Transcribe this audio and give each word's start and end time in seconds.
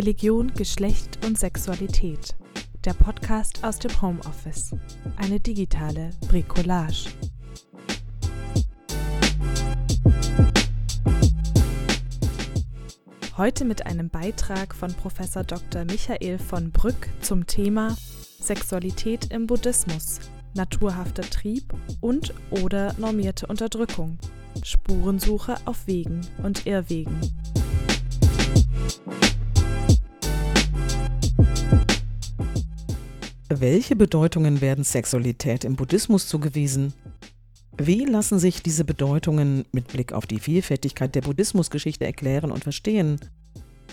Religion, 0.00 0.50
Geschlecht 0.54 1.18
und 1.26 1.38
Sexualität. 1.38 2.34
Der 2.86 2.94
Podcast 2.94 3.62
aus 3.62 3.78
dem 3.78 4.00
Homeoffice. 4.00 4.74
Eine 5.18 5.40
digitale 5.40 6.08
Bricolage. 6.26 7.10
Heute 13.36 13.66
mit 13.66 13.84
einem 13.84 14.08
Beitrag 14.08 14.74
von 14.74 14.90
Prof. 14.94 15.12
Dr. 15.46 15.84
Michael 15.84 16.38
von 16.38 16.70
Brück 16.72 17.10
zum 17.20 17.46
Thema 17.46 17.94
Sexualität 18.40 19.30
im 19.30 19.46
Buddhismus, 19.46 20.20
naturhafter 20.54 21.24
Trieb 21.24 21.74
und 22.00 22.32
oder 22.48 22.94
normierte 22.96 23.46
Unterdrückung, 23.48 24.16
Spurensuche 24.64 25.56
auf 25.66 25.86
Wegen 25.86 26.22
und 26.42 26.64
Irrwegen. 26.64 27.20
Welche 33.52 33.96
Bedeutungen 33.96 34.60
werden 34.60 34.84
Sexualität 34.84 35.64
im 35.64 35.74
Buddhismus 35.74 36.28
zugewiesen? 36.28 36.94
Wie 37.76 38.04
lassen 38.04 38.38
sich 38.38 38.62
diese 38.62 38.84
Bedeutungen 38.84 39.64
mit 39.72 39.88
Blick 39.88 40.12
auf 40.12 40.24
die 40.24 40.38
Vielfältigkeit 40.38 41.16
der 41.16 41.22
Buddhismusgeschichte 41.22 42.04
erklären 42.04 42.52
und 42.52 42.62
verstehen? 42.62 43.18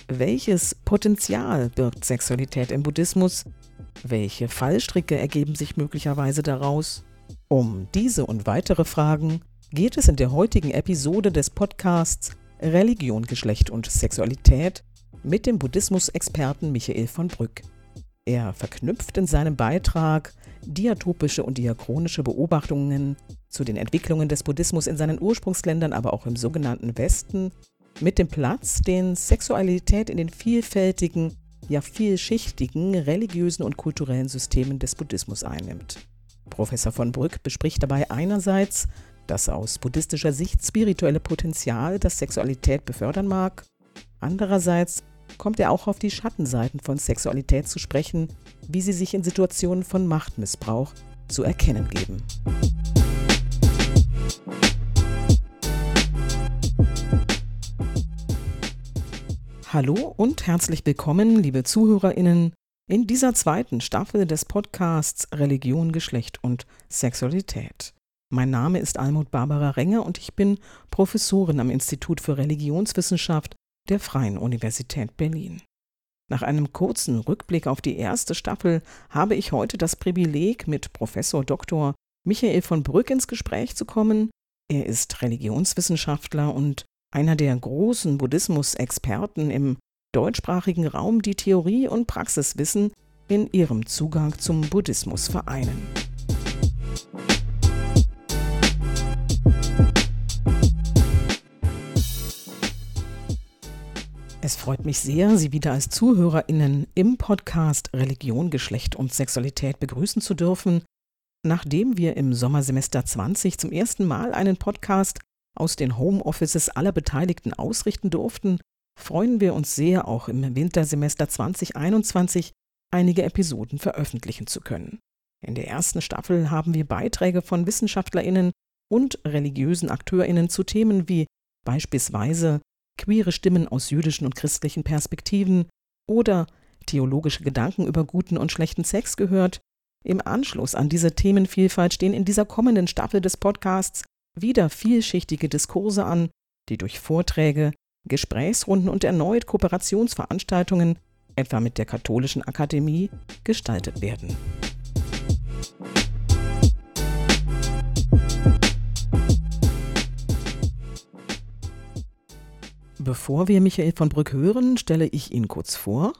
Welches 0.07 0.75
Potenzial 0.75 1.69
birgt 1.69 2.05
Sexualität 2.05 2.69
im 2.69 2.83
Buddhismus? 2.83 3.45
Welche 4.03 4.47
Fallstricke 4.47 5.17
ergeben 5.17 5.55
sich 5.55 5.75
möglicherweise 5.75 6.43
daraus? 6.43 7.03
Um 7.47 7.87
diese 7.95 8.27
und 8.27 8.45
weitere 8.45 8.85
Fragen 8.85 9.41
geht 9.71 9.97
es 9.97 10.07
in 10.07 10.17
der 10.17 10.31
heutigen 10.31 10.69
Episode 10.69 11.31
des 11.31 11.49
Podcasts 11.49 12.29
Religion, 12.61 13.23
Geschlecht 13.23 13.71
und 13.71 13.89
Sexualität 13.89 14.83
mit 15.23 15.47
dem 15.47 15.57
Buddhismus-Experten 15.57 16.71
Michael 16.71 17.07
von 17.07 17.27
Brück. 17.27 17.63
Er 18.27 18.51
verknüpft 18.51 19.17
in 19.17 19.25
seinem 19.25 19.55
Beitrag 19.55 20.33
diatopische 20.65 21.43
und 21.43 21.57
diachronische 21.57 22.23
Beobachtungen 22.23 23.15
zu 23.47 23.63
den 23.63 23.77
Entwicklungen 23.77 24.27
des 24.27 24.43
Buddhismus 24.43 24.85
in 24.85 24.97
seinen 24.97 25.21
Ursprungsländern, 25.21 25.93
aber 25.93 26.11
auch 26.11 26.25
im 26.25 26.35
sogenannten 26.35 26.97
Westen, 26.97 27.51
mit 28.01 28.19
dem 28.19 28.27
Platz, 28.27 28.81
den 28.81 29.15
Sexualität 29.15 30.09
in 30.09 30.17
den 30.17 30.27
vielfältigen, 30.27 31.37
ja 31.69 31.79
vielschichtigen 31.79 32.95
religiösen 32.95 33.63
und 33.63 33.77
kulturellen 33.77 34.27
Systemen 34.27 34.77
des 34.77 34.95
Buddhismus 34.95 35.45
einnimmt. 35.45 36.05
Professor 36.49 36.91
von 36.91 37.13
Brück 37.13 37.41
bespricht 37.43 37.81
dabei 37.81 38.11
einerseits 38.11 38.89
das 39.27 39.47
aus 39.47 39.79
buddhistischer 39.79 40.33
Sicht 40.33 40.65
spirituelle 40.65 41.21
Potenzial, 41.21 41.97
das 41.97 42.19
Sexualität 42.19 42.83
befördern 42.83 43.27
mag, 43.27 43.63
andererseits 44.19 45.05
kommt 45.37 45.59
er 45.59 45.71
auch 45.71 45.87
auf 45.87 45.99
die 45.99 46.11
Schattenseiten 46.11 46.79
von 46.79 46.97
Sexualität 46.97 47.67
zu 47.67 47.79
sprechen, 47.79 48.29
wie 48.67 48.81
sie 48.81 48.93
sich 48.93 49.13
in 49.13 49.23
Situationen 49.23 49.83
von 49.83 50.07
Machtmissbrauch 50.07 50.93
zu 51.27 51.43
erkennen 51.43 51.89
geben. 51.89 52.23
Hallo 59.73 60.13
und 60.15 60.47
herzlich 60.47 60.85
willkommen, 60.85 61.35
liebe 61.35 61.63
Zuhörerinnen, 61.63 62.53
in 62.89 63.05
dieser 63.05 63.33
zweiten 63.33 63.81
Staffel 63.81 64.25
des 64.25 64.45
Podcasts 64.45 65.27
Religion, 65.33 65.91
Geschlecht 65.91 66.41
und 66.41 66.65
Sexualität. 66.89 67.93
Mein 68.29 68.49
Name 68.49 68.79
ist 68.79 68.97
Almut 68.97 69.29
Barbara 69.29 69.71
Renger 69.71 70.05
und 70.05 70.17
ich 70.17 70.33
bin 70.35 70.57
Professorin 70.89 71.59
am 71.59 71.69
Institut 71.69 72.21
für 72.21 72.37
Religionswissenschaft 72.37 73.55
der 73.89 73.99
Freien 73.99 74.37
Universität 74.37 75.17
Berlin. 75.17 75.61
Nach 76.29 76.41
einem 76.41 76.73
kurzen 76.73 77.19
Rückblick 77.19 77.67
auf 77.67 77.81
die 77.81 77.97
erste 77.97 78.35
Staffel 78.35 78.81
habe 79.09 79.35
ich 79.35 79.51
heute 79.53 79.77
das 79.77 79.95
Privileg, 79.95 80.67
mit 80.67 80.91
Professor 80.91 81.43
Dr. 81.43 81.95
Michael 82.25 82.61
von 82.61 82.83
Brück 82.83 83.09
ins 83.09 83.27
Gespräch 83.27 83.75
zu 83.75 83.85
kommen. 83.85 84.29
Er 84.69 84.85
ist 84.85 85.21
Religionswissenschaftler 85.21 86.53
und 86.53 86.85
einer 87.13 87.37
der 87.37 87.55
großen 87.55 88.17
Buddhismus-Experten 88.17 89.49
im 89.49 89.77
deutschsprachigen 90.13 90.87
Raum, 90.87 91.21
die 91.21 91.35
Theorie 91.35 91.87
und 91.87 92.07
Praxiswissen 92.07 92.91
in 93.29 93.49
ihrem 93.51 93.85
Zugang 93.85 94.37
zum 94.37 94.61
Buddhismus 94.61 95.29
vereinen. 95.29 95.87
Es 104.47 104.55
freut 104.55 104.85
mich 104.85 104.99
sehr, 104.99 105.37
Sie 105.37 105.51
wieder 105.51 105.73
als 105.73 105.89
ZuhörerInnen 105.89 106.87
im 106.95 107.17
Podcast 107.17 107.89
Religion, 107.93 108.49
Geschlecht 108.49 108.95
und 108.95 109.13
Sexualität 109.13 109.81
begrüßen 109.81 110.21
zu 110.21 110.35
dürfen. 110.35 110.85
Nachdem 111.45 111.97
wir 111.97 112.15
im 112.15 112.33
Sommersemester 112.33 113.03
20 113.03 113.57
zum 113.57 113.73
ersten 113.73 114.05
Mal 114.05 114.31
einen 114.31 114.55
Podcast 114.55 115.19
aus 115.53 115.75
den 115.75 115.97
Homeoffices 115.97 116.69
aller 116.69 116.93
Beteiligten 116.93 117.51
ausrichten 117.51 118.09
durften, 118.09 118.61
freuen 118.97 119.41
wir 119.41 119.53
uns 119.53 119.75
sehr, 119.75 120.07
auch 120.07 120.29
im 120.29 120.55
Wintersemester 120.55 121.27
2021 121.27 122.53
einige 122.89 123.23
Episoden 123.23 123.79
veröffentlichen 123.79 124.47
zu 124.47 124.61
können. 124.61 124.99
In 125.45 125.55
der 125.55 125.67
ersten 125.67 126.01
Staffel 126.01 126.49
haben 126.49 126.73
wir 126.73 126.87
Beiträge 126.87 127.41
von 127.41 127.67
WissenschaftlerInnen 127.67 128.53
und 128.89 129.19
religiösen 129.25 129.89
AkteurInnen 129.89 130.47
zu 130.47 130.63
Themen 130.63 131.09
wie 131.09 131.25
beispielsweise 131.65 132.61
queere 132.97 133.31
Stimmen 133.31 133.67
aus 133.67 133.89
jüdischen 133.89 134.25
und 134.25 134.35
christlichen 134.35 134.83
Perspektiven 134.83 135.67
oder 136.07 136.47
theologische 136.85 137.43
Gedanken 137.43 137.85
über 137.85 138.03
guten 138.03 138.37
und 138.37 138.51
schlechten 138.51 138.83
Sex 138.83 139.17
gehört. 139.17 139.59
Im 140.03 140.25
Anschluss 140.25 140.75
an 140.75 140.89
diese 140.89 141.13
Themenvielfalt 141.13 141.93
stehen 141.93 142.13
in 142.13 142.25
dieser 142.25 142.45
kommenden 142.45 142.87
Staffel 142.87 143.21
des 143.21 143.37
Podcasts 143.37 144.03
wieder 144.39 144.69
vielschichtige 144.69 145.49
Diskurse 145.49 146.05
an, 146.05 146.29
die 146.69 146.77
durch 146.77 146.99
Vorträge, 146.99 147.73
Gesprächsrunden 148.07 148.89
und 148.89 149.03
erneut 149.03 149.47
Kooperationsveranstaltungen, 149.47 150.97
etwa 151.35 151.59
mit 151.59 151.77
der 151.77 151.85
Katholischen 151.85 152.41
Akademie, 152.43 153.09
gestaltet 153.43 154.01
werden. 154.01 154.35
Bevor 163.07 163.47
wir 163.47 163.61
Michael 163.61 163.93
von 163.95 164.09
Brück 164.09 164.33
hören, 164.33 164.75
stelle 164.75 165.07
ich 165.07 165.31
ihn 165.31 165.47
kurz 165.47 165.77
vor. 165.77 166.11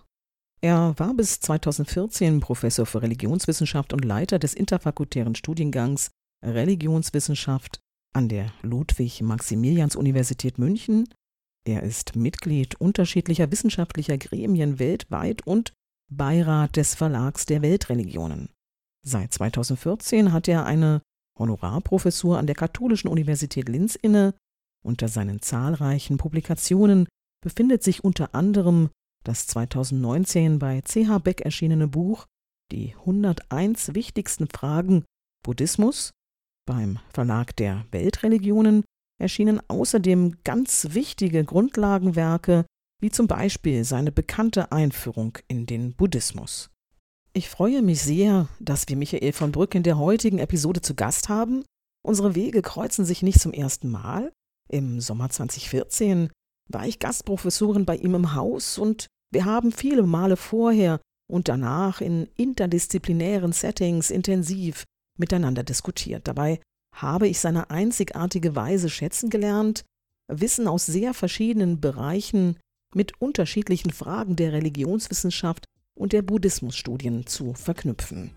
Er 0.61 0.97
war 0.97 1.13
bis 1.13 1.41
2014 1.41 2.39
Professor 2.39 2.85
für 2.85 3.01
Religionswissenschaft 3.01 3.91
und 3.91 4.05
Leiter 4.05 4.39
des 4.39 4.53
interfakultären 4.53 5.35
Studiengangs 5.35 6.11
Religionswissenschaft 6.41 7.81
an 8.15 8.29
der 8.29 8.53
Ludwig-Maximilians-Universität 8.61 10.59
München. 10.59 11.13
Er 11.67 11.83
ist 11.83 12.15
Mitglied 12.15 12.79
unterschiedlicher 12.79 13.51
wissenschaftlicher 13.51 14.17
Gremien 14.17 14.79
weltweit 14.79 15.45
und 15.45 15.73
Beirat 16.09 16.77
des 16.77 16.95
Verlags 16.95 17.45
der 17.45 17.61
Weltreligionen. 17.61 18.47
Seit 19.05 19.33
2014 19.33 20.31
hat 20.31 20.47
er 20.47 20.65
eine 20.65 21.01
Honorarprofessur 21.37 22.39
an 22.39 22.47
der 22.47 22.55
Katholischen 22.55 23.09
Universität 23.09 23.67
Linz 23.67 23.95
inne 23.95 24.35
unter 24.87 25.09
seinen 25.09 25.41
zahlreichen 25.41 26.17
Publikationen 26.17 27.07
befindet 27.43 27.83
sich 27.83 28.03
unter 28.03 28.33
anderem 28.33 28.89
das 29.23 29.45
2019 29.47 30.59
bei 30.59 30.81
CH 30.81 31.19
Beck 31.19 31.41
erschienene 31.41 31.87
Buch 31.87 32.25
Die 32.71 32.95
101 32.95 33.93
wichtigsten 33.93 34.47
Fragen 34.47 35.03
Buddhismus 35.43 36.11
beim 36.67 36.99
Verlag 37.09 37.55
der 37.55 37.85
Weltreligionen 37.91 38.83
erschienen 39.19 39.61
außerdem 39.67 40.37
ganz 40.43 40.89
wichtige 40.91 41.43
Grundlagenwerke, 41.43 42.65
wie 43.01 43.09
zum 43.09 43.27
Beispiel 43.27 43.83
seine 43.83 44.11
bekannte 44.11 44.71
Einführung 44.71 45.37
in 45.47 45.65
den 45.65 45.95
Buddhismus. 45.95 46.69
Ich 47.33 47.49
freue 47.49 47.81
mich 47.81 48.01
sehr, 48.01 48.47
dass 48.59 48.87
wir 48.87 48.97
Michael 48.97 49.31
von 49.31 49.51
Brück 49.51 49.75
in 49.75 49.83
der 49.83 49.97
heutigen 49.97 50.39
Episode 50.39 50.81
zu 50.81 50.95
Gast 50.95 51.29
haben. 51.29 51.63
Unsere 52.05 52.35
Wege 52.35 52.61
kreuzen 52.61 53.05
sich 53.05 53.23
nicht 53.23 53.39
zum 53.39 53.53
ersten 53.53 53.89
Mal. 53.89 54.31
Im 54.69 54.99
Sommer 54.99 55.29
2014 55.29 56.29
war 56.69 56.85
ich 56.85 56.99
Gastprofessorin 56.99 57.85
bei 57.85 57.95
ihm 57.95 58.15
im 58.15 58.35
Haus 58.35 58.77
und 58.77 59.07
wir 59.31 59.45
haben 59.45 59.71
viele 59.71 60.03
Male 60.03 60.37
vorher 60.37 60.99
und 61.29 61.47
danach 61.47 62.01
in 62.01 62.27
interdisziplinären 62.35 63.51
Settings 63.51 64.09
intensiv 64.09 64.83
miteinander 65.17 65.63
diskutiert. 65.63 66.27
Dabei 66.27 66.59
habe 66.95 67.27
ich 67.27 67.39
seine 67.39 67.69
einzigartige 67.69 68.55
Weise 68.55 68.89
schätzen 68.89 69.29
gelernt, 69.29 69.83
Wissen 70.29 70.67
aus 70.67 70.85
sehr 70.85 71.13
verschiedenen 71.13 71.79
Bereichen 71.79 72.57
mit 72.93 73.21
unterschiedlichen 73.21 73.91
Fragen 73.91 74.35
der 74.35 74.51
Religionswissenschaft 74.51 75.65
und 75.95 76.13
der 76.13 76.21
Buddhismusstudien 76.21 77.25
zu 77.25 77.53
verknüpfen. 77.53 78.31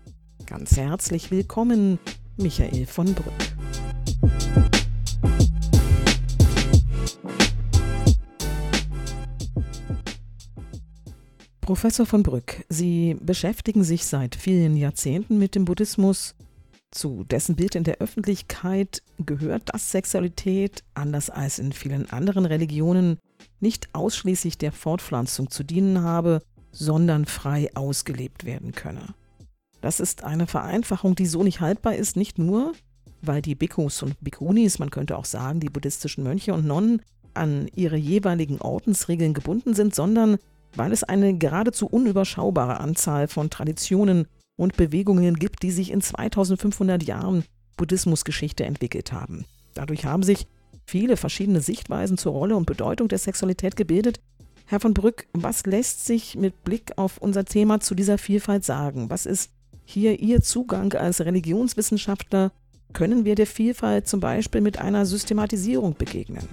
Ganz 0.45 0.77
herzlich 0.77 1.31
willkommen, 1.31 1.99
Michael 2.37 2.85
von 2.85 3.13
Brück. 3.13 4.70
Professor 11.61 12.07
von 12.07 12.23
Brück, 12.23 12.65
Sie 12.69 13.15
beschäftigen 13.21 13.83
sich 13.83 14.05
seit 14.05 14.35
vielen 14.35 14.75
Jahrzehnten 14.75 15.37
mit 15.37 15.53
dem 15.53 15.65
Buddhismus. 15.65 16.35
Zu 16.89 17.23
dessen 17.23 17.55
Bild 17.55 17.75
in 17.75 17.83
der 17.83 17.99
Öffentlichkeit 17.99 19.03
gehört, 19.19 19.69
dass 19.71 19.91
Sexualität, 19.91 20.83
anders 20.95 21.29
als 21.29 21.59
in 21.59 21.71
vielen 21.71 22.09
anderen 22.09 22.45
Religionen, 22.45 23.19
nicht 23.59 23.93
ausschließlich 23.93 24.57
der 24.57 24.71
Fortpflanzung 24.71 25.51
zu 25.51 25.63
dienen 25.63 26.01
habe, 26.01 26.41
sondern 26.71 27.25
frei 27.25 27.69
ausgelebt 27.75 28.43
werden 28.43 28.71
könne. 28.73 29.13
Das 29.81 29.99
ist 29.99 30.23
eine 30.23 30.47
Vereinfachung, 30.47 31.15
die 31.15 31.27
so 31.27 31.43
nicht 31.43 31.61
haltbar 31.61 31.95
ist, 31.95 32.17
nicht 32.17 32.39
nur, 32.39 32.73
weil 33.21 33.41
die 33.41 33.55
Bhikkhus 33.55 34.01
und 34.03 34.19
Bhikkhunis, 34.19 34.79
man 34.79 34.89
könnte 34.89 35.15
auch 35.15 35.25
sagen, 35.25 35.59
die 35.59 35.69
buddhistischen 35.69 36.23
Mönche 36.23 36.53
und 36.53 36.65
Nonnen, 36.65 37.03
an 37.33 37.69
ihre 37.75 37.95
jeweiligen 37.97 38.59
Ordensregeln 38.59 39.33
gebunden 39.33 39.73
sind, 39.73 39.95
sondern 39.95 40.37
weil 40.75 40.91
es 40.91 41.03
eine 41.03 41.37
geradezu 41.37 41.87
unüberschaubare 41.87 42.79
Anzahl 42.79 43.27
von 43.27 43.49
Traditionen 43.49 44.27
und 44.57 44.77
Bewegungen 44.77 45.35
gibt, 45.35 45.63
die 45.63 45.71
sich 45.71 45.91
in 45.91 46.01
2500 46.01 47.03
Jahren 47.03 47.43
Buddhismusgeschichte 47.77 48.63
entwickelt 48.63 49.11
haben. 49.11 49.45
Dadurch 49.73 50.05
haben 50.05 50.23
sich 50.23 50.47
viele 50.85 51.17
verschiedene 51.17 51.61
Sichtweisen 51.61 52.17
zur 52.17 52.33
Rolle 52.33 52.55
und 52.55 52.65
Bedeutung 52.65 53.07
der 53.07 53.17
Sexualität 53.17 53.75
gebildet. 53.75 54.19
Herr 54.65 54.79
von 54.79 54.93
Brück, 54.93 55.27
was 55.33 55.65
lässt 55.65 56.05
sich 56.05 56.35
mit 56.35 56.63
Blick 56.63 56.97
auf 56.97 57.17
unser 57.17 57.45
Thema 57.45 57.79
zu 57.79 57.95
dieser 57.95 58.17
Vielfalt 58.17 58.63
sagen? 58.63 59.09
Was 59.09 59.25
ist 59.25 59.51
hier 59.83 60.19
Ihr 60.19 60.41
Zugang 60.41 60.93
als 60.93 61.21
Religionswissenschaftler? 61.21 62.51
Können 62.93 63.25
wir 63.25 63.35
der 63.35 63.47
Vielfalt 63.47 64.07
zum 64.07 64.19
Beispiel 64.19 64.61
mit 64.61 64.79
einer 64.79 65.05
Systematisierung 65.05 65.95
begegnen? 65.95 66.47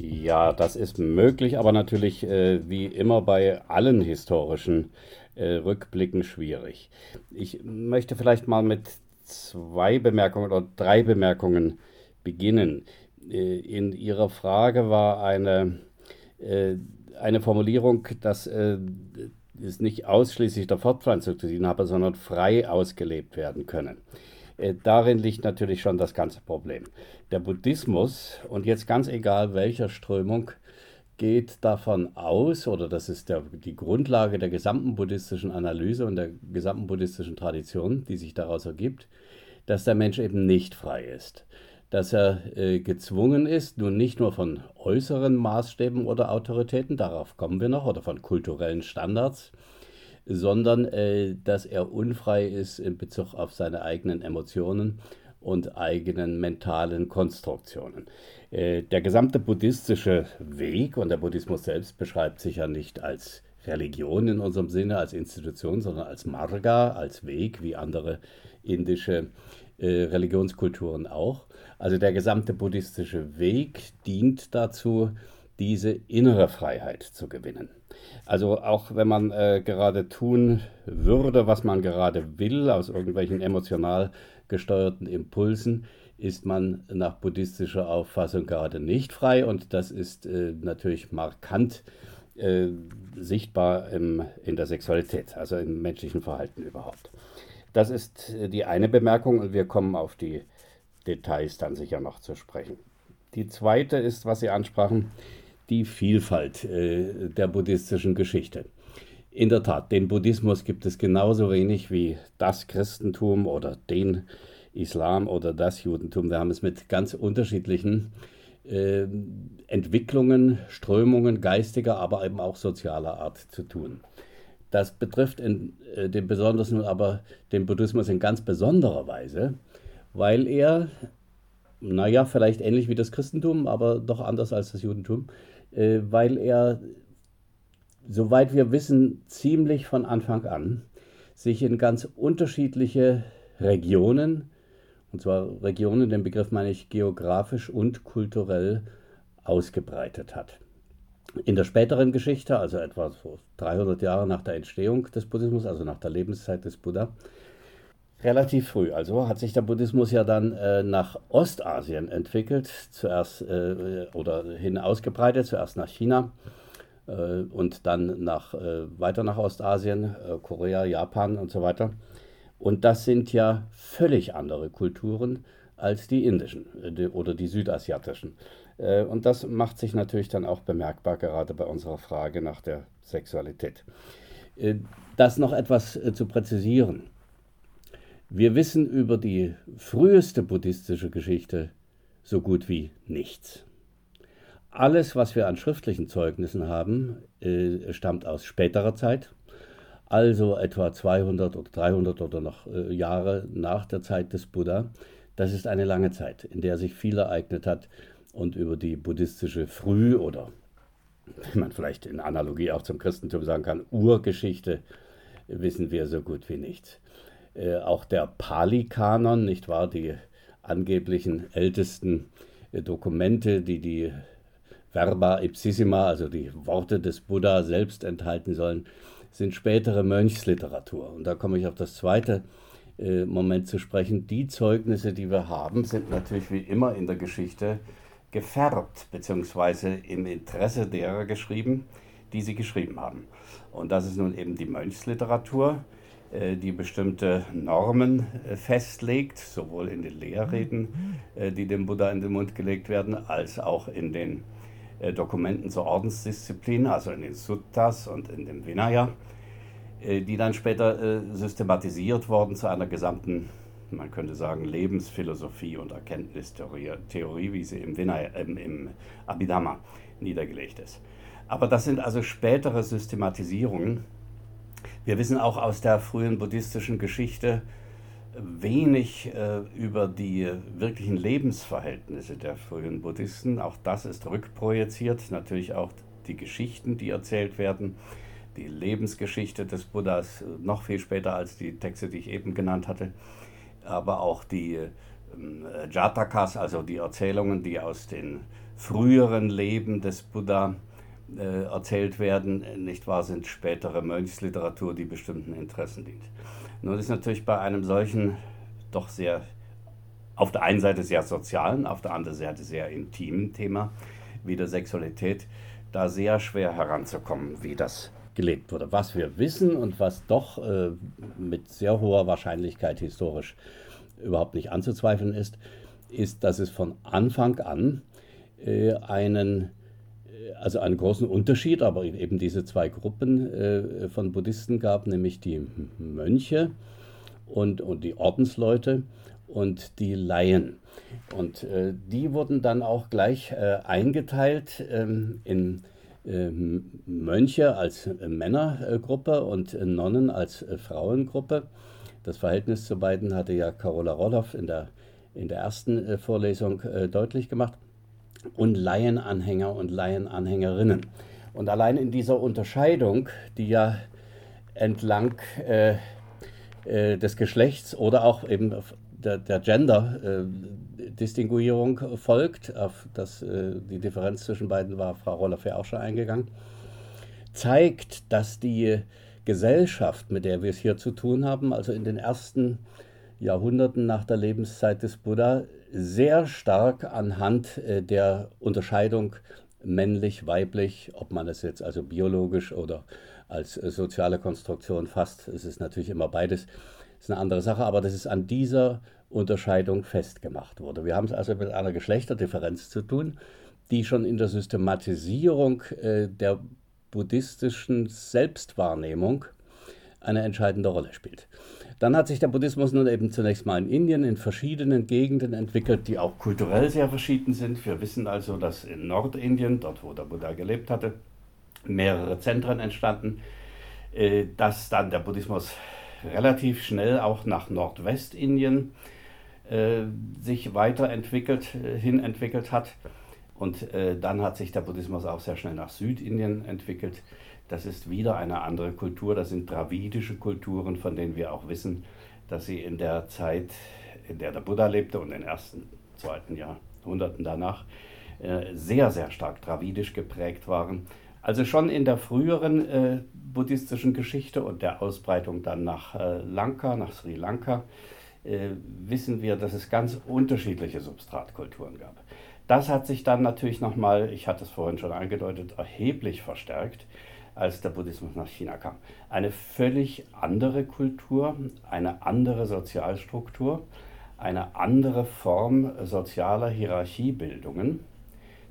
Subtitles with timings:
[0.00, 4.90] Ja, das ist möglich, aber natürlich äh, wie immer bei allen historischen
[5.34, 6.90] äh, Rückblicken schwierig.
[7.30, 8.88] Ich möchte vielleicht mal mit
[9.24, 11.78] zwei Bemerkungen oder drei Bemerkungen
[12.24, 12.86] beginnen.
[13.30, 15.80] Äh, in Ihrer Frage war eine,
[16.38, 16.76] äh,
[17.20, 18.78] eine Formulierung, dass äh,
[19.62, 23.98] es nicht ausschließlich der Fortpflanzung zu dienen habe, sondern frei ausgelebt werden können.
[24.58, 26.84] Äh, darin liegt natürlich schon das ganze Problem.
[27.32, 30.52] Der Buddhismus, und jetzt ganz egal welcher Strömung,
[31.16, 36.30] geht davon aus, oder das ist der, die Grundlage der gesamten buddhistischen Analyse und der
[36.52, 39.08] gesamten buddhistischen Tradition, die sich daraus ergibt,
[39.66, 41.46] dass der Mensch eben nicht frei ist.
[41.90, 47.60] Dass er äh, gezwungen ist, nun nicht nur von äußeren Maßstäben oder Autoritäten, darauf kommen
[47.60, 49.50] wir noch, oder von kulturellen Standards,
[50.26, 55.00] sondern äh, dass er unfrei ist in Bezug auf seine eigenen Emotionen
[55.46, 58.06] und eigenen mentalen Konstruktionen.
[58.50, 64.26] Äh, der gesamte buddhistische Weg und der Buddhismus selbst beschreibt sich ja nicht als Religion
[64.26, 68.18] in unserem Sinne, als Institution, sondern als Marga, als Weg, wie andere
[68.64, 69.28] indische
[69.78, 71.46] äh, Religionskulturen auch.
[71.78, 75.10] Also der gesamte buddhistische Weg dient dazu,
[75.60, 77.68] diese innere Freiheit zu gewinnen.
[78.24, 84.10] Also auch wenn man äh, gerade tun würde, was man gerade will, aus irgendwelchen emotional
[84.48, 85.86] gesteuerten Impulsen,
[86.18, 91.82] ist man nach buddhistischer Auffassung gerade nicht frei und das ist äh, natürlich markant
[92.36, 92.68] äh,
[93.16, 97.10] sichtbar im, in der Sexualität, also im menschlichen Verhalten überhaupt.
[97.72, 100.42] Das ist äh, die eine Bemerkung und wir kommen auf die
[101.06, 102.78] Details dann sicher noch zu sprechen.
[103.34, 105.10] Die zweite ist, was Sie ansprachen,
[105.68, 108.64] die Vielfalt äh, der buddhistischen Geschichte.
[109.36, 114.22] In der Tat, den Buddhismus gibt es genauso wenig wie das Christentum oder den
[114.72, 116.30] Islam oder das Judentum.
[116.30, 118.14] Wir haben es mit ganz unterschiedlichen
[118.64, 119.06] äh,
[119.66, 124.00] Entwicklungen, Strömungen geistiger, aber eben auch sozialer Art zu tun.
[124.70, 127.20] Das betrifft in, äh, den besonders nun aber
[127.52, 129.52] den Buddhismus in ganz besonderer Weise,
[130.14, 130.88] weil er,
[131.80, 135.26] naja, vielleicht ähnlich wie das Christentum, aber doch anders als das Judentum,
[135.72, 136.80] äh, weil er,
[138.08, 140.82] soweit wir wissen, ziemlich von Anfang an
[141.34, 143.24] sich in ganz unterschiedliche
[143.60, 144.50] Regionen,
[145.12, 148.82] und zwar Regionen, den Begriff meine ich geografisch und kulturell
[149.44, 150.58] ausgebreitet hat.
[151.44, 155.84] In der späteren Geschichte, also etwa so 300 Jahre nach der Entstehung des Buddhismus, also
[155.84, 157.08] nach der Lebenszeit des Buddha,
[158.22, 158.92] relativ früh.
[158.92, 164.78] Also hat sich der Buddhismus ja dann äh, nach Ostasien entwickelt, zuerst äh, oder hin
[164.78, 166.32] ausgebreitet, zuerst nach China
[167.12, 171.92] und dann nach, äh, weiter nach Ostasien, äh, Korea, Japan und so weiter.
[172.58, 175.44] Und das sind ja völlig andere Kulturen
[175.76, 178.34] als die indischen äh, oder die südasiatischen.
[179.08, 183.86] und das macht sich natürlich dann auch bemerkbar, gerade bei unserer Frage nach der Sexualität.
[185.16, 187.04] das noch etwas zu präzisieren.
[188.28, 191.70] Wir wissen über die früheste buddhistische Geschichte
[192.22, 193.64] so gut wie nichts.
[194.78, 199.30] Alles, was wir an schriftlichen Zeugnissen haben, äh, stammt aus späterer Zeit,
[200.04, 204.90] also etwa 200 oder 300 oder noch äh, Jahre nach der Zeit des Buddha.
[205.34, 207.88] Das ist eine lange Zeit, in der sich viel ereignet hat
[208.34, 210.52] und über die buddhistische Früh- oder,
[211.54, 214.80] wie man vielleicht in Analogie auch zum Christentum sagen kann, Urgeschichte
[215.48, 217.00] wissen wir so gut wie nichts.
[217.54, 220.16] Äh, auch der Pali-Kanon, nicht wahr, die
[220.60, 222.26] angeblichen ältesten
[222.72, 224.12] Dokumente, die die
[224.96, 228.86] Verba ipsissima, also die Worte des Buddha selbst enthalten sollen,
[229.30, 231.12] sind spätere Mönchsliteratur.
[231.12, 232.44] Und da komme ich auf das zweite
[232.98, 234.26] äh, Moment zu sprechen.
[234.26, 237.78] Die Zeugnisse, die wir haben, sind natürlich wie immer in der Geschichte
[238.30, 239.98] gefärbt bzw.
[240.08, 241.84] im Interesse derer geschrieben,
[242.32, 243.26] die sie geschrieben haben.
[243.72, 245.84] Und das ist nun eben die Mönchsliteratur,
[246.32, 252.22] äh, die bestimmte Normen äh, festlegt, sowohl in den Lehrreden, äh, die dem Buddha in
[252.22, 254.42] den Mund gelegt werden, als auch in den
[255.14, 259.10] Dokumenten zur Ordensdisziplin, also in den Suttas und in dem Vinaya,
[260.02, 263.50] die dann später systematisiert wurden zu einer gesamten,
[263.90, 268.90] man könnte sagen, Lebensphilosophie und Erkenntnistheorie, Theorie, wie sie im, Vinaya, im, im
[269.26, 269.78] Abhidhamma
[270.20, 271.00] niedergelegt ist.
[271.48, 274.04] Aber das sind also spätere Systematisierungen.
[275.04, 277.62] Wir wissen auch aus der frühen buddhistischen Geschichte
[278.38, 283.58] wenig äh, über die wirklichen Lebensverhältnisse der frühen Buddhisten.
[283.60, 285.30] Auch das ist rückprojiziert.
[285.30, 285.92] Natürlich auch
[286.26, 287.96] die Geschichten, die erzählt werden.
[288.56, 293.12] Die Lebensgeschichte des Buddhas noch viel später als die Texte, die ich eben genannt hatte.
[293.84, 294.88] Aber auch die äh,
[295.90, 298.40] Jatakas, also die Erzählungen, die aus den
[298.76, 300.76] früheren Leben des Buddha
[301.36, 306.22] äh, erzählt werden, nicht wahr, sind spätere Mönchsliteratur, die bestimmten Interessen dient.
[306.86, 308.36] Nun ist natürlich bei einem solchen
[308.92, 309.42] doch sehr,
[310.36, 313.90] auf der einen Seite sehr sozialen, auf der anderen Seite sehr intimen Thema
[314.44, 315.48] wie der Sexualität
[315.90, 318.92] da sehr schwer heranzukommen, wie das gelebt wurde.
[318.92, 320.92] Was wir wissen und was doch äh,
[321.36, 323.56] mit sehr hoher Wahrscheinlichkeit historisch
[324.22, 325.58] überhaupt nicht anzuzweifeln ist,
[326.08, 328.02] ist, dass es von Anfang an
[328.64, 329.70] äh, einen
[330.60, 335.66] also einen großen Unterschied, aber eben diese zwei Gruppen äh, von Buddhisten gab, nämlich die
[335.98, 336.70] Mönche
[337.46, 339.02] und, und die Ordensleute
[339.46, 340.76] und die Laien.
[341.36, 345.82] Und äh, die wurden dann auch gleich äh, eingeteilt ähm, in
[346.24, 351.64] ähm, Mönche als Männergruppe und Nonnen als Frauengruppe.
[352.24, 354.88] Das Verhältnis zu beiden hatte ja Carola Roloff in der,
[355.34, 357.74] in der ersten äh, Vorlesung äh, deutlich gemacht
[358.56, 361.06] und Laienanhänger und Laienanhängerinnen.
[361.52, 363.96] Und allein in dieser Unterscheidung, die ja
[364.74, 365.36] entlang
[365.66, 365.94] äh,
[366.84, 368.74] äh, des Geschlechts oder auch eben
[369.10, 375.64] der, der Gender-Distinguierung äh, folgt, auf das, äh, die Differenz zwischen beiden war Frau Rolloff
[375.64, 376.46] ja auch schon eingegangen,
[377.52, 379.00] zeigt, dass die
[379.44, 382.78] Gesellschaft, mit der wir es hier zu tun haben, also in den ersten
[383.40, 385.64] Jahrhunderten nach der Lebenszeit des Buddha,
[385.96, 389.36] sehr stark anhand äh, der Unterscheidung
[389.82, 393.04] männlich, weiblich, ob man es jetzt also biologisch oder
[393.48, 396.66] als äh, soziale Konstruktion fasst, es ist natürlich immer beides,
[397.18, 399.00] ist eine andere Sache, aber das ist an dieser
[399.30, 401.04] Unterscheidung festgemacht wurde.
[401.04, 403.38] Wir haben es also mit einer Geschlechterdifferenz zu tun,
[403.90, 406.60] die schon in der Systematisierung äh, der
[407.10, 409.46] buddhistischen Selbstwahrnehmung
[410.26, 411.48] eine entscheidende Rolle spielt.
[411.98, 416.08] Dann hat sich der Buddhismus nun eben zunächst mal in Indien in verschiedenen Gegenden entwickelt,
[416.08, 417.84] die auch kulturell sehr verschieden sind.
[417.86, 421.14] Wir wissen also, dass in Nordindien, dort wo der Buddha gelebt hatte,
[421.84, 423.40] mehrere Zentren entstanden,
[424.12, 425.72] äh, dass dann der Buddhismus
[426.24, 428.92] relativ schnell auch nach Nordwestindien
[429.70, 430.04] äh,
[430.40, 432.94] sich weiterentwickelt, äh, hin entwickelt hat.
[433.58, 433.86] Und
[434.20, 437.22] dann hat sich der Buddhismus auch sehr schnell nach Südindien entwickelt.
[437.68, 439.34] Das ist wieder eine andere Kultur.
[439.34, 442.04] Das sind dravidische Kulturen, von denen wir auch wissen,
[442.48, 443.70] dass sie in der Zeit,
[444.28, 447.84] in der der Buddha lebte und in den ersten, zweiten Jahrhunderten danach,
[448.38, 451.06] äh, sehr, sehr stark dravidisch geprägt waren.
[451.42, 456.96] Also schon in der früheren äh, buddhistischen Geschichte und der Ausbreitung dann nach äh, Lanka,
[456.96, 457.84] nach Sri Lanka,
[458.44, 458.70] äh,
[459.04, 462.16] wissen wir, dass es ganz unterschiedliche Substratkulturen gab.
[462.68, 467.06] Das hat sich dann natürlich nochmal, ich hatte es vorhin schon angedeutet, erheblich verstärkt
[467.56, 468.96] als der Buddhismus nach China kam.
[469.28, 471.56] Eine völlig andere Kultur,
[471.90, 473.82] eine andere Sozialstruktur,
[474.38, 478.00] eine andere Form sozialer Hierarchiebildungen.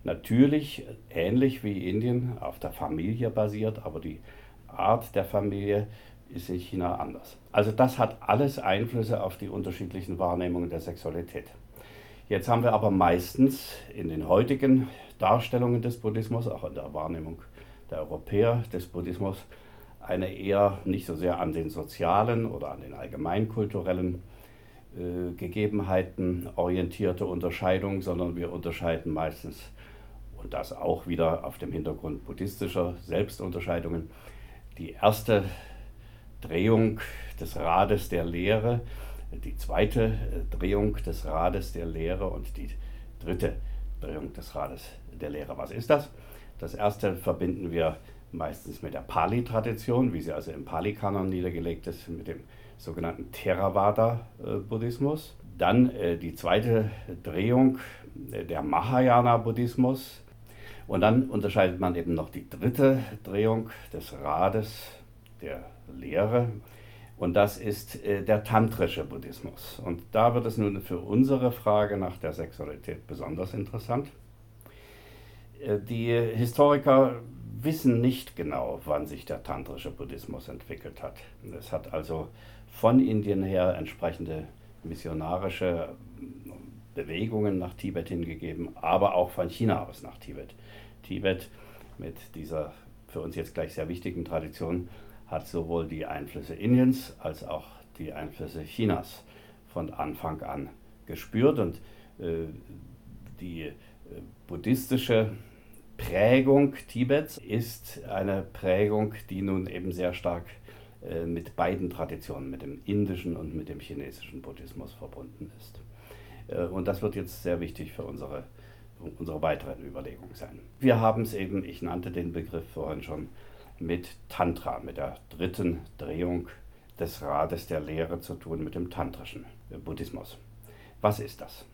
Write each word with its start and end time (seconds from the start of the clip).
Natürlich 0.03 0.85
ähnlich 1.09 1.63
wie 1.63 1.89
Indien 1.89 2.37
auf 2.39 2.59
der 2.59 2.71
Familie 2.71 3.31
basiert, 3.31 3.83
aber 3.83 3.99
die 3.99 4.19
Art 4.67 5.15
der 5.15 5.25
Familie 5.25 5.87
ist 6.29 6.49
in 6.49 6.59
China 6.59 6.95
anders. 6.95 7.37
Also 7.51 7.71
das 7.71 7.97
hat 7.97 8.17
alles 8.21 8.59
Einflüsse 8.59 9.23
auf 9.23 9.37
die 9.37 9.49
unterschiedlichen 9.49 10.19
Wahrnehmungen 10.19 10.69
der 10.69 10.79
Sexualität. 10.79 11.45
Jetzt 12.29 12.47
haben 12.47 12.63
wir 12.63 12.73
aber 12.73 12.91
meistens 12.91 13.73
in 13.95 14.09
den 14.09 14.27
heutigen 14.27 14.89
Darstellungen 15.17 15.81
des 15.81 15.97
Buddhismus, 15.99 16.47
auch 16.47 16.63
in 16.65 16.75
der 16.75 16.93
Wahrnehmung 16.93 17.39
der 17.89 17.99
Europäer 17.99 18.63
des 18.71 18.85
Buddhismus 18.87 19.43
eine 19.99 20.33
eher 20.33 20.79
nicht 20.85 21.05
so 21.05 21.15
sehr 21.15 21.39
an 21.39 21.53
den 21.53 21.69
sozialen 21.69 22.45
oder 22.45 22.71
an 22.71 22.81
den 22.81 22.93
allgemeinkulturellen 22.93 24.21
äh, 24.95 25.33
Gegebenheiten 25.35 26.47
orientierte 26.55 27.25
Unterscheidung, 27.25 28.01
sondern 28.01 28.35
wir 28.35 28.51
unterscheiden 28.51 29.11
meistens, 29.13 29.71
und 30.37 30.53
das 30.53 30.73
auch 30.73 31.07
wieder 31.07 31.43
auf 31.43 31.57
dem 31.57 31.71
Hintergrund 31.71 32.25
buddhistischer 32.25 32.95
Selbstunterscheidungen, 33.03 34.09
die 34.77 34.91
erste 34.91 35.45
Drehung 36.41 36.99
des 37.39 37.55
Rades 37.55 38.09
der 38.09 38.25
Lehre, 38.25 38.81
die 39.31 39.55
zweite 39.55 40.03
äh, 40.03 40.55
Drehung 40.55 40.95
des 40.97 41.25
Rades 41.25 41.73
der 41.73 41.85
Lehre 41.85 42.29
und 42.29 42.55
die 42.57 42.69
dritte 43.19 43.55
Drehung 43.99 44.33
des 44.33 44.53
Rades 44.55 44.83
der 45.11 45.29
Lehre. 45.29 45.57
Was 45.57 45.71
ist 45.71 45.89
das? 45.89 46.11
Das 46.59 46.74
erste 46.74 47.15
verbinden 47.15 47.71
wir 47.71 47.97
meistens 48.31 48.81
mit 48.81 48.93
der 48.93 49.01
Pali-Tradition, 49.01 50.13
wie 50.13 50.21
sie 50.21 50.33
also 50.33 50.51
im 50.51 50.65
Pali-Kanon 50.65 51.29
niedergelegt 51.29 51.88
ist, 51.88 52.09
mit 52.09 52.27
dem 52.27 52.41
sogenannten 52.77 53.31
Theravada-Buddhismus. 53.31 55.35
Dann 55.57 55.89
äh, 55.91 56.17
die 56.17 56.35
zweite 56.35 56.91
Drehung, 57.24 57.79
äh, 58.31 58.43
der 58.43 58.62
Mahayana-Buddhismus. 58.62 60.21
Und 60.88 61.01
dann 61.01 61.29
unterscheidet 61.29 61.79
man 61.79 61.95
eben 61.95 62.13
noch 62.13 62.29
die 62.29 62.50
dritte 62.50 63.00
Drehung 63.24 63.69
des 63.91 64.13
Rades 64.13 64.91
der 65.41 65.65
Lehre. 65.97 66.50
Und 67.17 67.33
das 67.33 67.57
ist 67.57 68.03
äh, 68.03 68.24
der 68.24 68.43
tantrische 68.43 69.05
Buddhismus. 69.05 69.81
Und 69.83 70.03
da 70.12 70.35
wird 70.35 70.45
es 70.45 70.57
nun 70.57 70.81
für 70.81 71.00
unsere 71.00 71.51
Frage 71.51 71.97
nach 71.97 72.17
der 72.17 72.33
Sexualität 72.33 73.07
besonders 73.07 73.53
interessant. 73.53 74.09
Äh, 75.62 75.79
die 75.79 76.12
Historiker 76.35 77.21
wissen 77.62 78.01
nicht 78.01 78.35
genau, 78.35 78.79
wann 78.85 79.07
sich 79.07 79.25
der 79.25 79.43
tantrische 79.43 79.91
Buddhismus 79.91 80.47
entwickelt 80.47 81.01
hat. 81.01 81.17
Es 81.57 81.71
hat 81.71 81.93
also 81.93 82.27
von 82.67 83.00
Indien 83.00 83.43
her 83.43 83.75
entsprechende 83.75 84.47
missionarische 84.83 85.89
Bewegungen 86.93 87.57
nach 87.57 87.74
Tibet 87.74 88.09
hingegeben, 88.09 88.69
aber 88.75 89.15
auch 89.15 89.31
von 89.31 89.50
China 89.50 89.88
aus 89.88 90.03
nach 90.03 90.17
Tibet. 90.17 90.53
Tibet 91.03 91.50
mit 91.97 92.17
dieser 92.35 92.74
für 93.07 93.21
uns 93.21 93.35
jetzt 93.35 93.53
gleich 93.53 93.74
sehr 93.74 93.88
wichtigen 93.88 94.25
Tradition 94.25 94.89
hat 95.27 95.47
sowohl 95.47 95.88
die 95.88 96.05
Einflüsse 96.05 96.53
Indiens 96.53 97.15
als 97.19 97.43
auch 97.43 97.65
die 97.97 98.12
Einflüsse 98.13 98.63
Chinas 98.63 99.24
von 99.67 99.93
Anfang 99.93 100.41
an 100.41 100.69
gespürt 101.05 101.59
und 101.59 101.81
äh, 102.19 102.47
die 103.39 103.62
äh, 103.62 103.74
buddhistische 104.47 105.31
Prägung 105.97 106.75
Tibets 106.87 107.37
ist 107.37 108.03
eine 108.05 108.43
Prägung, 108.43 109.13
die 109.29 109.41
nun 109.41 109.67
eben 109.67 109.91
sehr 109.91 110.13
stark 110.13 110.45
äh, 111.01 111.25
mit 111.25 111.55
beiden 111.55 111.89
Traditionen, 111.89 112.49
mit 112.49 112.61
dem 112.61 112.81
indischen 112.85 113.37
und 113.37 113.55
mit 113.55 113.69
dem 113.69 113.79
chinesischen 113.79 114.41
Buddhismus 114.41 114.93
verbunden 114.93 115.51
ist. 115.57 115.79
Äh, 116.47 116.65
und 116.65 116.87
das 116.87 117.01
wird 117.01 117.15
jetzt 117.15 117.43
sehr 117.43 117.59
wichtig 117.59 117.93
für 117.93 118.03
unsere, 118.03 118.43
unsere 119.17 119.41
weiteren 119.41 119.85
Überlegungen 119.85 120.33
sein. 120.33 120.59
Wir 120.79 120.99
haben 120.99 121.23
es 121.23 121.33
eben, 121.33 121.63
ich 121.63 121.81
nannte 121.81 122.11
den 122.11 122.33
Begriff 122.33 122.67
vorhin 122.73 123.01
schon, 123.01 123.29
mit 123.79 124.09
Tantra, 124.29 124.79
mit 124.79 124.97
der 124.97 125.17
dritten 125.29 125.81
Drehung 125.97 126.47
des 126.99 127.21
Rades 127.21 127.67
der 127.67 127.81
Lehre 127.81 128.21
zu 128.21 128.35
tun, 128.35 128.63
mit 128.63 128.75
dem 128.75 128.89
tantrischen 128.89 129.45
Buddhismus. 129.83 130.37
Was 131.01 131.19
ist 131.19 131.41
das? 131.41 131.65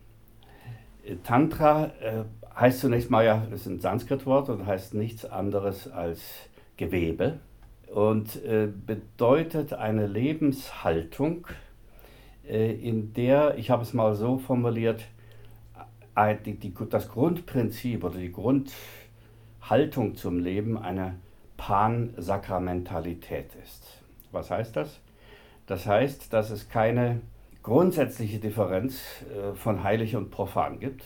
Tantra 1.23 1.91
äh, 2.01 2.23
heißt 2.55 2.79
zunächst 2.79 3.09
mal 3.09 3.25
ja, 3.25 3.45
das 3.49 3.61
ist 3.61 3.67
ein 3.67 3.79
Sanskrit-Wort 3.79 4.49
und 4.49 4.65
heißt 4.65 4.93
nichts 4.93 5.25
anderes 5.25 5.89
als 5.89 6.21
Gewebe 6.77 7.39
und 7.87 8.43
äh, 8.43 8.67
bedeutet 8.67 9.73
eine 9.73 10.07
Lebenshaltung, 10.07 11.47
äh, 12.47 12.71
in 12.71 13.13
der, 13.13 13.57
ich 13.57 13.69
habe 13.69 13.83
es 13.83 13.93
mal 13.93 14.15
so 14.15 14.37
formuliert, 14.37 15.03
äh, 16.15 16.35
die, 16.45 16.55
die, 16.55 16.73
das 16.89 17.09
Grundprinzip 17.09 18.03
oder 18.03 18.17
die 18.17 18.31
Grundhaltung 18.31 20.15
zum 20.15 20.39
Leben 20.39 20.77
eine 20.77 21.15
Pansakramentalität 21.57 23.55
ist. 23.63 24.01
Was 24.31 24.49
heißt 24.49 24.75
das? 24.75 24.99
Das 25.67 25.85
heißt, 25.85 26.33
dass 26.33 26.49
es 26.49 26.69
keine 26.69 27.21
grundsätzliche 27.63 28.39
Differenz 28.39 29.01
äh, 29.23 29.53
von 29.55 29.83
heilig 29.83 30.15
und 30.15 30.31
profan 30.31 30.79
gibt, 30.79 31.03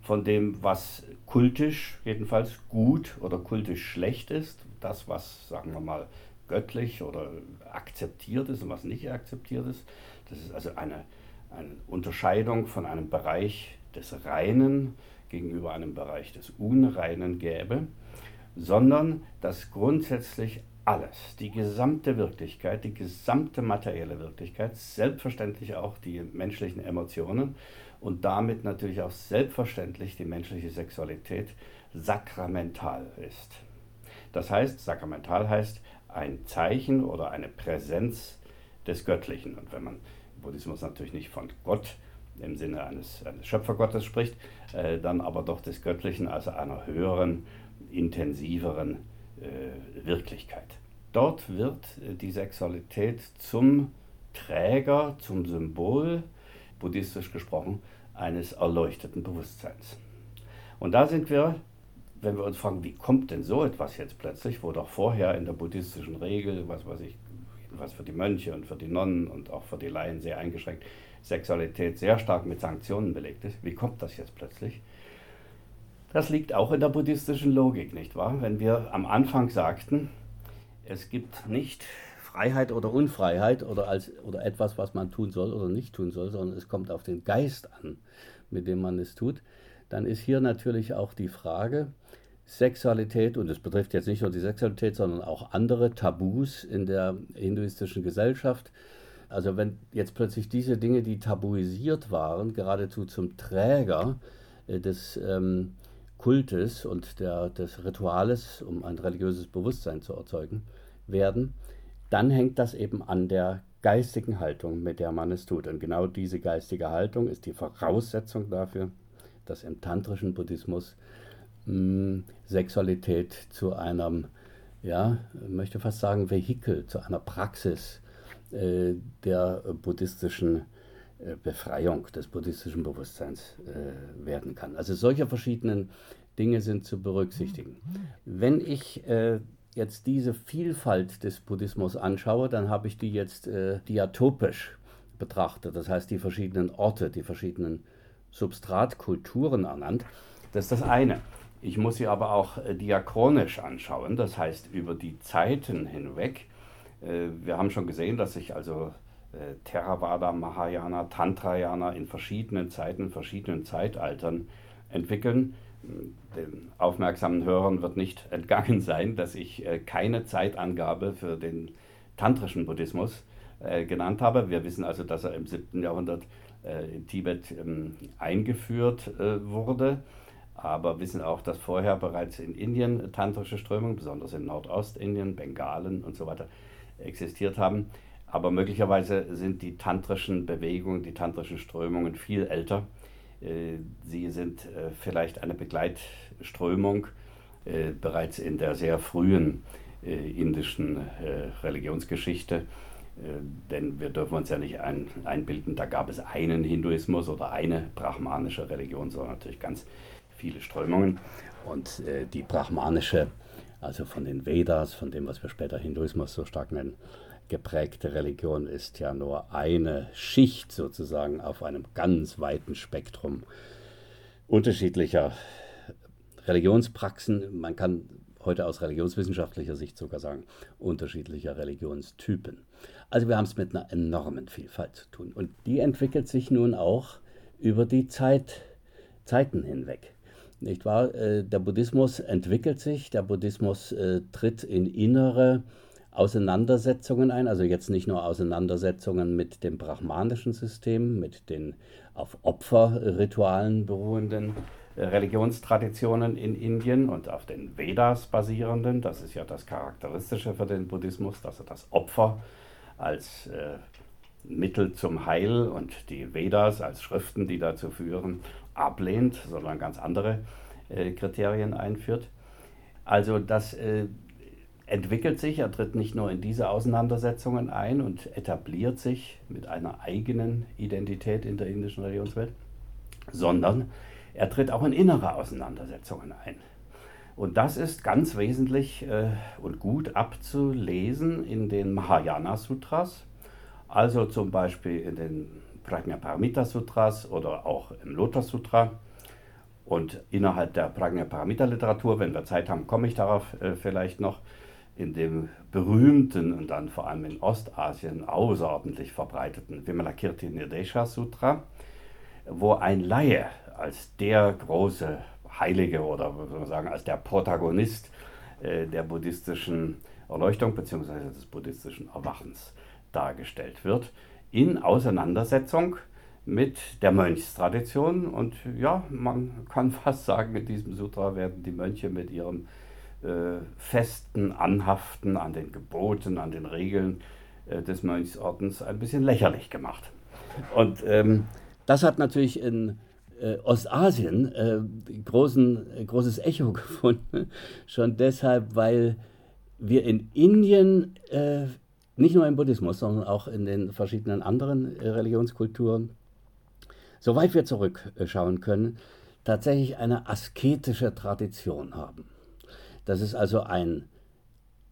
von 0.00 0.24
dem, 0.24 0.62
was 0.62 1.04
kultisch 1.26 1.98
jedenfalls 2.04 2.60
gut 2.68 3.16
oder 3.20 3.38
kultisch 3.38 3.84
schlecht 3.84 4.30
ist, 4.30 4.64
das, 4.80 5.08
was, 5.08 5.48
sagen 5.48 5.72
wir 5.72 5.80
mal, 5.80 6.06
göttlich 6.48 7.02
oder 7.02 7.30
akzeptiert 7.72 8.48
ist 8.48 8.62
und 8.62 8.68
was 8.68 8.84
nicht 8.84 9.10
akzeptiert 9.10 9.66
ist. 9.66 9.84
Das 10.28 10.38
ist 10.38 10.52
also 10.52 10.74
eine, 10.76 11.04
eine 11.50 11.70
Unterscheidung 11.86 12.66
von 12.66 12.84
einem 12.84 13.08
Bereich 13.08 13.78
des 13.94 14.24
Reinen 14.24 14.96
gegenüber 15.28 15.72
einem 15.72 15.94
Bereich 15.94 16.32
des 16.32 16.50
Unreinen 16.58 17.38
gäbe, 17.38 17.86
sondern 18.56 19.22
dass 19.40 19.70
grundsätzlich 19.70 20.62
alles, 20.84 21.36
die 21.38 21.50
gesamte 21.50 22.16
Wirklichkeit, 22.16 22.84
die 22.84 22.94
gesamte 22.94 23.62
materielle 23.62 24.18
Wirklichkeit, 24.18 24.76
selbstverständlich 24.76 25.76
auch 25.76 25.98
die 25.98 26.20
menschlichen 26.20 26.84
Emotionen 26.84 27.54
und 28.00 28.24
damit 28.24 28.64
natürlich 28.64 29.00
auch 29.00 29.12
selbstverständlich 29.12 30.16
die 30.16 30.24
menschliche 30.24 30.70
Sexualität 30.70 31.54
sakramental 31.94 33.06
ist. 33.28 33.52
Das 34.32 34.50
heißt, 34.50 34.80
sakramental 34.80 35.48
heißt 35.48 35.80
ein 36.08 36.44
Zeichen 36.46 37.04
oder 37.04 37.30
eine 37.30 37.48
Präsenz 37.48 38.38
des 38.86 39.04
Göttlichen. 39.04 39.56
Und 39.56 39.72
wenn 39.72 39.84
man 39.84 39.94
im 40.36 40.42
Buddhismus 40.42 40.82
natürlich 40.82 41.12
nicht 41.12 41.28
von 41.28 41.52
Gott 41.64 41.96
im 42.40 42.56
Sinne 42.56 42.84
eines, 42.84 43.24
eines 43.24 43.46
Schöpfergottes 43.46 44.04
spricht, 44.04 44.36
äh, 44.72 44.98
dann 44.98 45.20
aber 45.20 45.42
doch 45.42 45.60
des 45.60 45.82
Göttlichen, 45.82 46.26
also 46.28 46.50
einer 46.50 46.86
höheren, 46.86 47.46
intensiveren 47.90 48.98
Wirklichkeit. 50.04 50.66
Dort 51.12 51.48
wird 51.54 51.84
äh, 51.98 52.14
die 52.14 52.30
Sexualität 52.30 53.20
zum 53.38 53.92
Träger, 54.34 55.16
zum 55.18 55.44
Symbol, 55.46 56.22
buddhistisch 56.78 57.30
gesprochen, 57.30 57.82
eines 58.14 58.52
erleuchteten 58.52 59.22
Bewusstseins. 59.22 59.96
Und 60.78 60.92
da 60.92 61.06
sind 61.06 61.30
wir, 61.30 61.56
wenn 62.20 62.36
wir 62.36 62.44
uns 62.44 62.56
fragen, 62.56 62.82
wie 62.82 62.92
kommt 62.92 63.30
denn 63.30 63.42
so 63.42 63.64
etwas 63.64 63.96
jetzt 63.96 64.18
plötzlich, 64.18 64.62
wo 64.62 64.72
doch 64.72 64.88
vorher 64.88 65.36
in 65.36 65.44
der 65.44 65.52
buddhistischen 65.52 66.16
Regel, 66.16 66.66
was 66.66 66.84
weiß 66.86 67.00
ich, 67.02 67.16
was 67.70 67.92
für 67.92 68.02
die 68.02 68.12
Mönche 68.12 68.54
und 68.54 68.66
für 68.66 68.76
die 68.76 68.86
Nonnen 68.86 69.28
und 69.28 69.50
auch 69.50 69.62
für 69.62 69.76
die 69.76 69.88
Laien 69.88 70.20
sehr 70.20 70.38
eingeschränkt, 70.38 70.84
Sexualität 71.22 71.98
sehr 71.98 72.18
stark 72.18 72.46
mit 72.46 72.60
Sanktionen 72.60 73.14
belegt 73.14 73.44
ist. 73.44 73.62
Wie 73.62 73.74
kommt 73.74 74.02
das 74.02 74.16
jetzt 74.16 74.34
plötzlich? 74.34 74.80
Das 76.12 76.28
liegt 76.28 76.52
auch 76.52 76.72
in 76.72 76.80
der 76.80 76.90
buddhistischen 76.90 77.52
Logik, 77.52 77.94
nicht 77.94 78.14
wahr? 78.16 78.40
Wenn 78.42 78.60
wir 78.60 78.92
am 78.92 79.06
Anfang 79.06 79.48
sagten, 79.48 80.10
es 80.84 81.08
gibt 81.08 81.48
nicht 81.48 81.84
Freiheit 82.18 82.70
oder 82.72 82.92
Unfreiheit 82.92 83.62
oder, 83.62 83.88
als, 83.88 84.12
oder 84.22 84.44
etwas, 84.44 84.76
was 84.76 84.94
man 84.94 85.10
tun 85.10 85.30
soll 85.30 85.52
oder 85.52 85.68
nicht 85.68 85.94
tun 85.94 86.10
soll, 86.10 86.30
sondern 86.30 86.56
es 86.56 86.68
kommt 86.68 86.90
auf 86.90 87.02
den 87.02 87.24
Geist 87.24 87.70
an, 87.80 87.98
mit 88.50 88.66
dem 88.66 88.80
man 88.80 88.98
es 88.98 89.14
tut, 89.14 89.42
dann 89.88 90.04
ist 90.04 90.20
hier 90.20 90.40
natürlich 90.40 90.94
auch 90.94 91.14
die 91.14 91.28
Frage, 91.28 91.88
Sexualität, 92.44 93.36
und 93.36 93.48
es 93.48 93.58
betrifft 93.58 93.94
jetzt 93.94 94.08
nicht 94.08 94.20
nur 94.20 94.30
die 94.30 94.40
Sexualität, 94.40 94.96
sondern 94.96 95.22
auch 95.22 95.52
andere 95.52 95.94
Tabus 95.94 96.64
in 96.64 96.86
der 96.86 97.16
hinduistischen 97.34 98.02
Gesellschaft. 98.02 98.70
Also 99.28 99.56
wenn 99.56 99.78
jetzt 99.92 100.14
plötzlich 100.14 100.48
diese 100.48 100.76
Dinge, 100.76 101.02
die 101.02 101.20
tabuisiert 101.20 102.10
waren, 102.10 102.52
geradezu 102.52 103.06
zum 103.06 103.36
Träger 103.36 104.18
äh, 104.66 104.80
des 104.80 105.16
ähm, 105.16 105.72
Kultes 106.22 106.84
und 106.84 107.18
der, 107.18 107.50
des 107.50 107.84
Rituales, 107.84 108.62
um 108.62 108.84
ein 108.84 108.96
religiöses 108.96 109.48
Bewusstsein 109.48 110.02
zu 110.02 110.14
erzeugen, 110.14 110.62
werden, 111.08 111.54
dann 112.10 112.30
hängt 112.30 112.60
das 112.60 112.74
eben 112.74 113.02
an 113.02 113.26
der 113.26 113.64
geistigen 113.82 114.38
Haltung, 114.38 114.84
mit 114.84 115.00
der 115.00 115.10
man 115.10 115.32
es 115.32 115.46
tut. 115.46 115.66
Und 115.66 115.80
genau 115.80 116.06
diese 116.06 116.38
geistige 116.38 116.90
Haltung 116.90 117.26
ist 117.26 117.44
die 117.46 117.52
Voraussetzung 117.52 118.50
dafür, 118.50 118.92
dass 119.46 119.64
im 119.64 119.80
tantrischen 119.80 120.32
Buddhismus 120.32 120.94
mh, 121.66 121.72
hm, 121.74 122.24
Sexualität 122.46 123.32
zu 123.50 123.74
einem, 123.74 124.26
ja, 124.84 125.18
möchte 125.48 125.80
fast 125.80 125.98
sagen, 125.98 126.30
Vehikel, 126.30 126.86
zu 126.86 127.00
einer 127.00 127.18
Praxis 127.18 128.00
äh, 128.52 128.94
der 129.24 129.64
buddhistischen 129.82 130.58
äh, 130.58 130.64
Befreiung 131.42 132.06
des 132.14 132.26
buddhistischen 132.26 132.82
Bewusstseins 132.82 133.56
äh, 133.66 134.26
werden 134.26 134.54
kann. 134.54 134.76
Also 134.76 134.94
solche 134.94 135.26
verschiedenen 135.26 135.90
Dinge 136.38 136.60
sind 136.60 136.84
zu 136.84 137.00
berücksichtigen. 137.00 137.76
Wenn 138.24 138.60
ich 138.60 139.06
äh, 139.06 139.40
jetzt 139.74 140.06
diese 140.06 140.34
Vielfalt 140.34 141.22
des 141.24 141.40
Buddhismus 141.40 141.96
anschaue, 141.96 142.48
dann 142.48 142.68
habe 142.68 142.88
ich 142.88 142.96
die 142.96 143.12
jetzt 143.12 143.46
äh, 143.46 143.80
diatopisch 143.88 144.76
betrachtet, 145.18 145.76
das 145.76 145.88
heißt 145.88 146.10
die 146.10 146.18
verschiedenen 146.18 146.70
Orte, 146.70 147.10
die 147.10 147.22
verschiedenen 147.22 147.84
Substratkulturen 148.32 149.64
ernannt. 149.64 150.04
Das 150.52 150.64
ist 150.64 150.72
das 150.72 150.82
eine. 150.82 151.20
Ich 151.60 151.78
muss 151.78 151.96
sie 151.96 152.08
aber 152.08 152.32
auch 152.32 152.58
äh, 152.58 152.74
diachronisch 152.74 153.60
anschauen, 153.60 154.16
das 154.16 154.36
heißt 154.36 154.72
über 154.72 154.94
die 154.94 155.18
Zeiten 155.20 155.86
hinweg. 155.86 156.46
Äh, 157.02 157.28
wir 157.42 157.56
haben 157.56 157.70
schon 157.70 157.86
gesehen, 157.86 158.16
dass 158.16 158.32
sich 158.32 158.54
also 158.54 158.86
äh, 158.86 159.01
Theravada, 159.64 160.32
Mahayana, 160.32 161.04
Tantrayana 161.04 161.92
in 161.92 162.06
verschiedenen 162.06 162.68
Zeiten, 162.68 163.10
verschiedenen 163.10 163.64
Zeitaltern 163.64 164.48
entwickeln. 164.90 165.54
Den 166.36 166.70
aufmerksamen 166.78 167.44
Hörern 167.44 167.82
wird 167.82 167.96
nicht 167.96 168.26
entgangen 168.30 168.80
sein, 168.80 169.16
dass 169.16 169.34
ich 169.34 169.66
äh, 169.66 169.78
keine 169.78 170.24
Zeitangabe 170.24 171.14
für 171.14 171.36
den 171.36 171.72
tantrischen 172.16 172.66
Buddhismus 172.66 173.24
äh, 173.60 173.84
genannt 173.84 174.20
habe. 174.20 174.50
Wir 174.50 174.64
wissen 174.64 174.84
also, 174.84 175.02
dass 175.02 175.24
er 175.24 175.34
im 175.34 175.46
7. 175.46 175.82
Jahrhundert 175.82 176.24
in 176.94 177.08
Tibet 177.08 177.50
ähm, 177.50 177.96
eingeführt 178.20 179.10
wurde, 179.18 179.98
aber 180.54 181.00
wissen 181.00 181.20
auch, 181.20 181.40
dass 181.40 181.58
vorher 181.58 181.96
bereits 181.96 182.38
in 182.38 182.54
Indien 182.54 183.10
tantrische 183.10 183.58
Strömungen, 183.58 183.96
besonders 183.96 184.32
in 184.32 184.44
Nordostindien, 184.44 185.34
Bengalen 185.34 186.04
und 186.04 186.14
so 186.14 186.24
weiter, 186.24 186.46
existiert 186.98 187.58
haben. 187.58 187.90
Aber 188.32 188.50
möglicherweise 188.50 189.26
sind 189.36 189.60
die 189.60 189.76
tantrischen 189.76 190.46
Bewegungen, 190.46 191.02
die 191.02 191.12
tantrischen 191.12 191.58
Strömungen 191.58 192.14
viel 192.14 192.46
älter. 192.46 192.86
Äh, 193.42 193.76
sie 194.02 194.30
sind 194.30 194.64
äh, 194.64 194.90
vielleicht 194.98 195.42
eine 195.42 195.52
Begleitströmung 195.52 197.08
äh, 197.66 197.90
bereits 197.90 198.38
in 198.38 198.56
der 198.56 198.74
sehr 198.74 198.98
frühen 198.98 199.62
indischen 200.04 201.00
Religionsgeschichte. 201.62 202.66
Denn 203.70 204.00
wir 204.00 204.10
dürfen 204.10 204.34
uns 204.34 204.48
ja 204.48 204.58
nicht 204.58 204.80
ein, 204.80 205.06
einbilden, 205.22 205.76
da 205.76 205.84
gab 205.84 206.08
es 206.08 206.18
einen 206.18 206.64
Hinduismus 206.64 207.28
oder 207.28 207.52
eine 207.52 207.88
brahmanische 207.94 208.68
Religion, 208.68 209.12
sondern 209.12 209.34
natürlich 209.34 209.60
ganz 209.60 209.86
viele 210.34 210.60
Strömungen. 210.60 211.20
Und 211.66 212.02
die 212.32 212.42
brahmanische, 212.42 213.28
also 213.82 214.04
von 214.04 214.24
den 214.24 214.46
Vedas, 214.46 214.94
von 214.94 215.10
dem, 215.10 215.26
was 215.26 215.42
wir 215.42 215.50
später 215.50 215.76
Hinduismus 215.76 216.32
so 216.32 216.44
stark 216.44 216.72
nennen, 216.72 216.94
geprägte 217.48 218.14
Religion 218.14 218.66
ist 218.66 218.98
ja 219.00 219.12
nur 219.12 219.52
eine 219.52 220.08
Schicht 220.14 220.72
sozusagen 220.72 221.40
auf 221.40 221.62
einem 221.62 221.84
ganz 221.94 222.38
weiten 222.38 222.74
Spektrum 222.74 223.42
unterschiedlicher 224.46 225.32
Religionspraxen. 226.46 227.58
Man 227.58 227.76
kann 227.76 228.08
heute 228.44 228.66
aus 228.66 228.80
religionswissenschaftlicher 228.80 229.76
Sicht 229.76 229.98
sogar 229.98 230.20
sagen, 230.20 230.44
unterschiedlicher 230.78 231.56
Religionstypen. 231.56 232.58
Also 233.10 233.28
wir 233.28 233.36
haben 233.36 233.44
es 233.44 233.56
mit 233.56 233.74
einer 233.74 233.90
enormen 233.92 234.48
Vielfalt 234.48 234.96
zu 234.96 235.10
tun. 235.10 235.32
Und 235.32 235.50
die 235.66 235.80
entwickelt 235.80 236.28
sich 236.28 236.50
nun 236.50 236.74
auch 236.74 237.18
über 237.58 237.84
die 237.84 238.06
Zeit, 238.06 238.62
Zeiten 239.24 239.62
hinweg. 239.62 240.14
Nicht 240.62 240.84
wahr? 240.84 241.12
Äh, 241.14 241.42
der 241.42 241.58
Buddhismus 241.58 242.20
entwickelt 242.20 242.78
sich, 242.78 243.10
der 243.10 243.22
Buddhismus 243.22 243.90
äh, 243.92 244.20
tritt 244.30 244.62
in 244.62 244.86
innere 244.86 245.64
Auseinandersetzungen 246.12 247.30
ein, 247.30 247.48
also 247.48 247.64
jetzt 247.64 247.90
nicht 247.90 248.06
nur 248.06 248.24
Auseinandersetzungen 248.24 249.34
mit 249.34 249.64
dem 249.64 249.76
brahmanischen 249.76 250.52
System, 250.52 251.18
mit 251.18 251.50
den 251.50 251.74
auf 252.14 252.38
Opferritualen 252.42 253.86
beruhenden 253.86 254.54
äh, 254.94 255.04
Religionstraditionen 255.04 256.36
in 256.36 256.54
Indien 256.54 257.08
und 257.08 257.28
auf 257.28 257.44
den 257.44 257.76
Vedas 257.76 258.26
basierenden. 258.26 259.00
Das 259.00 259.20
ist 259.20 259.34
ja 259.34 259.44
das 259.44 259.66
Charakteristische 259.66 260.54
für 260.54 260.66
den 260.66 260.86
Buddhismus, 260.86 261.40
dass 261.40 261.58
er 261.58 261.66
das 261.66 261.88
Opfer 261.90 262.40
als 262.98 263.48
äh, 263.48 263.78
Mittel 264.44 264.92
zum 264.92 265.26
Heil 265.26 265.68
und 265.68 266.10
die 266.10 266.34
Vedas 266.34 266.82
als 266.82 267.02
Schriften, 267.02 267.46
die 267.46 267.58
dazu 267.58 267.90
führen, 267.90 268.40
ablehnt, 268.74 269.34
sondern 269.48 269.78
ganz 269.78 269.98
andere 269.98 270.40
äh, 270.88 271.12
Kriterien 271.12 271.74
einführt. 271.74 272.28
Also 273.04 273.38
das 273.38 273.74
äh, 273.74 274.06
entwickelt 274.86 275.40
sich, 275.40 275.58
er 275.58 275.70
tritt 275.70 275.94
nicht 275.94 276.14
nur 276.14 276.30
in 276.30 276.40
diese 276.40 276.68
Auseinandersetzungen 276.68 277.70
ein 277.70 278.00
und 278.00 278.36
etabliert 278.36 278.98
sich 278.98 279.40
mit 279.48 279.66
einer 279.66 280.00
eigenen 280.00 280.66
Identität 280.76 281.44
in 281.44 281.56
der 281.56 281.68
indischen 281.68 282.04
Religionswelt, 282.04 282.52
sondern 283.30 283.90
er 284.34 284.50
tritt 284.50 284.70
auch 284.70 284.82
in 284.82 284.92
innere 284.92 285.34
Auseinandersetzungen 285.34 286.32
ein. 286.44 286.56
Und 287.36 287.56
das 287.56 287.76
ist 287.76 288.04
ganz 288.04 288.36
wesentlich 288.36 289.06
äh, 289.08 289.30
und 289.60 289.80
gut 289.80 290.14
abzulesen 290.16 291.44
in 291.44 291.68
den 291.68 291.92
Mahayana 291.92 292.56
Sutras, 292.56 293.24
also 293.88 294.26
zum 294.26 294.50
Beispiel 294.50 295.00
in 295.00 295.16
den 295.16 295.62
Prajnaparamita 295.84 296.64
Sutras 296.64 297.30
oder 297.30 297.66
auch 297.66 297.92
im 298.04 298.14
Lotus 298.14 298.48
Sutra. 298.48 298.92
Und 299.84 300.22
innerhalb 300.30 300.74
der 300.74 300.88
Prajnaparamita 300.88 301.64
Literatur, 301.64 302.18
wenn 302.18 302.32
wir 302.32 302.44
Zeit 302.44 302.68
haben, 302.70 302.86
komme 302.86 303.06
ich 303.08 303.14
darauf 303.14 303.60
äh, 303.60 303.74
vielleicht 303.74 304.20
noch, 304.20 304.40
in 304.96 305.14
dem 305.14 305.48
berühmten 305.70 306.52
und 306.52 306.68
dann 306.68 306.88
vor 306.88 307.08
allem 307.08 307.24
in 307.24 307.42
Ostasien 307.42 308.28
außerordentlich 308.28 309.12
verbreiteten 309.12 309.86
Vimalakirti 309.86 310.50
Nirdesha 310.50 311.06
Sutra, 311.06 311.62
wo 312.46 312.74
ein 312.74 313.00
Laie 313.00 313.46
als 313.76 314.14
der 314.16 314.52
große 314.52 315.18
Heilige 315.58 316.02
oder 316.02 316.34
sagen 316.66 316.88
als 316.88 317.04
der 317.04 317.16
Protagonist 317.16 318.10
äh, 318.62 318.86
der 318.86 319.02
buddhistischen 319.02 319.96
Erleuchtung 320.28 320.74
bzw. 320.74 321.30
des 321.34 321.46
buddhistischen 321.46 322.08
Erwachens 322.14 322.74
dargestellt 323.12 323.84
wird, 323.84 324.12
in 324.52 324.78
Auseinandersetzung 324.78 325.96
mit 326.44 326.78
der 327.02 327.10
Mönchstradition. 327.10 328.26
Und 328.26 328.54
ja, 328.78 329.04
man 329.10 329.66
kann 329.68 329.90
fast 330.04 330.26
sagen, 330.26 330.54
in 330.54 330.66
diesem 330.66 330.94
Sutra 330.94 331.34
werden 331.34 331.62
die 331.62 331.72
Mönche 331.72 332.08
mit 332.10 332.30
ihrem 332.30 332.68
äh, 333.22 333.58
festen 333.78 334.52
Anhaften 334.52 335.36
an 335.36 335.52
den 335.52 335.72
Geboten, 335.72 336.38
an 336.38 336.50
den 336.50 336.66
Regeln 336.66 337.20
äh, 337.66 337.82
des 337.82 338.02
Mönchsordens 338.02 338.82
ein 338.82 338.98
bisschen 338.98 339.22
lächerlich 339.22 339.70
gemacht. 339.70 340.10
Und 340.74 341.02
ähm, 341.06 341.44
das 341.86 342.02
hat 342.02 342.18
natürlich 342.18 342.60
in 342.60 342.98
äh, 343.40 343.58
Ostasien 343.64 344.52
äh, 344.52 344.80
großen, 345.24 346.06
großes 346.06 346.38
Echo 346.38 346.72
gefunden, 346.72 347.50
schon 347.86 348.16
deshalb, 348.16 348.74
weil 348.74 349.16
wir 349.78 350.04
in 350.04 350.30
Indien, 350.32 351.16
äh, 351.30 351.66
nicht 352.16 352.34
nur 352.34 352.46
im 352.46 352.56
Buddhismus, 352.56 352.98
sondern 352.98 353.24
auch 353.24 353.48
in 353.48 353.64
den 353.66 353.92
verschiedenen 353.92 354.42
anderen 354.42 354.96
äh, 354.96 355.08
Religionskulturen, 355.08 356.10
soweit 357.20 357.54
wir 357.54 357.64
zurückschauen 357.64 358.60
können, 358.60 358.98
tatsächlich 359.44 359.96
eine 359.96 360.28
asketische 360.28 361.14
Tradition 361.14 361.94
haben. 361.94 362.24
Das 363.04 363.20
ist 363.20 363.34
also 363.34 363.62
ein 363.62 364.08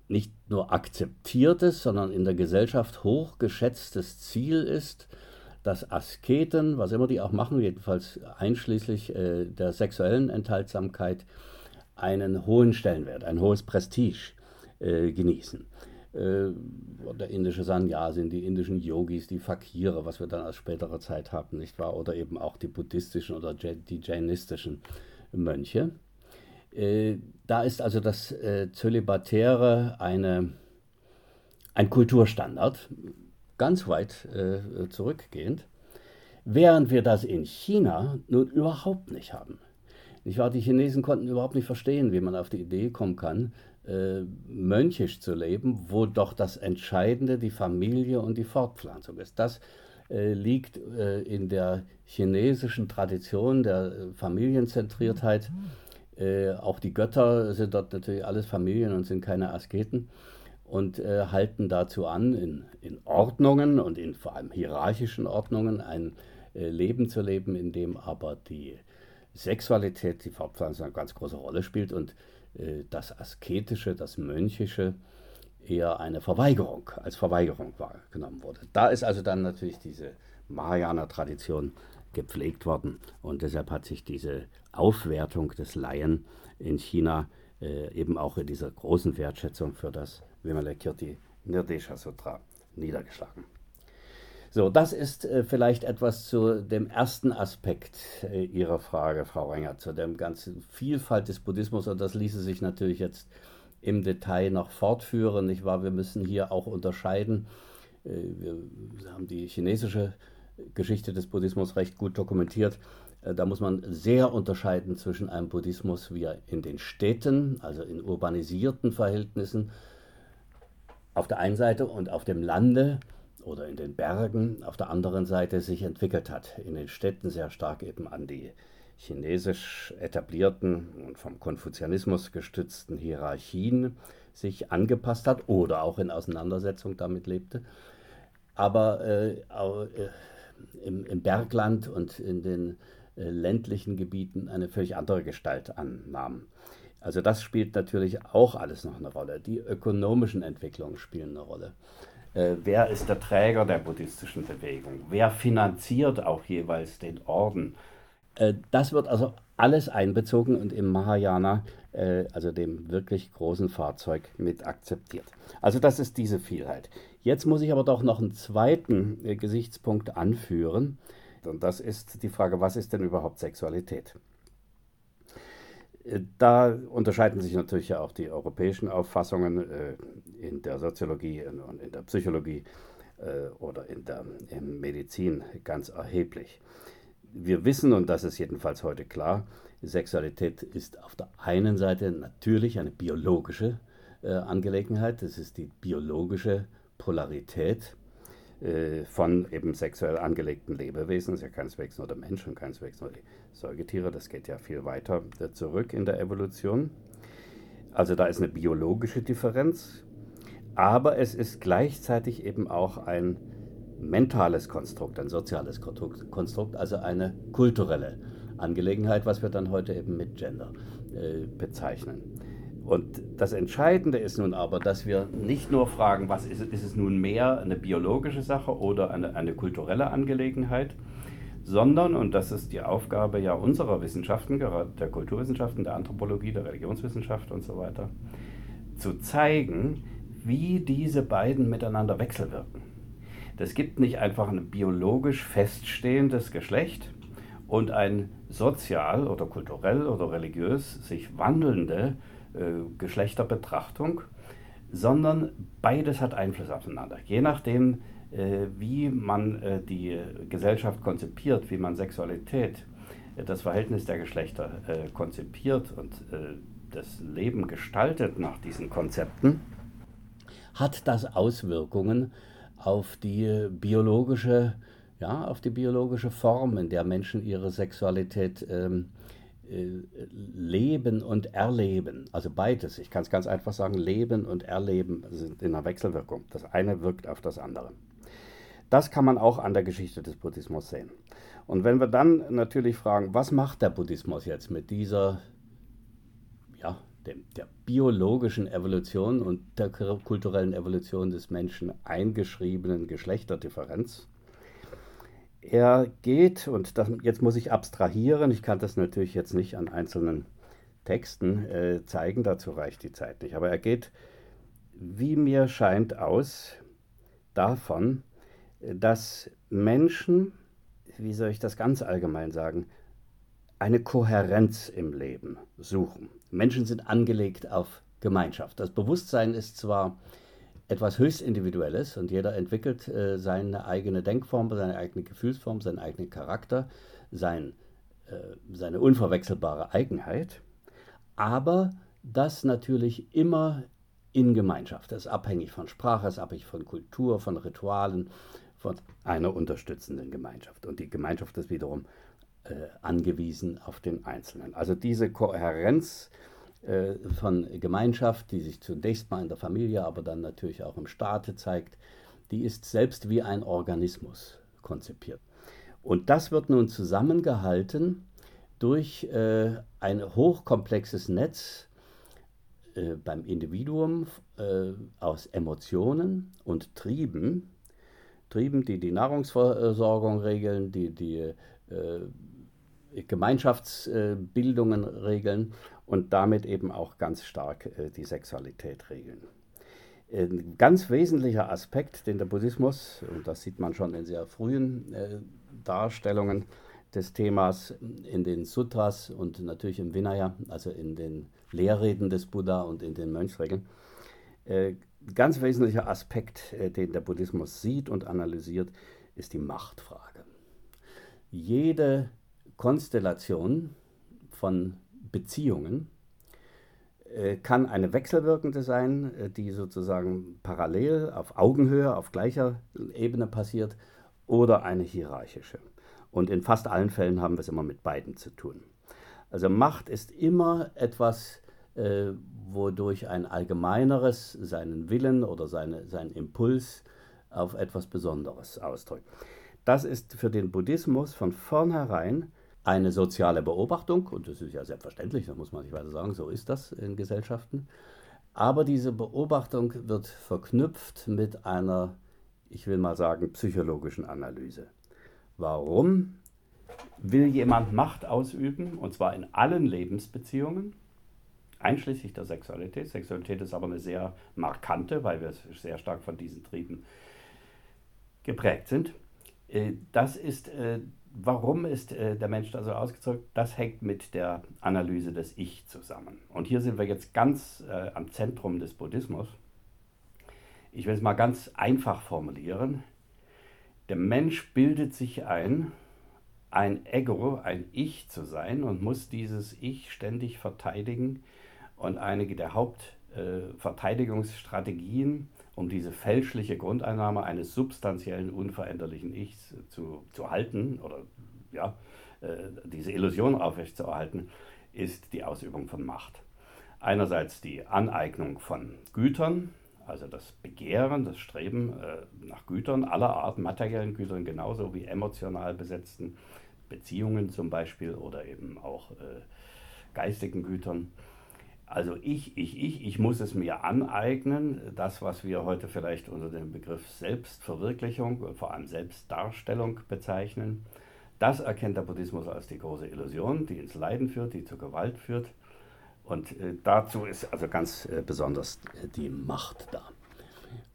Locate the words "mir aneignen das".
523.54-525.22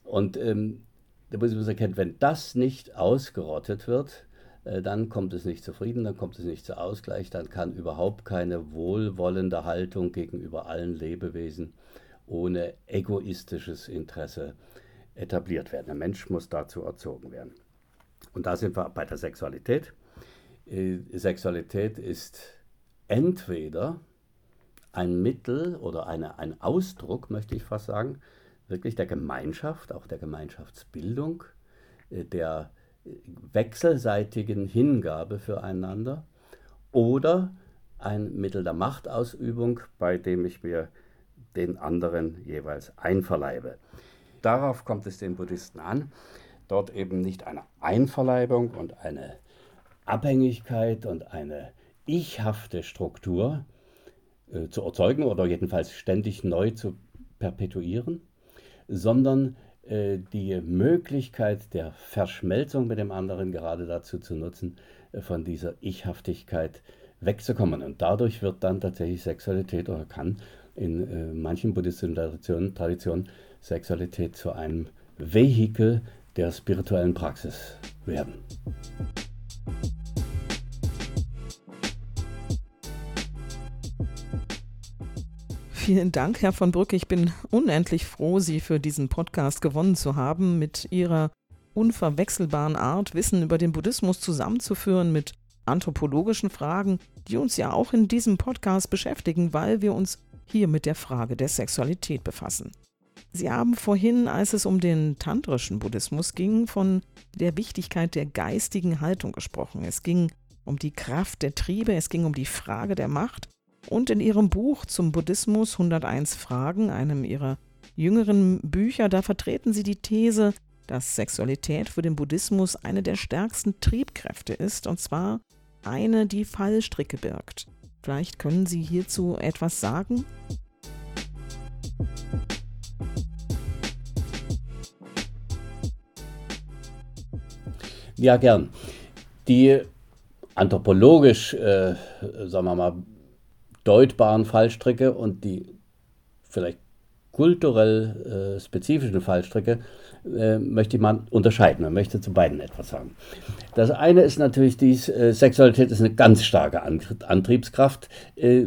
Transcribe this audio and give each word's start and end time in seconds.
Und 0.05 0.37
ähm, 0.37 0.85
der 1.33 1.39
Buddhismus 1.39 1.67
erkennt, 1.67 1.97
wenn 1.97 2.17
das 2.19 2.55
nicht 2.55 2.95
ausgerottet 2.95 3.89
wird, 3.89 4.25
dann 4.65 5.09
kommt 5.09 5.33
es 5.33 5.45
nicht 5.45 5.63
zu 5.63 5.73
Frieden, 5.73 6.03
dann 6.03 6.17
kommt 6.17 6.39
es 6.39 6.45
nicht 6.45 6.65
zu 6.65 6.77
Ausgleich, 6.77 7.29
dann 7.29 7.49
kann 7.49 7.73
überhaupt 7.73 8.25
keine 8.25 8.71
wohlwollende 8.71 9.63
Haltung 9.63 10.11
gegenüber 10.11 10.65
allen 10.65 10.95
Lebewesen 10.95 11.73
ohne 12.25 12.73
egoistisches 12.87 13.87
Interesse 13.87 14.55
etabliert 15.13 15.71
werden. 15.71 15.85
Der 15.85 15.95
Mensch 15.95 16.29
muss 16.29 16.49
dazu 16.49 16.83
erzogen 16.83 17.31
werden. 17.31 17.53
Und 18.33 18.47
da 18.47 18.55
sind 18.55 18.75
wir 18.75 18.89
bei 18.89 19.05
der 19.05 19.17
Sexualität. 19.17 19.93
Äh, 20.65 20.97
Sexualität 21.13 21.99
ist 21.99 22.41
entweder 23.07 23.99
ein 24.91 25.21
Mittel 25.21 25.75
oder 25.75 26.07
eine, 26.07 26.39
ein 26.39 26.59
Ausdruck, 26.61 27.29
möchte 27.29 27.55
ich 27.55 27.63
fast 27.63 27.85
sagen, 27.85 28.19
wirklich 28.67 28.95
der 28.95 29.05
Gemeinschaft, 29.05 29.93
auch 29.93 30.07
der 30.07 30.17
Gemeinschaftsbildung, 30.17 31.43
äh, 32.09 32.23
der 32.23 32.71
wechselseitigen 33.53 34.67
Hingabe 34.67 35.39
füreinander 35.39 36.25
oder 36.91 37.53
ein 37.99 38.35
Mittel 38.35 38.63
der 38.63 38.73
Machtausübung, 38.73 39.79
bei 39.97 40.17
dem 40.17 40.45
ich 40.45 40.63
mir 40.63 40.89
den 41.55 41.77
anderen 41.77 42.43
jeweils 42.45 42.97
einverleibe. 42.97 43.77
Darauf 44.41 44.85
kommt 44.85 45.07
es 45.07 45.17
den 45.17 45.35
Buddhisten 45.35 45.79
an, 45.79 46.11
dort 46.67 46.93
eben 46.93 47.21
nicht 47.21 47.47
eine 47.47 47.63
Einverleibung 47.79 48.71
und 48.71 48.97
eine 48.99 49.37
Abhängigkeit 50.05 51.05
und 51.05 51.31
eine 51.31 51.71
ichhafte 52.05 52.83
Struktur 52.83 53.65
äh, 54.51 54.67
zu 54.69 54.83
erzeugen 54.83 55.23
oder 55.23 55.45
jedenfalls 55.45 55.91
ständig 55.91 56.43
neu 56.43 56.71
zu 56.71 56.97
perpetuieren, 57.39 58.21
sondern 58.87 59.57
die 59.87 60.61
Möglichkeit 60.61 61.73
der 61.73 61.91
Verschmelzung 61.91 62.87
mit 62.87 62.97
dem 62.97 63.11
anderen 63.11 63.51
gerade 63.51 63.85
dazu 63.85 64.19
zu 64.19 64.35
nutzen, 64.35 64.77
äh, 65.11 65.21
von 65.21 65.43
dieser 65.43 65.73
Ichhaftigkeit 65.81 66.81
wegzukommen. 67.21 67.81
Und 67.81 68.01
dadurch 68.01 68.41
wird 68.41 68.63
dann 68.63 68.81
tatsächlich 68.81 69.23
Sexualität 69.23 69.89
oder 69.89 70.05
kann 70.05 70.37
in 70.75 71.07
äh, 71.07 71.33
manchen 71.33 71.73
buddhistischen 71.73 72.15
Traditionen, 72.15 72.75
Traditionen 72.75 73.29
Sexualität 73.61 74.35
zu 74.35 74.51
einem 74.51 74.87
Vehikel 75.17 76.01
der 76.35 76.51
spirituellen 76.51 77.13
Praxis 77.13 77.77
werden. 78.05 78.33
Vielen 85.85 86.11
Dank, 86.11 86.41
Herr 86.41 86.51
von 86.51 86.71
Brücke. 86.71 86.95
Ich 86.95 87.07
bin 87.07 87.31
unendlich 87.51 88.07
froh, 88.07 88.39
Sie 88.39 88.59
für 88.59 88.79
diesen 88.79 89.07
Podcast 89.07 89.61
gewonnen 89.61 89.95
zu 89.95 90.15
haben, 90.15 90.57
mit 90.57 90.87
Ihrer 90.89 91.29
unverwechselbaren 91.75 92.75
Art, 92.75 93.13
Wissen 93.13 93.43
über 93.43 93.59
den 93.59 93.71
Buddhismus 93.71 94.19
zusammenzuführen 94.19 95.11
mit 95.11 95.33
anthropologischen 95.67 96.49
Fragen, 96.49 96.97
die 97.27 97.37
uns 97.37 97.55
ja 97.57 97.71
auch 97.71 97.93
in 97.93 98.07
diesem 98.07 98.39
Podcast 98.39 98.89
beschäftigen, 98.89 99.53
weil 99.53 99.83
wir 99.83 99.93
uns 99.93 100.17
hier 100.47 100.67
mit 100.67 100.87
der 100.87 100.95
Frage 100.95 101.35
der 101.35 101.49
Sexualität 101.49 102.23
befassen. 102.23 102.71
Sie 103.31 103.51
haben 103.51 103.75
vorhin, 103.75 104.27
als 104.27 104.53
es 104.53 104.65
um 104.65 104.79
den 104.79 105.19
tantrischen 105.19 105.77
Buddhismus 105.77 106.33
ging, 106.33 106.65
von 106.65 107.03
der 107.35 107.57
Wichtigkeit 107.57 108.15
der 108.15 108.25
geistigen 108.25 109.01
Haltung 109.01 109.33
gesprochen. 109.33 109.83
Es 109.85 110.01
ging 110.01 110.31
um 110.63 110.79
die 110.79 110.93
Kraft 110.93 111.43
der 111.43 111.53
Triebe, 111.53 111.93
es 111.93 112.09
ging 112.09 112.25
um 112.25 112.33
die 112.33 112.47
Frage 112.47 112.95
der 112.95 113.07
Macht 113.07 113.49
und 113.87 114.09
in 114.09 114.19
ihrem 114.19 114.49
Buch 114.49 114.85
zum 114.85 115.11
Buddhismus 115.11 115.73
101 115.73 116.35
Fragen, 116.35 116.89
einem 116.89 117.23
ihrer 117.23 117.57
jüngeren 117.95 118.59
Bücher, 118.61 119.09
da 119.09 119.21
vertreten 119.21 119.73
sie 119.73 119.83
die 119.83 119.95
These, 119.95 120.53
dass 120.87 121.15
Sexualität 121.15 121.89
für 121.89 122.01
den 122.01 122.15
Buddhismus 122.15 122.75
eine 122.75 123.03
der 123.03 123.15
stärksten 123.15 123.79
Triebkräfte 123.79 124.53
ist, 124.53 124.87
und 124.87 124.99
zwar 124.99 125.39
eine, 125.83 126.25
die 126.25 126.45
Fallstricke 126.45 127.17
birgt. 127.17 127.67
Vielleicht 128.03 128.37
können 128.37 128.65
Sie 128.65 128.81
hierzu 128.81 129.35
etwas 129.37 129.79
sagen? 129.81 130.25
Ja, 138.17 138.37
gern. 138.37 138.69
Die 139.47 139.81
anthropologisch, 140.53 141.53
äh, 141.53 141.95
sagen 142.45 142.65
wir 142.65 142.75
mal, 142.75 142.93
deutbaren 143.85 144.43
Fallstricke 144.43 145.13
und 145.13 145.45
die 145.45 145.77
vielleicht 146.49 146.79
kulturell 147.31 148.55
äh, 148.55 148.59
spezifischen 148.61 149.19
Fallstricke 149.19 149.79
äh, 150.37 150.57
möchte 150.57 150.97
mal 150.99 151.23
unterscheiden. 151.31 151.83
Man 151.83 151.93
möchte 151.93 152.21
zu 152.21 152.31
beiden 152.31 152.61
etwas 152.61 152.89
sagen. 152.89 153.15
Das 153.75 153.91
eine 153.91 154.21
ist 154.21 154.39
natürlich 154.39 154.77
dies, 154.77 155.09
äh, 155.09 155.33
Sexualität 155.33 155.91
ist 155.91 155.99
eine 155.99 156.13
ganz 156.13 156.43
starke 156.43 156.81
Antriebskraft, 156.81 158.07
äh, 158.37 158.63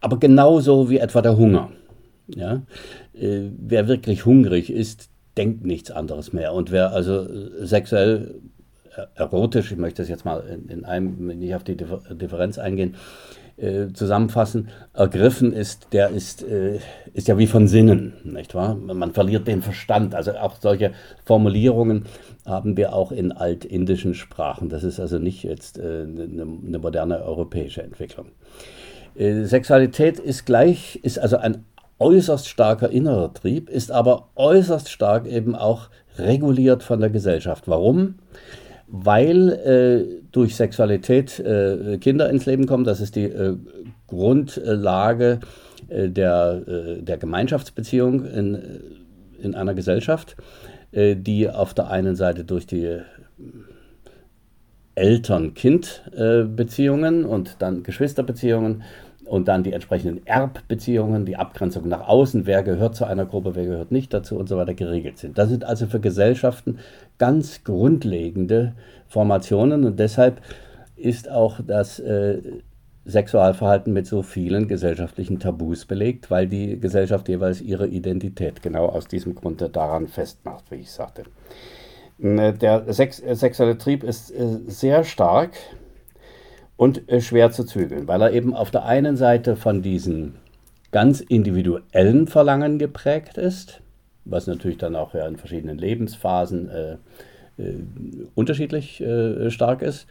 aber 0.00 0.18
genauso 0.18 0.90
wie 0.90 0.98
etwa 0.98 1.22
der 1.22 1.36
Hunger. 1.36 1.70
Ja? 2.26 2.62
Äh, 3.14 3.50
wer 3.56 3.86
wirklich 3.86 4.26
hungrig 4.26 4.72
ist, 4.72 5.08
denkt 5.36 5.64
nichts 5.64 5.92
anderes 5.92 6.32
mehr. 6.32 6.52
Und 6.52 6.72
wer 6.72 6.92
also 6.92 7.28
sexuell 7.64 8.40
erotisch, 9.14 9.70
ich 9.70 9.78
möchte 9.78 10.02
das 10.02 10.08
jetzt 10.08 10.24
mal 10.24 10.40
in, 10.40 10.68
in 10.68 10.84
einem, 10.84 11.28
nicht 11.28 11.54
auf 11.54 11.62
die 11.62 11.76
Differenz 11.76 12.58
eingehen, 12.58 12.96
äh, 13.60 13.92
zusammenfassen, 13.92 14.68
ergriffen 14.94 15.52
ist, 15.52 15.88
der 15.92 16.10
ist, 16.10 16.42
äh, 16.42 16.78
ist 17.12 17.28
ja 17.28 17.38
wie 17.38 17.46
von 17.46 17.68
Sinnen, 17.68 18.14
nicht 18.24 18.54
wahr? 18.54 18.74
Man 18.74 19.12
verliert 19.12 19.46
den 19.46 19.62
Verstand. 19.62 20.14
Also 20.14 20.32
auch 20.32 20.56
solche 20.60 20.92
Formulierungen 21.24 22.06
haben 22.46 22.76
wir 22.76 22.94
auch 22.94 23.12
in 23.12 23.32
altindischen 23.32 24.14
Sprachen. 24.14 24.68
Das 24.68 24.84
ist 24.84 25.00
also 25.00 25.18
nicht 25.18 25.42
jetzt 25.42 25.78
äh, 25.78 26.02
eine, 26.02 26.46
eine 26.66 26.78
moderne 26.78 27.22
europäische 27.22 27.82
Entwicklung. 27.82 28.26
Äh, 29.14 29.44
Sexualität 29.44 30.18
ist 30.18 30.46
gleich, 30.46 30.98
ist 31.02 31.18
also 31.18 31.36
ein 31.36 31.64
äußerst 31.98 32.48
starker 32.48 32.90
innerer 32.90 33.32
Trieb, 33.34 33.68
ist 33.68 33.92
aber 33.92 34.28
äußerst 34.34 34.88
stark 34.88 35.26
eben 35.26 35.54
auch 35.54 35.90
reguliert 36.18 36.82
von 36.82 37.00
der 37.00 37.10
Gesellschaft. 37.10 37.68
Warum? 37.68 38.16
Weil 38.90 39.48
äh, 39.50 40.22
durch 40.32 40.56
Sexualität 40.56 41.38
äh, 41.38 41.98
Kinder 41.98 42.28
ins 42.28 42.44
Leben 42.46 42.66
kommen. 42.66 42.82
Das 42.84 43.00
ist 43.00 43.14
die 43.16 43.24
äh, 43.24 43.56
Grundlage 44.08 45.40
äh, 45.88 46.08
der, 46.08 46.62
äh, 46.66 47.02
der 47.02 47.18
Gemeinschaftsbeziehung 47.18 48.24
in, 48.24 48.80
in 49.40 49.54
einer 49.54 49.74
Gesellschaft, 49.74 50.36
äh, 50.92 51.14
die 51.14 51.48
auf 51.48 51.74
der 51.74 51.90
einen 51.90 52.16
Seite 52.16 52.44
durch 52.44 52.66
die 52.66 52.98
Eltern-Kind-Beziehungen 54.96 57.24
und 57.24 57.56
dann 57.60 57.84
Geschwisterbeziehungen 57.84 58.82
und 59.30 59.46
dann 59.46 59.62
die 59.62 59.72
entsprechenden 59.72 60.26
Erbbeziehungen, 60.26 61.24
die 61.24 61.36
Abgrenzung 61.36 61.86
nach 61.86 62.08
außen, 62.08 62.46
wer 62.46 62.64
gehört 62.64 62.96
zu 62.96 63.04
einer 63.04 63.26
Gruppe, 63.26 63.54
wer 63.54 63.64
gehört 63.64 63.92
nicht 63.92 64.12
dazu 64.12 64.36
und 64.36 64.48
so 64.48 64.56
weiter 64.56 64.74
geregelt 64.74 65.18
sind. 65.18 65.38
Das 65.38 65.48
sind 65.48 65.62
also 65.62 65.86
für 65.86 66.00
Gesellschaften 66.00 66.80
ganz 67.16 67.62
grundlegende 67.62 68.74
Formationen 69.06 69.84
und 69.84 70.00
deshalb 70.00 70.40
ist 70.96 71.30
auch 71.30 71.60
das 71.64 72.00
äh, 72.00 72.38
Sexualverhalten 73.06 73.92
mit 73.92 74.08
so 74.08 74.22
vielen 74.22 74.66
gesellschaftlichen 74.66 75.38
Tabus 75.38 75.84
belegt, 75.84 76.28
weil 76.32 76.48
die 76.48 76.80
Gesellschaft 76.80 77.28
jeweils 77.28 77.60
ihre 77.60 77.86
Identität 77.86 78.62
genau 78.62 78.86
aus 78.86 79.06
diesem 79.06 79.36
Grunde 79.36 79.68
daran 79.70 80.08
festmacht, 80.08 80.64
wie 80.72 80.80
ich 80.80 80.90
sagte. 80.90 81.22
Äh, 82.20 82.52
der 82.54 82.92
Sex 82.92 83.18
sexuelle 83.18 83.78
Trieb 83.78 84.02
ist 84.02 84.32
äh, 84.32 84.58
sehr 84.66 85.04
stark 85.04 85.52
und 86.80 87.10
äh, 87.10 87.20
schwer 87.20 87.50
zu 87.50 87.64
zügeln, 87.64 88.08
weil 88.08 88.22
er 88.22 88.32
eben 88.32 88.54
auf 88.54 88.70
der 88.70 88.86
einen 88.86 89.14
Seite 89.18 89.54
von 89.54 89.82
diesen 89.82 90.36
ganz 90.92 91.20
individuellen 91.20 92.26
Verlangen 92.26 92.78
geprägt 92.78 93.36
ist, 93.36 93.82
was 94.24 94.46
natürlich 94.46 94.78
dann 94.78 94.96
auch 94.96 95.12
ja 95.12 95.26
in 95.26 95.36
verschiedenen 95.36 95.76
Lebensphasen 95.76 96.70
äh, 96.70 96.92
äh, 97.58 97.74
unterschiedlich 98.34 98.98
äh, 99.02 99.50
stark 99.50 99.82
ist, 99.82 100.06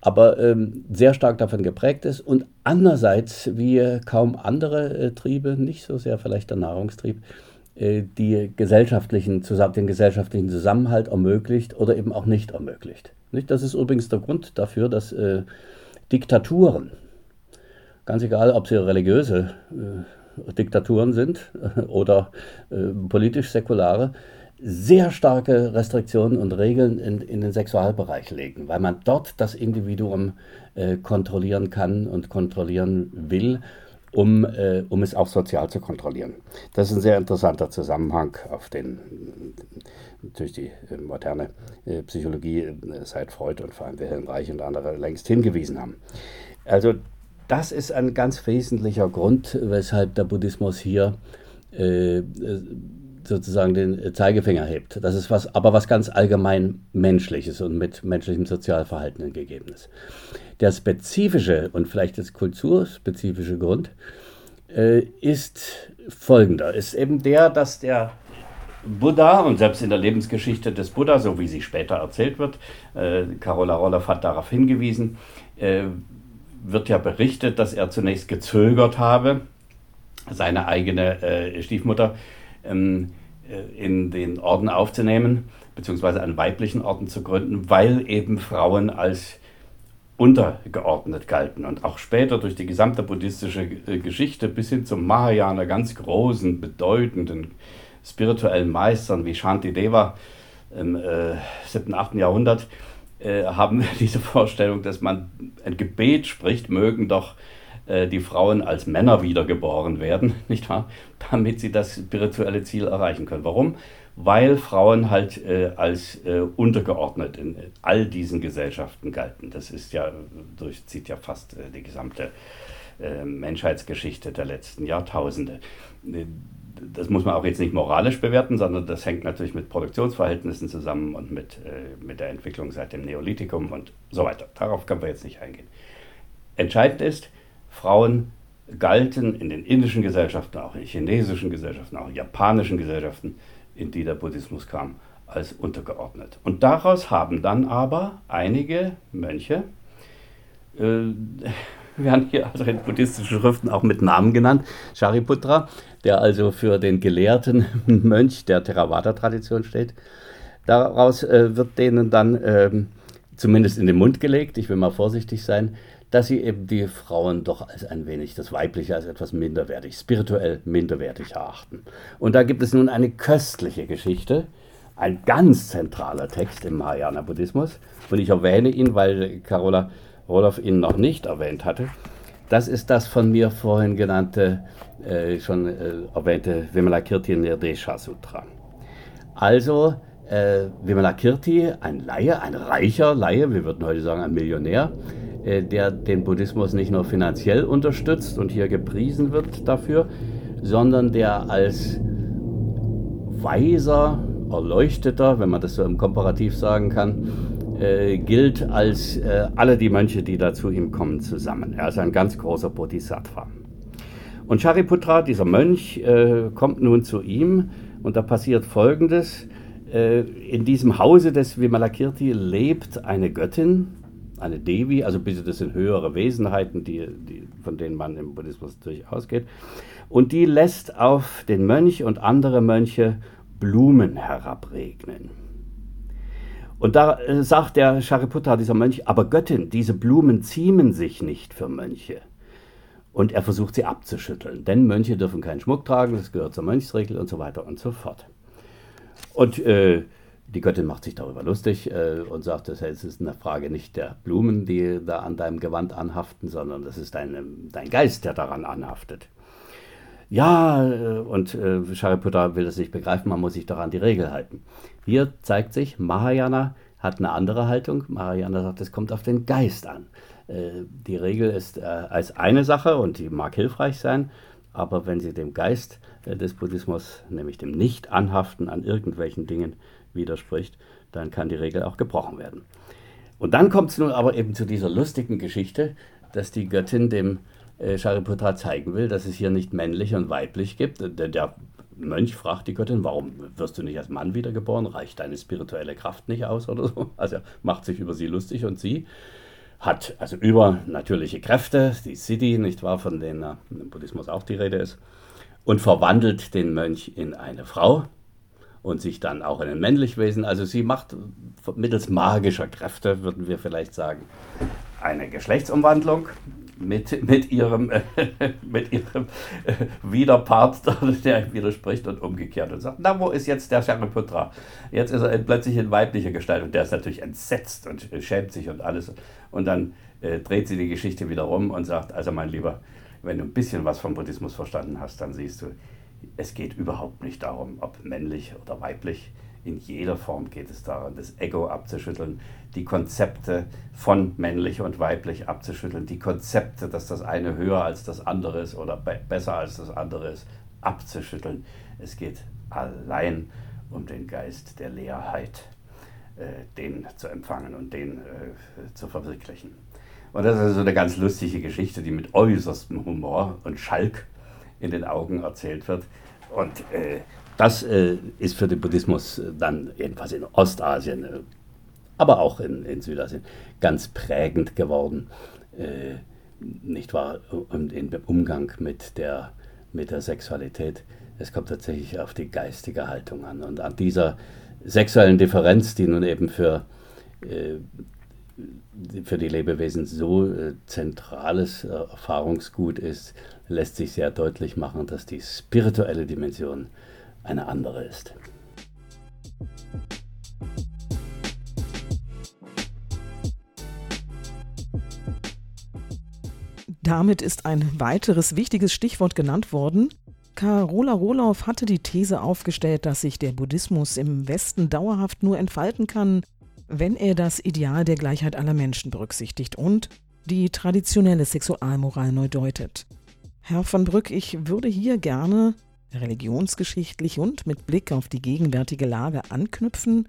aber 0.00 0.38
ähm, 0.38 0.84
sehr 0.88 1.14
stark 1.14 1.38
davon 1.38 1.64
geprägt 1.64 2.04
ist 2.04 2.20
und 2.20 2.46
andererseits 2.62 3.50
wie 3.56 3.98
kaum 4.06 4.36
andere 4.36 4.96
äh, 4.96 5.10
Triebe, 5.14 5.56
nicht 5.58 5.82
so 5.84 5.98
sehr 5.98 6.18
vielleicht 6.18 6.50
der 6.50 6.58
Nahrungstrieb, 6.58 7.16
äh, 7.16 7.45
die 7.78 8.52
gesellschaftlichen, 8.56 9.42
den 9.42 9.86
gesellschaftlichen 9.86 10.48
Zusammenhalt 10.48 11.08
ermöglicht 11.08 11.76
oder 11.76 11.96
eben 11.96 12.10
auch 12.12 12.24
nicht 12.24 12.52
ermöglicht. 12.52 13.12
Nicht? 13.32 13.50
Das 13.50 13.62
ist 13.62 13.74
übrigens 13.74 14.08
der 14.08 14.20
Grund 14.20 14.58
dafür, 14.58 14.88
dass 14.88 15.12
äh, 15.12 15.42
Diktaturen, 16.10 16.92
ganz 18.04 18.22
egal, 18.22 18.50
ob 18.52 18.66
sie 18.68 18.76
religiöse 18.76 19.50
äh, 19.72 20.52
Diktaturen 20.52 21.12
sind 21.12 21.50
äh, 21.76 21.80
oder 21.82 22.30
äh, 22.70 22.76
politisch 23.08 23.50
säkulare, 23.50 24.12
sehr 24.62 25.10
starke 25.10 25.74
Restriktionen 25.74 26.38
und 26.38 26.52
Regeln 26.52 26.98
in, 26.98 27.20
in, 27.20 27.42
den 27.42 27.52
Sexualbereich 27.52 28.30
legen, 28.30 28.68
weil 28.68 28.80
man 28.80 29.00
dort 29.04 29.34
das 29.38 29.54
Individuum 29.54 30.32
äh, 30.74 30.96
kontrollieren 30.96 31.68
kann 31.68 32.06
und 32.06 32.30
kontrollieren 32.30 33.10
will, 33.12 33.60
um, 34.16 34.46
äh, 34.46 34.82
um 34.88 35.02
es 35.02 35.14
auch 35.14 35.26
sozial 35.26 35.68
zu 35.68 35.78
kontrollieren. 35.78 36.36
Das 36.72 36.90
ist 36.90 36.96
ein 36.96 37.02
sehr 37.02 37.18
interessanter 37.18 37.68
Zusammenhang, 37.68 38.38
auf 38.50 38.70
den 38.70 38.98
natürlich 40.22 40.52
die 40.52 40.70
äh, 40.90 40.96
moderne 40.96 41.50
äh, 41.84 42.02
Psychologie 42.02 42.60
äh, 42.60 42.74
seit 43.04 43.30
Freud 43.30 43.62
und 43.62 43.74
vor 43.74 43.86
allem 43.86 43.98
Wilhelm 43.98 44.26
Reich 44.26 44.50
und 44.50 44.62
andere 44.62 44.96
längst 44.96 45.28
hingewiesen 45.28 45.78
haben. 45.78 45.96
Also 46.64 46.94
das 47.46 47.72
ist 47.72 47.92
ein 47.92 48.14
ganz 48.14 48.46
wesentlicher 48.46 49.06
Grund, 49.10 49.58
weshalb 49.60 50.14
der 50.14 50.24
Buddhismus 50.24 50.78
hier 50.78 51.18
äh, 51.72 52.22
sozusagen 53.26 53.74
den 53.74 54.14
Zeigefinger 54.14 54.64
hebt. 54.64 54.98
Das 55.02 55.14
ist 55.14 55.30
was, 55.30 55.54
aber 55.54 55.72
was 55.72 55.88
ganz 55.88 56.08
allgemein 56.08 56.86
menschliches 56.92 57.60
und 57.60 57.76
mit 57.76 58.04
menschlichem 58.04 58.46
Sozialverhalten 58.46 59.32
gegeben 59.32 59.66
ist. 59.72 59.88
Der 60.60 60.72
spezifische 60.72 61.70
und 61.72 61.86
vielleicht 61.88 62.18
das 62.18 62.32
kulturspezifische 62.32 63.58
Grund 63.58 63.90
äh, 64.74 65.00
ist 65.20 65.90
folgender: 66.08 66.74
ist 66.74 66.94
eben 66.94 67.22
der, 67.22 67.50
dass 67.50 67.80
der 67.80 68.12
Buddha 68.86 69.40
und 69.40 69.58
selbst 69.58 69.82
in 69.82 69.90
der 69.90 69.98
Lebensgeschichte 69.98 70.72
des 70.72 70.90
Buddha, 70.90 71.18
so 71.18 71.38
wie 71.38 71.48
sie 71.48 71.60
später 71.60 71.96
erzählt 71.96 72.38
wird, 72.38 72.58
äh, 72.94 73.24
Carola 73.40 73.74
Roloff 73.74 74.08
hat 74.08 74.24
darauf 74.24 74.50
hingewiesen, 74.50 75.18
äh, 75.58 75.84
wird 76.64 76.88
ja 76.88 76.98
berichtet, 76.98 77.58
dass 77.58 77.74
er 77.74 77.90
zunächst 77.90 78.28
gezögert 78.28 78.98
habe, 78.98 79.42
seine 80.30 80.66
eigene 80.66 81.22
äh, 81.22 81.62
Stiefmutter 81.62 82.14
ähm, 82.68 83.12
äh, 83.48 83.84
in 83.84 84.10
den 84.10 84.38
Orden 84.38 84.68
aufzunehmen, 84.68 85.48
beziehungsweise 85.74 86.22
einen 86.22 86.36
weiblichen 86.36 86.82
Orden 86.82 87.06
zu 87.08 87.22
gründen, 87.22 87.68
weil 87.70 88.08
eben 88.08 88.38
Frauen 88.38 88.90
als 88.90 89.38
untergeordnet 90.16 91.28
galten. 91.28 91.64
Und 91.64 91.84
auch 91.84 91.98
später 91.98 92.38
durch 92.38 92.54
die 92.54 92.66
gesamte 92.66 93.02
buddhistische 93.02 93.62
äh, 93.62 93.98
Geschichte 93.98 94.48
bis 94.48 94.70
hin 94.70 94.86
zum 94.86 95.06
Mahayana 95.06 95.64
ganz 95.64 95.94
großen, 95.94 96.60
bedeutenden 96.60 97.52
spirituellen 98.04 98.70
Meistern 98.70 99.24
wie 99.24 99.34
Shantideva 99.34 100.16
im 100.76 100.96
äh, 100.96 101.34
7., 101.66 101.94
8. 101.94 102.14
Jahrhundert 102.14 102.66
äh, 103.18 103.44
haben 103.44 103.84
diese 104.00 104.18
Vorstellung, 104.18 104.82
dass 104.82 105.00
man 105.00 105.30
ein 105.64 105.76
Gebet 105.76 106.26
spricht, 106.26 106.70
mögen 106.70 107.08
doch 107.08 107.34
äh, 107.34 107.55
die 107.88 108.20
Frauen 108.20 108.62
als 108.62 108.86
Männer 108.86 109.22
wiedergeboren 109.22 110.00
werden, 110.00 110.34
nicht 110.48 110.68
wahr? 110.68 110.90
Damit 111.30 111.60
sie 111.60 111.70
das 111.70 111.94
spirituelle 111.96 112.62
Ziel 112.64 112.86
erreichen 112.86 113.26
können. 113.26 113.44
Warum? 113.44 113.76
Weil 114.16 114.56
Frauen 114.56 115.10
halt 115.10 115.44
äh, 115.44 115.72
als 115.76 116.24
äh, 116.24 116.40
untergeordnet 116.40 117.36
in 117.36 117.56
all 117.82 118.06
diesen 118.06 118.40
Gesellschaften 118.40 119.12
galten. 119.12 119.50
Das 119.50 119.70
ist 119.70 119.92
ja, 119.92 120.10
durchzieht 120.56 121.08
ja 121.08 121.16
fast 121.16 121.54
äh, 121.54 121.70
die 121.72 121.82
gesamte 121.82 122.30
äh, 122.98 123.24
Menschheitsgeschichte 123.24 124.32
der 124.32 124.46
letzten 124.46 124.86
Jahrtausende 124.86 125.60
das 126.80 127.08
muss 127.08 127.24
man 127.24 127.34
auch 127.34 127.44
jetzt 127.44 127.60
nicht 127.60 127.72
moralisch 127.72 128.20
bewerten, 128.20 128.58
sondern 128.58 128.86
das 128.86 129.06
hängt 129.06 129.24
natürlich 129.24 129.54
mit 129.54 129.68
Produktionsverhältnissen 129.68 130.68
zusammen 130.68 131.14
und 131.14 131.30
mit, 131.30 131.58
äh, 131.64 132.04
mit 132.04 132.20
der 132.20 132.28
Entwicklung 132.28 132.70
seit 132.70 132.92
dem 132.92 133.02
Neolithikum 133.04 133.72
und 133.72 133.92
so 134.10 134.24
weiter. 134.24 134.48
Darauf 134.54 134.86
können 134.86 135.02
wir 135.02 135.08
jetzt 135.08 135.24
nicht 135.24 135.40
eingehen. 135.40 135.66
Entscheidend 136.56 137.00
ist, 137.00 137.30
Frauen 137.76 138.32
galten 138.78 139.38
in 139.38 139.48
den 139.50 139.64
indischen 139.64 140.02
Gesellschaften, 140.02 140.58
auch 140.58 140.74
in 140.74 140.82
chinesischen 140.82 141.50
Gesellschaften, 141.50 141.96
auch 141.96 142.08
in 142.08 142.14
japanischen 142.14 142.78
Gesellschaften, 142.78 143.36
in 143.74 143.90
die 143.90 144.02
der 144.02 144.14
Buddhismus 144.14 144.66
kam, 144.66 144.96
als 145.26 145.52
untergeordnet. 145.52 146.38
Und 146.42 146.62
daraus 146.62 147.10
haben 147.10 147.42
dann 147.42 147.66
aber 147.68 148.22
einige 148.28 148.92
Mönche, 149.12 149.64
äh, 150.78 150.82
werden 151.98 152.28
hier 152.30 152.50
also 152.52 152.64
in 152.64 152.78
buddhistischen 152.80 153.40
Schriften 153.40 153.68
auch 153.68 153.82
mit 153.82 154.02
Namen 154.02 154.32
genannt, 154.32 154.66
Shariputra, 154.94 155.68
der 156.04 156.20
also 156.20 156.50
für 156.50 156.78
den 156.78 157.00
gelehrten 157.00 157.66
Mönch 157.86 158.44
der 158.44 158.64
Theravada-Tradition 158.64 159.64
steht. 159.64 159.94
Daraus 160.66 161.22
äh, 161.22 161.56
wird 161.56 161.78
denen 161.78 162.10
dann 162.10 162.38
ähm, 162.44 162.88
zumindest 163.36 163.78
in 163.78 163.86
den 163.86 163.96
Mund 163.96 164.20
gelegt, 164.20 164.58
ich 164.58 164.68
will 164.68 164.76
mal 164.76 164.90
vorsichtig 164.90 165.44
sein, 165.44 165.76
dass 166.10 166.28
sie 166.28 166.40
eben 166.40 166.66
die 166.66 166.86
Frauen 166.86 167.44
doch 167.44 167.68
als 167.68 167.84
ein 167.84 168.06
wenig 168.06 168.34
das 168.34 168.52
Weibliche 168.52 168.94
als 168.94 169.06
etwas 169.06 169.32
minderwertig, 169.32 169.96
spirituell 169.96 170.60
minderwertig 170.64 171.32
erachten. 171.32 171.82
Und 172.18 172.34
da 172.34 172.42
gibt 172.42 172.62
es 172.62 172.72
nun 172.72 172.88
eine 172.88 173.10
köstliche 173.10 173.86
Geschichte, 173.86 174.46
ein 174.94 175.22
ganz 175.26 175.68
zentraler 175.68 176.28
Text 176.28 176.64
im 176.64 176.78
Mahayana-Buddhismus. 176.78 177.78
Und 178.10 178.18
ich 178.18 178.30
erwähne 178.30 178.70
ihn, 178.70 178.94
weil 178.94 179.40
Carola 179.40 179.90
Roloff 180.28 180.58
ihn 180.58 180.80
noch 180.80 180.96
nicht 180.96 181.26
erwähnt 181.26 181.64
hatte. 181.64 181.88
Das 182.48 182.68
ist 182.68 182.90
das 182.90 183.06
von 183.06 183.30
mir 183.30 183.50
vorhin 183.50 183.96
genannte, 183.96 184.64
äh, 185.04 185.38
schon 185.40 185.66
äh, 185.66 185.92
erwähnte 186.14 186.68
Vimalakirti 186.72 187.36
Nirdesha 187.36 187.98
Sutra. 187.98 188.44
Also 189.34 189.94
äh, 190.28 190.66
Vimalakirti, 190.82 191.72
ein 191.80 192.00
Laie, 192.00 192.40
ein 192.40 192.54
reicher 192.54 193.14
Laie, 193.14 193.52
wir 193.52 193.64
würden 193.64 193.84
heute 193.84 194.00
sagen 194.00 194.22
ein 194.22 194.32
Millionär, 194.32 194.92
der 195.46 195.90
den 195.90 196.24
Buddhismus 196.24 196.72
nicht 196.72 196.90
nur 196.90 197.04
finanziell 197.04 197.64
unterstützt 197.64 198.38
und 198.38 198.50
hier 198.50 198.68
gepriesen 198.68 199.32
wird 199.32 199.68
dafür, 199.68 200.08
sondern 200.62 201.12
der 201.12 201.50
als 201.50 202.00
weiser, 203.42 204.18
erleuchteter, 204.50 205.38
wenn 205.38 205.48
man 205.48 205.60
das 205.60 205.74
so 205.74 205.84
im 205.84 205.96
Komparativ 205.98 206.56
sagen 206.56 206.88
kann, 206.88 207.28
äh, 207.80 208.18
gilt 208.18 208.62
als 208.62 209.16
äh, 209.16 209.48
alle 209.56 209.76
die 209.76 209.90
Mönche, 209.90 210.22
die 210.22 210.38
da 210.38 210.52
zu 210.52 210.70
ihm 210.70 210.90
kommen, 210.90 211.20
zusammen. 211.20 211.74
Er 211.74 211.88
ist 211.88 211.98
ein 211.98 212.12
ganz 212.12 212.38
großer 212.38 212.70
Bodhisattva. 212.70 213.46
Und 214.46 214.60
Shariputra, 214.60 215.22
dieser 215.22 215.44
Mönch, 215.44 215.98
äh, 215.98 216.50
kommt 216.54 216.80
nun 216.80 217.02
zu 217.02 217.20
ihm 217.20 217.70
und 218.02 218.16
da 218.16 218.22
passiert 218.22 218.64
Folgendes. 218.64 219.48
Äh, 219.92 220.20
in 220.20 220.64
diesem 220.64 220.98
Hause 220.98 221.32
des 221.32 221.60
Vimalakirti 221.60 222.32
lebt 222.32 223.04
eine 223.04 223.30
Göttin, 223.30 223.88
eine 224.38 224.58
Devi, 224.58 225.04
also 225.04 225.18
das 225.18 225.58
sind 225.58 225.74
höhere 225.74 226.14
Wesenheiten, 226.14 226.84
die, 226.84 227.06
die, 227.08 227.48
von 227.62 227.78
denen 227.78 227.96
man 227.96 228.16
im 228.16 228.34
Buddhismus 228.34 228.78
durchaus 228.78 229.28
geht. 229.28 229.46
Und 230.08 230.32
die 230.32 230.44
lässt 230.44 230.96
auf 230.96 231.44
den 231.48 231.66
Mönch 231.66 232.04
und 232.04 232.18
andere 232.18 232.60
Mönche 232.60 233.18
Blumen 233.58 234.16
herabregnen. 234.16 235.30
Und 236.78 236.94
da 236.94 237.18
äh, 237.20 237.42
sagt 237.42 237.76
der 237.76 238.02
Shariputra, 238.02 238.56
dieser 238.56 238.74
Mönch, 238.74 239.08
aber 239.08 239.24
Göttin, 239.24 239.70
diese 239.70 239.94
Blumen 239.94 240.42
ziemen 240.42 240.92
sich 240.92 241.22
nicht 241.22 241.54
für 241.54 241.68
Mönche. 241.68 242.20
Und 243.12 243.32
er 243.32 243.42
versucht 243.42 243.74
sie 243.74 243.84
abzuschütteln, 243.84 244.66
denn 244.66 244.86
Mönche 244.86 245.16
dürfen 245.16 245.40
keinen 245.40 245.60
Schmuck 245.60 245.86
tragen, 245.86 246.16
das 246.16 246.32
gehört 246.32 246.54
zur 246.54 246.64
Mönchsregel 246.64 247.16
und 247.16 247.30
so 247.30 247.38
weiter 247.38 247.66
und 247.66 247.78
so 247.78 247.92
fort. 247.92 248.26
Und 249.32 249.58
äh, 249.58 250.04
die 250.48 250.60
Göttin 250.60 250.86
macht 250.86 251.04
sich 251.04 251.14
darüber 251.14 251.42
lustig 251.42 251.90
äh, 251.90 252.20
und 252.20 252.44
sagt, 252.44 252.68
es 252.68 252.80
ist 252.80 253.20
eine 253.20 253.34
Frage 253.34 253.70
nicht 253.70 253.96
der 253.96 254.16
Blumen, 254.24 254.64
die 254.64 255.00
da 255.04 255.20
an 255.20 255.36
deinem 255.36 255.60
Gewand 255.60 255.92
anhaften, 255.92 256.48
sondern 256.48 256.84
das 256.84 256.98
ist 256.98 257.14
dein, 257.14 257.68
dein 257.72 257.90
Geist, 257.90 258.24
der 258.24 258.34
daran 258.34 258.64
anhaftet. 258.64 259.28
Ja, 260.28 260.88
äh, 260.88 261.18
und 261.18 261.54
äh, 261.54 261.94
Shariputra 261.94 262.54
will 262.54 262.64
das 262.64 262.76
nicht 262.76 262.92
begreifen, 262.92 263.28
man 263.28 263.40
muss 263.40 263.54
sich 263.54 263.66
doch 263.66 263.78
an 263.78 263.90
die 263.90 263.98
Regel 263.98 264.30
halten. 264.30 264.62
Hier 265.04 265.32
zeigt 265.42 265.72
sich, 265.72 265.98
Mahayana 265.98 266.74
hat 266.98 267.18
eine 267.18 267.30
andere 267.30 267.68
Haltung. 267.68 268.04
Mahayana 268.08 268.62
sagt, 268.62 268.80
es 268.80 268.92
kommt 268.92 269.12
auf 269.12 269.22
den 269.22 269.46
Geist 269.46 269.86
an. 269.86 270.06
Äh, 270.48 270.84
die 270.88 271.16
Regel 271.16 271.50
ist 271.50 271.78
äh, 271.78 271.82
als 271.82 272.36
eine 272.36 272.64
Sache 272.64 272.96
und 272.96 273.18
die 273.18 273.30
mag 273.30 273.54
hilfreich 273.54 273.98
sein, 273.98 274.30
aber 274.72 275.06
wenn 275.06 275.20
sie 275.20 275.32
dem 275.32 275.54
Geist 275.54 276.00
äh, 276.24 276.36
des 276.36 276.54
Buddhismus, 276.54 277.22
nämlich 277.28 277.58
dem 277.58 277.70
Nicht-Anhaften 277.70 278.68
an 278.68 278.84
irgendwelchen 278.84 279.46
Dingen 279.46 279.76
widerspricht, 280.16 280.76
dann 281.12 281.30
kann 281.30 281.48
die 281.48 281.54
Regel 281.54 281.82
auch 281.82 281.96
gebrochen 281.96 282.38
werden. 282.38 282.62
Und 283.38 283.52
dann 283.54 283.70
kommt 283.70 283.90
es 283.90 283.98
nun 283.98 284.10
aber 284.10 284.34
eben 284.34 284.54
zu 284.54 284.64
dieser 284.64 284.88
lustigen 284.88 285.38
Geschichte, 285.38 285.94
dass 286.32 286.50
die 286.50 286.68
Göttin 286.68 287.10
dem 287.10 287.40
äh, 287.78 287.98
Shariputra 287.98 288.56
zeigen 288.56 288.94
will, 288.94 289.08
dass 289.08 289.26
es 289.26 289.34
hier 289.34 289.50
nicht 289.50 289.72
männlich 289.72 290.14
und 290.14 290.28
weiblich 290.28 290.76
gibt. 290.76 291.00
Der, 291.00 291.28
der, 291.28 291.54
Mönch 291.98 292.34
fragt 292.36 292.68
die 292.68 292.74
Göttin, 292.74 293.04
warum 293.04 293.32
wirst 293.56 293.78
du 293.78 293.82
nicht 293.82 293.96
als 293.96 294.10
Mann 294.10 294.34
wiedergeboren? 294.34 294.86
Reicht 294.86 295.18
deine 295.18 295.36
spirituelle 295.36 295.94
Kraft 295.94 296.28
nicht 296.28 296.44
aus 296.44 296.68
oder 296.68 296.88
so? 296.88 297.12
Also 297.16 297.36
er 297.36 297.42
macht 297.62 297.84
sich 297.84 297.98
über 297.98 298.12
sie 298.12 298.26
lustig 298.26 298.64
und 298.64 298.78
sie 298.78 299.06
hat 299.80 300.14
also 300.18 300.36
übernatürliche 300.36 301.40
Kräfte, 301.40 301.94
die 302.04 302.16
Siddhi, 302.16 302.58
nicht 302.58 302.82
wahr, 302.82 302.98
von 302.98 303.20
denen 303.20 303.42
äh, 303.42 303.54
im 303.70 303.90
Buddhismus 303.90 304.28
auch 304.28 304.42
die 304.42 304.54
Rede 304.54 304.76
ist, 304.76 304.98
und 305.64 305.80
verwandelt 305.80 306.54
den 306.54 306.74
Mönch 306.74 307.12
in 307.16 307.34
eine 307.34 307.64
Frau 307.64 308.04
und 308.86 309.00
sich 309.00 309.18
dann 309.18 309.42
auch 309.42 309.60
in 309.60 309.68
ein 309.68 309.80
männlich 309.80 310.16
Wesen. 310.16 310.44
Also 310.44 310.64
sie 310.64 310.84
macht 310.84 311.16
mittels 311.74 312.08
magischer 312.08 312.68
Kräfte, 312.68 313.24
würden 313.24 313.48
wir 313.48 313.58
vielleicht 313.58 313.94
sagen, 313.94 314.22
eine 315.02 315.28
Geschlechtsumwandlung 315.28 316.28
mit, 316.78 317.26
mit 317.26 317.50
ihrem, 317.50 317.90
äh, 317.90 318.02
mit 318.62 318.92
ihrem 318.92 319.26
äh, 319.64 319.86
Widerpart, 320.04 320.82
der 321.24 321.52
widerspricht 321.52 322.06
und 322.06 322.22
umgekehrt 322.22 322.70
und 322.70 322.78
sagt, 322.78 322.98
na, 323.00 323.18
wo 323.18 323.30
ist 323.30 323.48
jetzt 323.48 323.72
der 323.72 323.82
Shariputra? 323.82 324.52
Jetzt 324.92 325.10
ist 325.10 325.22
er 325.22 325.36
plötzlich 325.38 325.76
in 325.78 325.90
weiblicher 325.90 326.30
Gestalt 326.30 326.62
und 326.62 326.72
der 326.72 326.84
ist 326.84 326.92
natürlich 326.92 327.22
entsetzt 327.22 327.88
und 327.88 328.08
schämt 328.20 328.52
sich 328.52 328.68
und 328.68 328.80
alles. 328.82 329.12
Und 329.50 329.64
dann 329.64 329.94
äh, 330.20 330.38
dreht 330.38 330.68
sie 330.68 330.76
die 330.76 330.88
Geschichte 330.88 331.28
wieder 331.28 331.42
rum 331.42 331.72
und 331.72 331.86
sagt, 331.86 332.12
also 332.12 332.30
mein 332.30 332.50
Lieber, 332.50 332.80
wenn 333.24 333.38
du 333.38 333.44
ein 333.46 333.52
bisschen 333.52 333.84
was 333.84 333.98
vom 333.98 334.14
Buddhismus 334.14 334.54
verstanden 334.54 335.00
hast, 335.00 335.20
dann 335.20 335.32
siehst 335.32 335.60
du, 335.62 335.72
es 336.36 336.54
geht 336.54 336.74
überhaupt 336.74 337.22
nicht 337.22 337.42
darum, 337.42 337.78
ob 337.80 338.04
männlich 338.04 338.54
oder 338.60 338.80
weiblich. 338.80 339.32
In 339.64 339.78
jeder 339.78 340.16
Form 340.16 340.50
geht 340.50 340.70
es 340.70 340.84
darum, 340.84 341.16
das 341.16 341.38
Ego 341.40 341.66
abzuschütteln, 341.66 342.40
die 342.74 342.84
Konzepte 342.84 343.66
von 343.92 344.34
männlich 344.36 344.80
und 344.80 344.98
weiblich 345.00 345.48
abzuschütteln, 345.48 346.06
die 346.06 346.20
Konzepte, 346.20 346.88
dass 346.88 347.06
das 347.06 347.22
eine 347.22 347.56
höher 347.56 347.82
als 347.82 348.04
das 348.04 348.24
andere 348.24 348.60
ist 348.60 348.76
oder 348.76 348.96
be 348.96 349.20
besser 349.28 349.56
als 349.56 349.76
das 349.76 349.90
andere 349.90 350.30
ist, 350.30 350.46
abzuschütteln. 350.82 351.64
Es 351.98 352.16
geht 352.16 352.44
allein 352.70 353.50
um 353.90 354.06
den 354.06 354.26
Geist 354.26 354.78
der 354.78 354.90
Leerheit, 354.90 355.64
äh, 356.36 356.64
den 356.76 357.06
zu 357.16 357.28
empfangen 357.28 357.74
und 357.74 357.92
den 357.92 358.18
äh, 358.18 358.94
zu 358.94 359.08
verwirklichen. 359.08 359.74
Und 360.32 360.44
das 360.44 360.60
ist 360.60 360.74
so 360.74 360.80
eine 360.80 360.94
ganz 360.94 361.16
lustige 361.16 361.60
Geschichte, 361.60 362.02
die 362.02 362.10
mit 362.10 362.34
äußerstem 362.34 363.04
Humor 363.04 363.58
und 363.64 363.80
Schalk 363.80 364.26
in 364.80 364.90
den 364.90 365.04
Augen 365.04 365.42
erzählt 365.42 365.86
wird. 365.88 366.04
Und 366.54 366.80
äh, 366.92 367.20
das 367.56 367.82
äh, 367.82 368.18
ist 368.38 368.56
für 368.56 368.68
den 368.68 368.80
Buddhismus 368.80 369.40
dann 369.58 369.90
jedenfalls 369.96 370.32
in 370.32 370.44
Ostasien, 370.52 371.24
äh, 371.24 371.40
aber 372.18 372.40
auch 372.40 372.60
in, 372.60 372.84
in, 372.84 373.00
Südasien 373.00 373.42
ganz 373.80 374.08
prägend 374.08 374.76
geworden. 374.76 375.28
Äh, 375.76 376.16
nicht 376.60 377.12
wahr? 377.14 377.40
Und 377.50 377.92
im 377.92 378.10
Umgang 378.26 378.72
mit 378.78 379.18
der, 379.18 379.52
mit 379.92 380.10
der 380.10 380.20
Sexualität. 380.20 381.04
Es 381.38 381.52
kommt 381.52 381.68
tatsächlich 381.68 382.18
auf 382.18 382.32
die 382.32 382.50
geistige 382.50 383.08
Haltung 383.08 383.44
an. 383.44 383.62
Und 383.62 383.80
an 383.80 383.96
dieser 383.96 384.38
sexuellen 384.84 385.36
Differenz, 385.36 385.94
die 385.94 386.06
nun 386.06 386.22
eben 386.22 386.48
für, 386.48 386.86
äh, 387.42 387.74
für 389.24 389.36
die 389.36 389.48
Lebewesen 389.48 390.06
so 390.06 390.46
äh, 390.46 390.74
zentrales 390.86 391.84
Erfahrungsgut 391.84 392.98
ist, 392.98 393.34
lässt 393.68 393.96
sich 393.96 394.12
sehr 394.12 394.30
deutlich 394.30 394.76
machen, 394.76 395.06
dass 395.06 395.26
die 395.26 395.40
spirituelle 395.40 396.26
Dimension 396.26 396.88
eine 397.42 397.66
andere 397.66 398.04
ist. 398.04 398.34
Damit 407.02 407.40
ist 407.40 407.66
ein 407.66 408.00
weiteres 408.00 408.56
wichtiges 408.56 408.92
Stichwort 408.92 409.36
genannt 409.36 409.72
worden. 409.72 410.08
Carola 410.56 411.12
Rohlauf 411.12 411.68
hatte 411.68 411.86
die 411.86 412.00
These 412.00 412.40
aufgestellt, 412.40 413.06
dass 413.06 413.20
sich 413.20 413.38
der 413.38 413.52
Buddhismus 413.52 414.16
im 414.16 414.48
Westen 414.48 414.90
dauerhaft 414.90 415.44
nur 415.44 415.56
entfalten 415.56 416.08
kann, 416.08 416.42
wenn 416.88 417.14
er 417.14 417.36
das 417.36 417.60
Ideal 417.64 418.04
der 418.04 418.16
Gleichheit 418.16 418.56
aller 418.56 418.74
Menschen 418.74 419.12
berücksichtigt 419.12 419.76
und 419.76 420.08
die 420.46 420.70
traditionelle 420.70 421.44
Sexualmoral 421.44 422.32
neu 422.32 422.48
deutet. 422.48 423.06
Herr 423.68 423.82
von 423.82 424.04
Brück, 424.04 424.30
ich 424.30 424.68
würde 424.68 424.86
hier 424.86 425.18
gerne 425.18 425.74
religionsgeschichtlich 426.14 427.40
und 427.40 427.66
mit 427.66 427.84
Blick 427.84 428.12
auf 428.12 428.28
die 428.28 428.40
gegenwärtige 428.40 429.06
Lage 429.06 429.42
anknüpfen. 429.48 430.28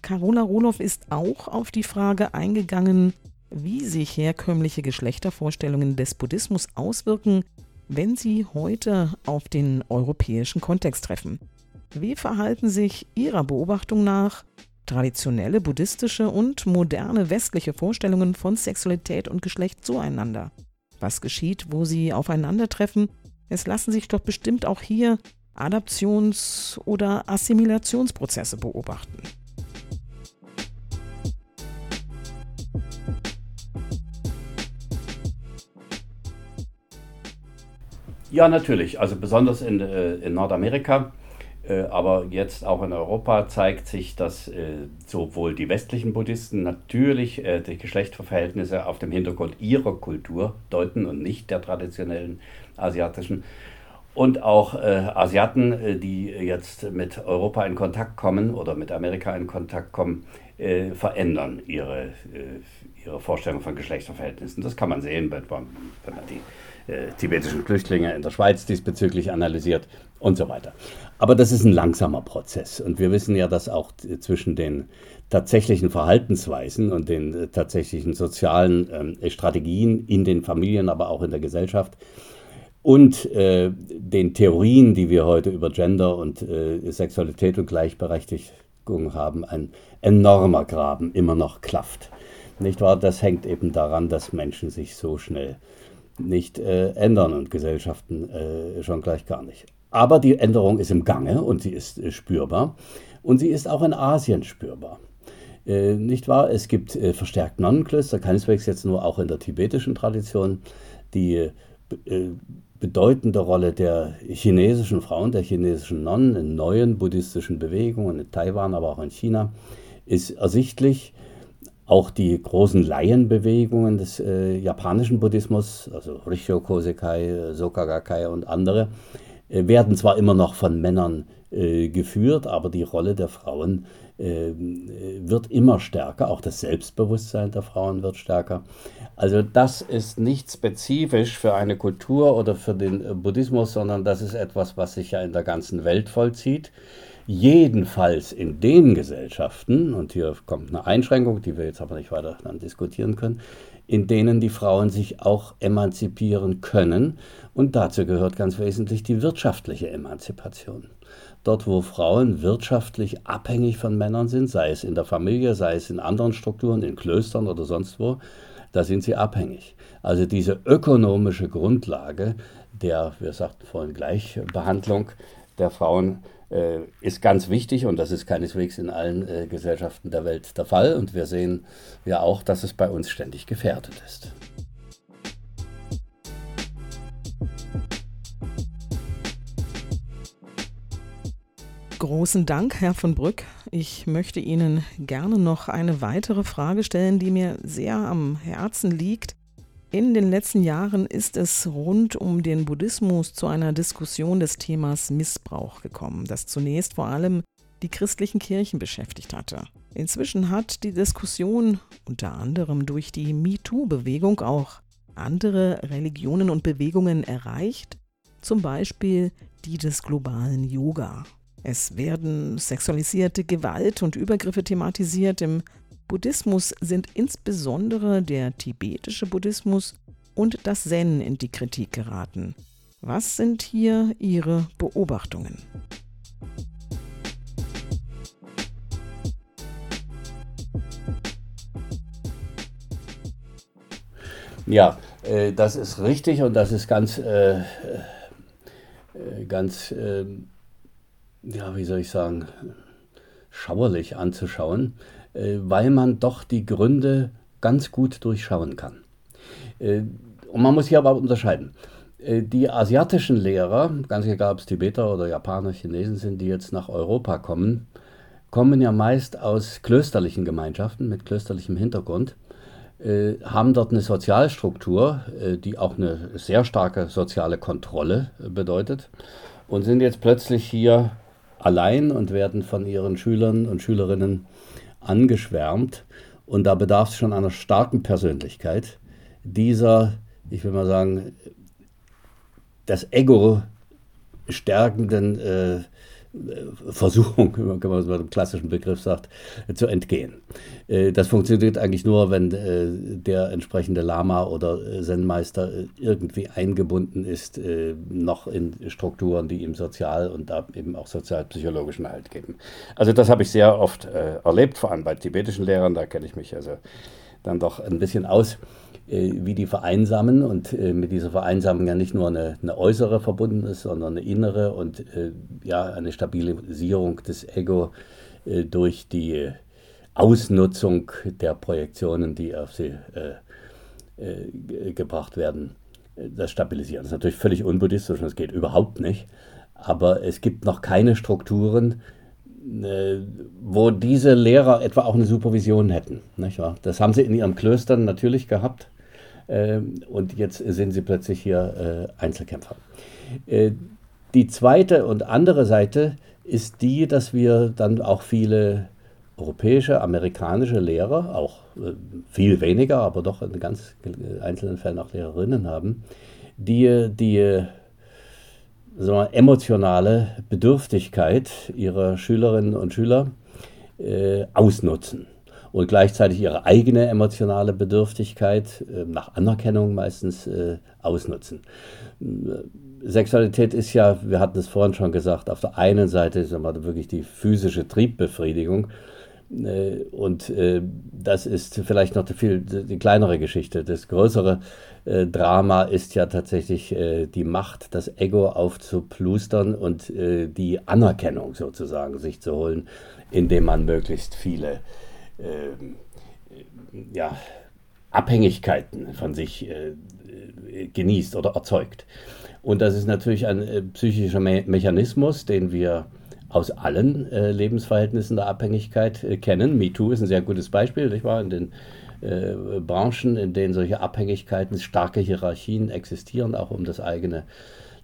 Carola 0.00 0.40
Rohloff 0.40 0.80
ist 0.80 1.12
auch 1.12 1.46
auf 1.46 1.70
die 1.72 1.82
Frage 1.82 2.32
eingegangen, 2.32 3.12
wie 3.50 3.84
sich 3.84 4.16
herkömmliche 4.16 4.80
Geschlechtervorstellungen 4.80 5.94
des 5.96 6.14
Buddhismus 6.14 6.68
auswirken, 6.74 7.44
wenn 7.88 8.16
sie 8.16 8.46
heute 8.54 9.12
auf 9.26 9.50
den 9.50 9.84
europäischen 9.90 10.62
Kontext 10.62 11.04
treffen. 11.04 11.38
Wie 11.92 12.16
verhalten 12.16 12.70
sich 12.70 13.06
Ihrer 13.14 13.44
Beobachtung 13.44 14.04
nach 14.04 14.42
traditionelle 14.86 15.60
buddhistische 15.60 16.30
und 16.30 16.64
moderne 16.64 17.28
westliche 17.28 17.74
Vorstellungen 17.74 18.34
von 18.34 18.56
Sexualität 18.56 19.28
und 19.28 19.42
Geschlecht 19.42 19.84
zueinander? 19.84 20.50
Was 21.00 21.20
geschieht, 21.20 21.66
wo 21.70 21.84
sie 21.84 22.12
aufeinandertreffen 22.12 23.08
es 23.52 23.66
lassen 23.66 23.90
sich 23.90 24.06
doch 24.06 24.20
bestimmt 24.20 24.64
auch 24.64 24.80
hier 24.80 25.18
Adaptions- 25.54 26.80
oder 26.84 27.28
Assimilationsprozesse 27.28 28.56
beobachten. 28.56 29.22
Ja, 38.30 38.48
natürlich. 38.48 39.00
Also 39.00 39.16
besonders 39.16 39.60
in, 39.60 39.80
äh, 39.80 40.14
in 40.14 40.34
Nordamerika, 40.34 41.12
aber 41.82 42.26
jetzt 42.30 42.66
auch 42.66 42.82
in 42.82 42.92
Europa 42.92 43.48
zeigt 43.48 43.86
sich, 43.86 44.16
dass 44.16 44.48
äh, 44.48 44.88
sowohl 45.06 45.54
die 45.54 45.68
westlichen 45.68 46.12
Buddhisten 46.12 46.62
natürlich 46.62 47.44
äh, 47.44 47.60
die 47.60 47.78
Geschlechterverhältnisse 47.78 48.86
auf 48.86 48.98
dem 48.98 49.12
Hintergrund 49.12 49.56
ihrer 49.60 49.94
Kultur 49.94 50.54
deuten 50.70 51.06
und 51.06 51.22
nicht 51.22 51.50
der 51.50 51.62
traditionellen 51.62 52.40
asiatischen. 52.76 53.44
Und 54.14 54.42
auch 54.42 54.74
äh, 54.74 55.12
Asiaten, 55.14 55.72
äh, 55.72 55.96
die 55.96 56.26
jetzt 56.26 56.90
mit 56.90 57.24
Europa 57.24 57.64
in 57.64 57.74
Kontakt 57.74 58.16
kommen 58.16 58.54
oder 58.54 58.74
mit 58.74 58.90
Amerika 58.90 59.36
in 59.36 59.46
Kontakt 59.46 59.92
kommen, 59.92 60.26
äh, 60.58 60.90
verändern 60.90 61.62
ihre, 61.66 62.06
äh, 62.32 63.04
ihre 63.04 63.20
Vorstellung 63.20 63.60
von 63.60 63.76
Geschlechterverhältnissen. 63.76 64.62
Das 64.62 64.76
kann 64.76 64.88
man 64.88 65.00
sehen, 65.00 65.30
wenn 65.30 65.44
man, 65.48 65.66
die 66.28 66.92
äh, 66.92 67.12
tibetischen 67.18 67.64
Flüchtlinge 67.64 68.12
in 68.14 68.22
der 68.22 68.30
Schweiz 68.30 68.66
diesbezüglich 68.66 69.30
analysiert 69.30 69.86
und 70.20 70.36
so 70.38 70.48
weiter. 70.48 70.72
Aber 71.18 71.34
das 71.34 71.50
ist 71.50 71.64
ein 71.64 71.72
langsamer 71.72 72.22
Prozess. 72.22 72.80
Und 72.80 72.98
wir 72.98 73.10
wissen 73.10 73.34
ja, 73.34 73.48
dass 73.48 73.68
auch 73.68 73.92
zwischen 74.20 74.54
den 74.54 74.88
tatsächlichen 75.28 75.90
Verhaltensweisen 75.90 76.92
und 76.92 77.08
den 77.08 77.34
äh, 77.34 77.48
tatsächlichen 77.48 78.14
sozialen 78.14 79.18
äh, 79.20 79.30
Strategien 79.30 80.06
in 80.06 80.24
den 80.24 80.42
Familien, 80.42 80.88
aber 80.88 81.08
auch 81.08 81.22
in 81.22 81.30
der 81.30 81.40
Gesellschaft 81.40 81.96
und 82.82 83.30
äh, 83.32 83.70
den 83.74 84.34
Theorien, 84.34 84.94
die 84.94 85.10
wir 85.10 85.26
heute 85.26 85.50
über 85.50 85.70
Gender 85.70 86.16
und 86.16 86.42
äh, 86.42 86.90
Sexualität 86.90 87.58
und 87.58 87.66
Gleichberechtigung 87.66 89.14
haben, 89.14 89.44
ein 89.44 89.70
enormer 90.00 90.64
Graben 90.64 91.12
immer 91.12 91.34
noch 91.34 91.60
klafft. 91.60 92.10
Nicht 92.58 92.80
wahr? 92.80 92.96
Das 92.96 93.22
hängt 93.22 93.46
eben 93.46 93.72
daran, 93.72 94.08
dass 94.08 94.32
Menschen 94.32 94.70
sich 94.70 94.96
so 94.96 95.18
schnell 95.18 95.56
nicht 96.18 96.58
äh, 96.58 96.90
ändern 96.92 97.32
und 97.32 97.50
Gesellschaften 97.50 98.28
äh, 98.30 98.82
schon 98.82 99.00
gleich 99.00 99.26
gar 99.26 99.42
nicht. 99.42 99.66
Aber 99.90 100.20
die 100.20 100.38
Änderung 100.38 100.78
ist 100.78 100.90
im 100.90 101.04
Gange 101.04 101.42
und 101.42 101.62
sie 101.62 101.70
ist 101.70 101.98
äh, 101.98 102.12
spürbar 102.12 102.76
und 103.22 103.38
sie 103.38 103.48
ist 103.48 103.68
auch 103.68 103.82
in 103.82 103.92
Asien 103.92 104.44
spürbar. 104.44 105.00
Äh, 105.66 105.94
nicht 105.94 106.28
wahr? 106.28 106.50
Es 106.50 106.68
gibt 106.68 106.96
äh, 106.96 107.12
verstärkt 107.12 107.60
Nonnenklöster, 107.60 108.18
keineswegs 108.18 108.66
jetzt 108.66 108.84
nur 108.84 109.04
auch 109.04 109.18
in 109.18 109.28
der 109.28 109.38
tibetischen 109.38 109.94
Tradition, 109.94 110.62
die 111.12 111.50
bedeutende 112.78 113.40
Rolle 113.40 113.72
der 113.72 114.14
chinesischen 114.28 115.00
Frauen, 115.00 115.32
der 115.32 115.42
chinesischen 115.42 116.04
Nonnen 116.04 116.36
in 116.36 116.54
neuen 116.54 116.98
buddhistischen 116.98 117.58
Bewegungen, 117.58 118.20
in 118.20 118.30
Taiwan, 118.30 118.74
aber 118.74 118.90
auch 118.90 119.00
in 119.00 119.10
China, 119.10 119.52
ist 120.06 120.30
ersichtlich. 120.30 121.12
Auch 121.86 122.10
die 122.10 122.40
großen 122.40 122.84
Laienbewegungen 122.84 123.98
des 123.98 124.22
japanischen 124.62 125.18
Buddhismus, 125.18 125.90
also 125.92 126.20
Rissho 126.24 126.60
Kosekai, 126.60 127.54
Soka 127.54 127.86
Gakkai 127.86 128.28
und 128.28 128.46
andere, 128.46 128.86
werden 129.50 129.96
zwar 129.96 130.16
immer 130.16 130.34
noch 130.34 130.54
von 130.54 130.80
Männern 130.80 131.26
äh, 131.50 131.88
geführt, 131.88 132.46
aber 132.46 132.70
die 132.70 132.84
Rolle 132.84 133.14
der 133.14 133.28
Frauen 133.28 133.86
äh, 134.18 134.52
wird 134.54 135.50
immer 135.50 135.80
stärker, 135.80 136.30
auch 136.30 136.40
das 136.40 136.60
Selbstbewusstsein 136.60 137.50
der 137.50 137.62
Frauen 137.62 138.02
wird 138.02 138.16
stärker. 138.16 138.62
Also 139.16 139.42
das 139.42 139.82
ist 139.82 140.20
nicht 140.20 140.50
spezifisch 140.50 141.36
für 141.36 141.54
eine 141.54 141.76
Kultur 141.76 142.36
oder 142.36 142.54
für 142.54 142.74
den 142.74 143.22
Buddhismus, 143.22 143.72
sondern 143.72 144.04
das 144.04 144.22
ist 144.22 144.34
etwas, 144.34 144.76
was 144.76 144.94
sich 144.94 145.10
ja 145.10 145.22
in 145.22 145.32
der 145.32 145.42
ganzen 145.42 145.84
Welt 145.84 146.08
vollzieht. 146.08 146.70
Jedenfalls 147.26 148.32
in 148.32 148.60
den 148.60 148.94
Gesellschaften, 148.94 149.94
und 149.94 150.12
hier 150.12 150.34
kommt 150.46 150.70
eine 150.70 150.86
Einschränkung, 150.86 151.42
die 151.42 151.56
wir 151.56 151.64
jetzt 151.64 151.80
aber 151.80 151.96
nicht 151.96 152.10
weiter 152.12 152.36
diskutieren 152.60 153.16
können, 153.16 153.40
in 153.90 154.06
denen 154.06 154.38
die 154.38 154.50
Frauen 154.50 154.88
sich 154.88 155.20
auch 155.20 155.54
emanzipieren 155.58 156.60
können. 156.60 157.18
Und 157.54 157.74
dazu 157.74 158.06
gehört 158.06 158.36
ganz 158.36 158.60
wesentlich 158.60 159.02
die 159.02 159.20
wirtschaftliche 159.20 159.90
Emanzipation. 159.90 160.90
Dort, 161.42 161.66
wo 161.66 161.82
Frauen 161.82 162.40
wirtschaftlich 162.40 163.26
abhängig 163.26 163.78
von 163.78 163.98
Männern 163.98 164.28
sind, 164.28 164.48
sei 164.48 164.70
es 164.70 164.84
in 164.84 164.94
der 164.94 165.04
Familie, 165.04 165.56
sei 165.56 165.74
es 165.74 165.90
in 165.90 165.98
anderen 165.98 166.32
Strukturen, 166.32 166.84
in 166.84 166.94
Klöstern 166.94 167.48
oder 167.48 167.64
sonst 167.64 167.98
wo, 167.98 168.18
da 168.70 168.84
sind 168.84 169.02
sie 169.02 169.16
abhängig. 169.16 169.74
Also 170.02 170.24
diese 170.24 170.60
ökonomische 170.64 171.48
Grundlage 171.48 172.36
der, 172.70 173.14
wir 173.18 173.32
sagten 173.32 173.66
vorhin 173.66 173.92
Gleichbehandlung 173.92 175.08
der 175.58 175.70
Frauen, 175.70 176.22
ist 177.00 177.22
ganz 177.22 177.48
wichtig 177.48 177.86
und 177.86 177.96
das 177.96 178.10
ist 178.10 178.26
keineswegs 178.26 178.78
in 178.78 178.90
allen 178.90 179.28
äh, 179.28 179.46
Gesellschaften 179.46 180.10
der 180.10 180.24
Welt 180.24 180.56
der 180.58 180.64
Fall. 180.64 180.94
Und 180.94 181.14
wir 181.14 181.26
sehen 181.26 181.64
ja 182.04 182.20
auch, 182.20 182.42
dass 182.42 182.64
es 182.64 182.72
bei 182.72 182.90
uns 182.90 183.08
ständig 183.08 183.46
gefährdet 183.46 184.02
ist. 184.04 184.32
Großen 192.00 192.46
Dank, 192.46 192.80
Herr 192.80 192.94
von 192.94 193.14
Brück. 193.14 193.44
Ich 193.70 194.06
möchte 194.06 194.40
Ihnen 194.40 194.84
gerne 194.98 195.38
noch 195.38 195.68
eine 195.68 196.00
weitere 196.00 196.44
Frage 196.44 196.82
stellen, 196.82 197.18
die 197.18 197.30
mir 197.30 197.58
sehr 197.62 197.94
am 197.94 198.36
Herzen 198.42 198.90
liegt. 198.90 199.36
In 199.92 200.14
den 200.14 200.30
letzten 200.30 200.62
Jahren 200.62 201.04
ist 201.04 201.36
es 201.36 201.66
rund 201.66 202.14
um 202.14 202.44
den 202.44 202.64
Buddhismus 202.64 203.32
zu 203.32 203.48
einer 203.48 203.72
Diskussion 203.72 204.38
des 204.38 204.56
Themas 204.56 205.10
Missbrauch 205.10 205.82
gekommen, 205.82 206.26
das 206.26 206.46
zunächst 206.46 206.94
vor 206.94 207.06
allem 207.06 207.42
die 207.82 207.88
christlichen 207.88 208.38
Kirchen 208.38 208.78
beschäftigt 208.78 209.34
hatte. 209.34 209.64
Inzwischen 209.92 210.50
hat 210.50 210.84
die 210.84 210.92
Diskussion 210.92 211.80
unter 212.04 212.34
anderem 212.34 212.86
durch 212.86 213.10
die 213.10 213.32
MeToo-Bewegung 213.32 214.40
auch 214.42 214.80
andere 215.16 215.80
Religionen 215.82 216.50
und 216.50 216.62
Bewegungen 216.62 217.24
erreicht, 217.24 217.98
zum 218.42 218.62
Beispiel 218.62 219.32
die 219.64 219.76
des 219.76 220.04
globalen 220.04 220.62
Yoga. 220.62 221.24
Es 221.64 221.96
werden 221.96 222.58
sexualisierte 222.58 223.42
Gewalt 223.42 224.04
und 224.04 224.14
Übergriffe 224.14 224.62
thematisiert 224.62 225.42
im 225.42 225.62
Buddhismus 226.10 226.74
sind 226.80 227.06
insbesondere 227.14 228.20
der 228.20 228.58
tibetische 228.58 229.26
Buddhismus 229.26 229.94
und 230.34 230.58
das 230.64 230.82
Zen 230.82 231.20
in 231.20 231.38
die 231.38 231.52
Kritik 231.52 231.92
geraten. 231.92 232.56
Was 233.00 233.36
sind 233.36 233.62
hier 233.62 234.16
Ihre 234.18 234.66
Beobachtungen? 234.76 235.58
Ja, 244.66 244.98
äh, 245.22 245.52
das 245.52 245.76
ist 245.76 246.00
richtig 246.00 246.42
und 246.42 246.54
das 246.54 246.72
ist 246.72 246.88
ganz, 246.88 247.18
äh, 247.18 247.60
äh 247.60 247.62
ganz, 249.46 249.92
äh, 249.92 250.24
ja, 251.44 251.76
wie 251.76 251.84
soll 251.84 252.00
ich 252.00 252.10
sagen, 252.10 252.48
schauerlich 253.50 254.16
anzuschauen. 254.16 254.94
Äh, 255.34 255.58
weil 255.62 255.90
man 255.90 256.18
doch 256.18 256.44
die 256.44 256.66
Gründe 256.66 257.30
ganz 257.60 257.90
gut 257.92 258.24
durchschauen 258.24 258.76
kann. 258.76 259.04
Äh, 259.78 260.02
und 260.52 260.62
man 260.62 260.74
muss 260.74 260.88
hier 260.88 260.98
aber 260.98 261.14
unterscheiden. 261.14 261.72
Äh, 262.18 262.42
die 262.42 262.68
asiatischen 262.68 263.36
Lehrer, 263.36 263.90
ganz 264.08 264.26
egal 264.26 264.52
ob 264.52 264.58
es 264.58 264.66
Tibeter 264.66 265.12
oder 265.12 265.28
Japaner, 265.28 265.70
Chinesen 265.70 266.16
sind, 266.16 266.38
die 266.38 266.46
jetzt 266.46 266.72
nach 266.72 266.88
Europa 266.88 267.38
kommen, 267.38 267.86
kommen 268.50 268.80
ja 268.80 268.90
meist 268.90 269.38
aus 269.40 269.82
klösterlichen 269.82 270.44
Gemeinschaften 270.44 271.08
mit 271.08 271.24
klösterlichem 271.24 271.76
Hintergrund, 271.76 272.34
haben 273.44 273.72
dort 273.72 273.92
eine 273.92 274.02
Sozialstruktur, 274.02 275.20
die 275.64 275.78
auch 275.78 275.96
eine 275.96 276.32
sehr 276.34 276.64
starke 276.66 277.06
soziale 277.06 277.56
Kontrolle 277.56 278.32
bedeutet 278.38 279.08
und 279.68 279.84
sind 279.84 280.02
jetzt 280.02 280.20
plötzlich 280.20 280.66
hier 280.66 281.12
allein 281.60 282.10
und 282.10 282.30
werden 282.30 282.62
von 282.62 282.86
ihren 282.86 283.16
Schülern 283.16 283.66
und 283.66 283.80
Schülerinnen 283.80 284.46
angeschwärmt. 285.00 286.04
Und 286.46 286.64
da 286.64 286.74
bedarf 286.74 287.10
es 287.10 287.16
schon 287.16 287.32
einer 287.32 287.50
starken 287.50 288.02
Persönlichkeit, 288.02 288.98
dieser, 289.44 290.14
ich 290.50 290.64
will 290.64 290.72
mal 290.72 290.86
sagen, 290.86 291.36
das 292.86 293.06
Ego 293.12 293.62
stärkenden 294.48 295.38
äh, 295.38 295.80
Versuchung, 296.88 297.54
wenn 297.56 297.90
man 297.90 297.98
es 297.98 298.06
mit 298.06 298.20
dem 298.20 298.30
klassischen 298.30 298.68
Begriff 298.68 299.00
sagt, 299.00 299.28
zu 299.74 299.86
entgehen. 299.86 300.42
Äh, 300.86 301.12
das 301.12 301.28
funktioniert 301.28 301.76
eigentlich 301.76 302.04
nur, 302.04 302.30
wenn 302.30 302.52
äh, 302.52 303.16
der 303.18 303.50
entsprechende 303.50 304.00
Lama 304.00 304.44
oder 304.44 305.02
Zen-Meister 305.02 305.70
irgendwie 305.98 306.48
eingebunden 306.48 307.24
ist, 307.24 307.60
noch 308.08 308.46
in 308.46 308.74
Strukturen, 308.88 309.48
die 309.48 309.62
ihm 309.62 309.74
sozial 309.74 310.28
und 310.28 310.52
eben 310.74 310.96
auch 310.96 311.06
sozialpsychologischen 311.06 312.08
Halt 312.08 312.30
geben. 312.30 312.56
Also 312.96 313.12
das 313.12 313.28
habe 313.28 313.42
ich 313.42 313.50
sehr 313.50 313.78
oft 313.78 314.04
erlebt, 314.04 314.78
vor 314.78 314.92
allem 314.92 315.04
bei 315.04 315.14
tibetischen 315.14 315.64
Lehrern, 315.64 315.94
da 315.94 316.06
kenne 316.06 316.26
ich 316.26 316.36
mich 316.36 316.54
also 316.54 316.78
dann 317.42 317.58
doch 317.58 317.80
ein 317.80 317.98
bisschen 317.98 318.26
aus. 318.26 318.58
Äh, 319.10 319.44
wie 319.44 319.56
die 319.56 319.66
vereinsamen 319.66 320.44
und 320.44 320.72
äh, 320.72 320.92
mit 320.92 321.10
dieser 321.10 321.32
Vereinsamung 321.32 321.88
ja 321.88 321.96
nicht 321.96 322.14
nur 322.14 322.28
eine, 322.28 322.58
eine 322.62 322.78
äußere 322.78 323.18
verbunden 323.18 323.66
ist, 323.66 323.82
sondern 323.82 324.16
eine 324.16 324.24
innere 324.24 324.72
und 324.72 325.00
äh, 325.16 325.32
ja 325.64 325.82
eine 325.82 326.12
Stabilisierung 326.12 327.16
des 327.22 327.44
Ego 327.56 327.92
durch 328.70 329.06
die 329.06 329.50
Ausnutzung 330.14 331.12
der 331.24 331.54
Projektionen, 331.54 332.34
die 332.34 332.56
auf 332.56 332.72
sie 332.72 332.94
gebracht 334.94 335.36
werden, 335.36 335.76
das 336.16 336.50
Stabilisieren. 336.50 337.02
Das 337.02 337.08
ist 337.08 337.12
natürlich 337.12 337.36
völlig 337.36 337.64
unbuddhistisch 337.64 338.18
und 338.18 338.24
das 338.24 338.36
geht 338.36 338.50
überhaupt 338.50 338.98
nicht. 338.98 339.26
Aber 339.74 340.24
es 340.24 340.40
gibt 340.40 340.64
noch 340.64 340.80
keine 340.80 341.16
Strukturen, 341.16 342.00
wo 343.62 343.90
diese 343.90 344.34
Lehrer 344.34 344.82
etwa 344.82 345.02
auch 345.02 345.14
eine 345.14 345.24
Supervision 345.24 345.88
hätten. 345.90 346.20
Das 346.82 347.00
haben 347.00 347.14
sie 347.14 347.22
in 347.22 347.34
ihren 347.34 347.54
Klöstern 347.54 348.04
natürlich 348.04 348.48
gehabt. 348.48 348.88
Ähm, 349.50 350.02
und 350.08 350.38
jetzt 350.38 350.58
sind 350.58 350.92
sie 350.92 351.00
plötzlich 351.00 351.42
hier 351.42 352.08
äh, 352.18 352.22
Einzelkämpfer. 352.22 352.76
Äh, 353.46 353.72
die 354.32 354.46
zweite 354.46 355.06
und 355.06 355.24
andere 355.24 355.66
Seite 355.66 356.16
ist 356.44 356.82
die, 356.82 357.08
dass 357.08 357.34
wir 357.34 357.72
dann 357.74 358.00
auch 358.00 358.22
viele 358.22 358.88
europäische, 359.36 360.00
amerikanische 360.00 360.78
Lehrer, 360.78 361.34
auch 361.34 361.58
äh, 361.76 361.94
viel 362.30 362.60
weniger, 362.60 362.98
aber 362.98 363.22
doch 363.22 363.42
in 363.42 363.58
ganz 363.58 363.94
einzelnen 364.40 364.76
Fällen 364.78 365.00
auch 365.00 365.12
Lehrerinnen 365.12 365.66
haben, 365.66 366.04
die, 366.56 367.08
die 367.10 367.64
so 369.00 369.18
emotionale 369.32 370.36
Bedürftigkeit 370.50 371.72
ihrer 371.74 372.18
Schülerinnen 372.18 372.76
und 372.76 372.92
Schüler 372.92 373.28
äh, 373.98 374.44
ausnutzen 374.52 375.26
und 375.72 375.88
gleichzeitig 375.88 376.38
ihre 376.38 376.66
eigene 376.66 377.08
emotionale 377.08 377.72
Bedürftigkeit 377.72 378.84
äh, 378.92 379.06
nach 379.06 379.36
Anerkennung 379.36 379.94
meistens 379.94 380.46
äh, 380.46 380.76
ausnutzen. 381.00 381.62
Sexualität 383.02 383.72
ist 383.72 383.94
ja, 383.94 384.18
wir 384.22 384.38
hatten 384.38 384.58
es 384.58 384.68
vorhin 384.68 384.92
schon 384.92 385.12
gesagt, 385.12 385.48
auf 385.48 385.60
der 385.60 385.78
einen 385.78 386.08
Seite 386.08 386.40
ist 386.40 386.52
wirklich 386.52 387.08
die 387.08 387.22
physische 387.22 387.88
Triebbefriedigung. 387.88 388.88
Äh, 389.50 390.04
und 390.12 390.48
äh, 390.50 390.80
das 391.12 391.46
ist 391.46 391.74
vielleicht 391.84 392.14
noch 392.14 392.24
die, 392.24 392.34
viel, 392.34 392.60
die 392.60 392.98
kleinere 392.98 393.38
Geschichte. 393.38 393.84
Das 393.84 394.08
größere 394.08 394.60
äh, 395.04 395.26
Drama 395.26 395.82
ist 395.82 396.14
ja 396.14 396.26
tatsächlich 396.26 396.94
die 397.34 397.44
Macht, 397.44 397.94
das 397.94 398.16
Ego 398.18 398.48
aufzuplustern 398.48 399.74
und 399.74 400.12
die 400.12 400.80
Anerkennung 400.86 401.54
sozusagen 401.54 402.18
sich 402.18 402.40
zu 402.40 402.54
holen, 402.54 402.88
indem 403.30 403.64
man 403.64 403.84
möglichst 403.84 404.34
viele 404.34 404.80
ähm, 405.38 405.96
ja, 407.12 407.36
Abhängigkeiten 408.10 409.12
von 409.14 409.34
sich 409.34 409.68
genießt 410.92 411.36
oder 411.36 411.54
erzeugt. 411.54 412.06
Und 412.62 412.80
das 412.80 412.94
ist 412.94 413.06
natürlich 413.06 413.46
ein 413.46 413.90
psychischer 413.92 414.40
Me 414.40 414.64
Mechanismus, 414.66 415.44
den 415.44 415.72
wir 415.72 416.06
aus 416.50 416.70
allen 416.72 417.30
äh, 417.32 417.52
Lebensverhältnissen 417.52 418.36
der 418.36 418.46
Abhängigkeit 418.46 419.24
äh, 419.24 419.36
kennen. 419.36 419.78
MeToo 419.78 420.10
ist 420.10 420.20
ein 420.20 420.26
sehr 420.26 420.42
gutes 420.42 420.68
Beispiel, 420.68 421.08
nicht 421.08 421.24
wahr? 421.24 421.40
In 421.40 421.50
den 421.50 421.72
äh, 422.20 422.80
Branchen, 422.80 423.36
in 423.36 423.52
denen 423.52 423.72
solche 423.72 424.00
Abhängigkeiten, 424.00 424.78
starke 424.78 425.20
Hierarchien 425.20 425.90
existieren, 425.90 426.54
auch 426.54 426.70
um 426.70 426.84
das 426.84 427.00
eigene, 427.00 427.44